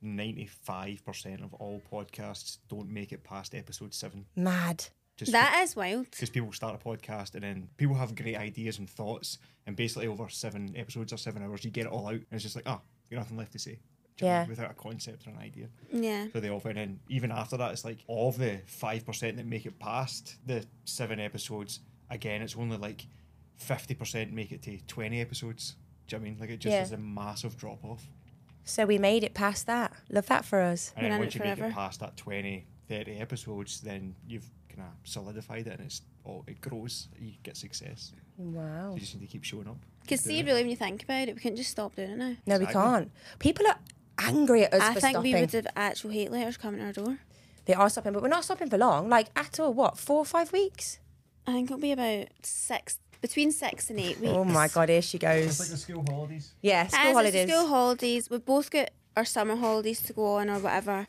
95% 0.06 1.44
of 1.44 1.54
all 1.56 1.82
podcasts 1.92 2.58
don't 2.70 2.90
make 2.90 3.12
it 3.12 3.24
past 3.24 3.56
episode 3.56 3.94
seven. 3.94 4.26
Mad. 4.36 4.86
Just 5.18 5.32
That 5.32 5.62
is 5.64 5.76
wild. 5.78 6.12
because 6.12 6.30
people 6.30 6.52
start 6.52 6.76
a 6.76 6.86
podcast 6.88 7.36
and 7.36 7.44
then 7.44 7.70
people 7.78 7.96
have 7.96 8.16
great 8.16 8.36
ideas 8.36 8.80
and 8.80 8.90
thoughts, 8.90 9.38
and 9.66 9.76
basically 9.76 10.08
over 10.08 10.28
seven 10.30 10.74
episodes 10.76 11.14
or 11.14 11.18
seven 11.18 11.42
hours, 11.42 11.64
you 11.64 11.72
get 11.72 11.86
it 11.86 11.92
all 11.92 12.08
out, 12.08 12.14
and 12.16 12.26
it's 12.32 12.44
just 12.44 12.56
like, 12.58 12.68
ah, 12.68 12.82
you 13.10 13.16
got 13.16 13.22
nothing 13.22 13.38
left 13.38 13.54
to 13.54 13.60
say. 13.60 13.80
Do 14.18 14.26
you 14.26 14.32
know 14.32 14.36
what 14.38 14.40
I 14.40 14.44
Yeah. 14.44 14.50
Without 14.50 14.72
a 14.72 14.74
concept 14.74 15.28
or 15.28 15.30
an 15.32 15.38
idea. 15.38 15.68
Yeah. 15.92 16.28
So 16.34 16.40
they 16.42 16.50
all 16.50 16.62
and 16.66 16.76
then 16.78 17.00
even 17.10 17.32
after 17.32 17.56
that, 17.58 17.72
it's 17.72 17.86
like 17.86 18.00
all 18.08 18.30
of 18.30 18.38
the 18.38 18.60
five 18.66 19.06
percent 19.06 19.38
that 19.38 19.46
make 19.46 19.66
it 19.66 19.80
past 19.80 20.36
the 20.46 20.66
seven 20.86 21.20
episodes. 21.20 21.80
Again, 22.10 22.42
it's 22.42 22.56
only 22.58 22.78
like 22.78 23.08
fifty 23.56 23.94
percent 23.94 24.34
make 24.34 24.52
it 24.52 24.62
to 24.64 24.78
twenty 24.88 25.20
episodes. 25.22 25.76
Do 26.08 26.16
you 26.16 26.20
know 26.20 26.24
what 26.24 26.28
I 26.28 26.32
mean? 26.32 26.40
Like 26.42 26.50
it 26.50 26.60
just 26.60 26.74
Yeah. 26.74 26.84
is 26.84 26.92
a 26.92 26.98
massive 26.98 27.58
drop 27.58 27.84
off. 27.86 28.06
So 28.66 28.86
we 28.86 28.98
made 28.98 29.24
it 29.24 29.34
past 29.34 29.68
that. 29.68 29.94
Love 30.10 30.26
that 30.28 30.44
for 30.44 30.60
us. 30.62 30.92
And 30.96 31.04
Been 31.04 31.12
then 31.12 31.20
once 31.20 31.36
it 31.36 31.40
you 31.40 31.46
make 31.46 31.58
forever. 31.58 31.72
it 31.72 31.76
past 31.76 32.00
that 32.02 32.18
20, 32.18 32.66
30 32.90 33.18
episodes, 33.18 33.82
then 33.82 34.16
you've 34.28 34.50
kind 34.70 34.82
of 34.82 35.08
solidified 35.10 35.68
it 35.68 35.78
and 35.80 35.82
it's 35.86 36.02
all 36.24 36.44
it 36.48 36.60
grows. 36.62 37.08
You 37.20 37.34
get 37.44 37.56
success. 37.58 38.12
Wow. 38.38 38.94
You 38.96 39.00
just 39.00 39.14
need 39.16 39.22
to 39.26 39.32
keep 39.32 39.44
showing 39.44 39.68
up. 39.68 39.78
Because 40.02 40.22
see, 40.22 40.30
doing 40.34 40.40
it. 40.40 40.46
really, 40.50 40.62
when 40.64 40.70
you 40.72 40.76
think 40.76 41.04
about 41.04 41.28
it, 41.30 41.36
we 41.36 41.42
couldn't 41.42 41.58
just 41.58 41.70
stop 41.72 41.96
doing 41.96 42.10
it 42.12 42.18
now. 42.18 42.36
No, 42.46 42.58
we 42.58 42.66
Exactly. 42.66 42.74
can't. 42.74 43.12
People 43.40 43.68
are 43.68 43.78
angry 44.20 44.64
at 44.66 44.74
us 44.74 44.82
I 44.82 44.94
for 44.96 45.00
think 45.00 45.14
stopping. 45.16 45.34
we 45.34 45.40
would 45.40 45.52
have 45.54 45.68
actual 45.76 46.10
hate 46.12 46.32
letters 46.32 46.58
coming 46.58 46.80
to 46.80 46.86
our 46.88 46.92
door. 46.94 47.20
They 47.66 47.74
are 47.74 47.90
stopping, 47.90 48.14
but 48.14 48.22
we're 48.22 48.28
not 48.30 48.44
stopping 48.44 48.70
for 48.70 48.78
long. 48.78 49.10
Like 49.10 49.28
at 49.36 49.60
all. 49.60 49.74
What? 49.74 49.98
Four 49.98 50.20
or 50.20 50.26
five 50.26 50.52
weeks? 50.52 51.00
I 51.48 51.54
think 51.54 51.70
it'll 51.70 51.80
be 51.82 51.92
about 51.92 52.28
six, 52.42 53.00
between 53.22 53.52
six 53.52 53.90
and 53.90 54.00
eight 54.00 54.18
oh 54.20 54.22
weeks. 54.22 54.34
Oh 54.36 54.44
my 54.44 54.68
god, 54.68 54.90
here 54.90 55.02
she 55.02 55.18
goes. 55.18 55.60
Like 55.60 55.70
the 55.70 55.78
school 55.78 56.04
holidays. 56.08 56.54
yeah, 56.62 56.88
school 56.88 57.00
As 57.00 57.06
it's 57.08 57.16
holidays. 57.16 57.50
school 57.50 57.68
holidays, 57.68 58.30
we've 58.30 58.46
both 58.46 58.72
got 58.72 58.90
our 59.16 59.26
summer 59.26 59.56
holidays 59.56 60.02
to 60.02 60.14
go 60.14 60.36
on 60.36 60.50
or 60.50 60.60
whatever. 60.60 61.08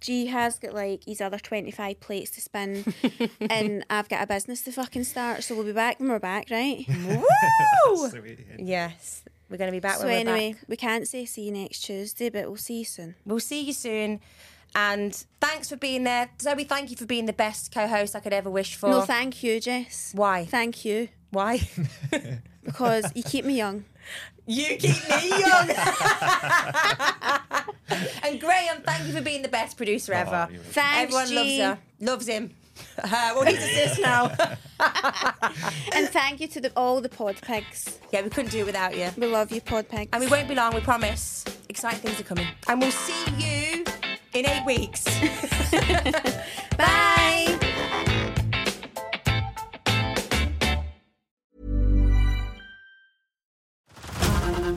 G 0.00 0.26
has 0.26 0.58
got 0.58 0.74
like 0.74 1.04
his 1.04 1.20
other 1.20 1.38
25 1.38 2.00
plates 2.00 2.30
to 2.32 2.40
spin, 2.40 2.84
and 3.40 3.84
I've 3.90 4.08
got 4.08 4.22
a 4.22 4.26
business 4.26 4.62
to 4.62 4.72
fucking 4.72 5.04
start. 5.04 5.44
So 5.44 5.54
we'll 5.54 5.64
be 5.66 5.72
back 5.72 6.00
when 6.00 6.08
we're 6.08 6.18
back, 6.18 6.46
right? 6.50 6.84
Woo! 7.06 7.26
So 8.10 8.22
yes, 8.58 9.24
we're 9.50 9.56
going 9.56 9.68
to 9.68 9.72
be 9.76 9.80
back 9.80 9.96
so 9.96 10.06
when 10.06 10.26
we're 10.26 10.32
anyway, 10.32 10.52
back. 10.52 10.62
we 10.68 10.76
can't 10.76 11.08
say 11.08 11.24
see 11.24 11.42
you 11.42 11.52
next 11.52 11.80
Tuesday, 11.80 12.30
but 12.30 12.46
we'll 12.46 12.56
see 12.56 12.78
you 12.78 12.84
soon. 12.84 13.14
We'll 13.26 13.40
see 13.40 13.62
you 13.62 13.72
soon. 13.72 14.20
And 14.74 15.12
thanks 15.40 15.68
for 15.68 15.76
being 15.76 16.04
there. 16.04 16.30
Zoe, 16.40 16.62
thank 16.64 16.90
you 16.90 16.96
for 16.96 17.06
being 17.06 17.26
the 17.26 17.32
best 17.32 17.72
co 17.74 17.88
host 17.88 18.14
I 18.14 18.20
could 18.20 18.32
ever 18.32 18.48
wish 18.48 18.76
for. 18.76 18.90
No, 18.90 19.00
thank 19.02 19.42
you, 19.42 19.58
Jess. 19.60 20.12
Why? 20.14 20.44
Thank 20.44 20.84
you 20.84 21.08
Why? 21.30 21.60
because 22.64 23.04
you 23.14 23.22
keep 23.22 23.44
me 23.44 23.56
young. 23.56 23.84
you 24.46 24.76
keep 24.76 25.08
me 25.08 25.28
young. 25.38 25.70
and 28.24 28.40
Graham, 28.40 28.82
thank 28.82 29.06
you 29.06 29.12
for 29.12 29.20
being 29.20 29.42
the 29.42 29.48
best 29.48 29.76
producer 29.76 30.12
oh, 30.14 30.18
ever. 30.18 30.48
you're. 30.52 30.62
Thanks, 30.62 31.14
Everyone 31.14 31.34
loves 31.34 31.58
her. 31.58 31.78
Loves 32.00 32.26
him. 32.26 32.48
Her. 32.48 32.54
Uh, 33.02 33.32
well, 33.34 33.44
he's 33.44 33.58
a 33.58 33.68
sis 33.68 33.98
now. 33.98 34.32
And 35.94 36.08
thank 36.08 36.40
you 36.40 36.48
to 36.48 36.60
the, 36.62 36.72
all 36.76 37.02
the 37.02 37.10
pod 37.10 37.36
pigs. 37.42 37.98
yeah, 38.10 38.22
we 38.22 38.30
couldn't 38.30 38.50
do 38.50 38.60
it 38.60 38.66
without 38.66 38.96
you. 38.96 39.10
We 39.18 39.26
love 39.26 39.52
you, 39.52 39.60
pod 39.60 39.86
pigs. 39.88 40.08
And 40.14 40.22
we 40.22 40.28
won't 40.28 40.48
be 40.48 40.54
long, 40.54 40.72
we 40.74 40.80
promise. 40.80 41.44
Exciting 41.68 42.00
things 42.00 42.18
are 42.20 42.24
coming. 42.24 42.46
And 42.68 42.80
we'll 42.80 42.90
see 42.90 43.30
you 43.36 43.84
in 44.32 44.46
eight 44.46 44.64
weeks. 44.64 45.04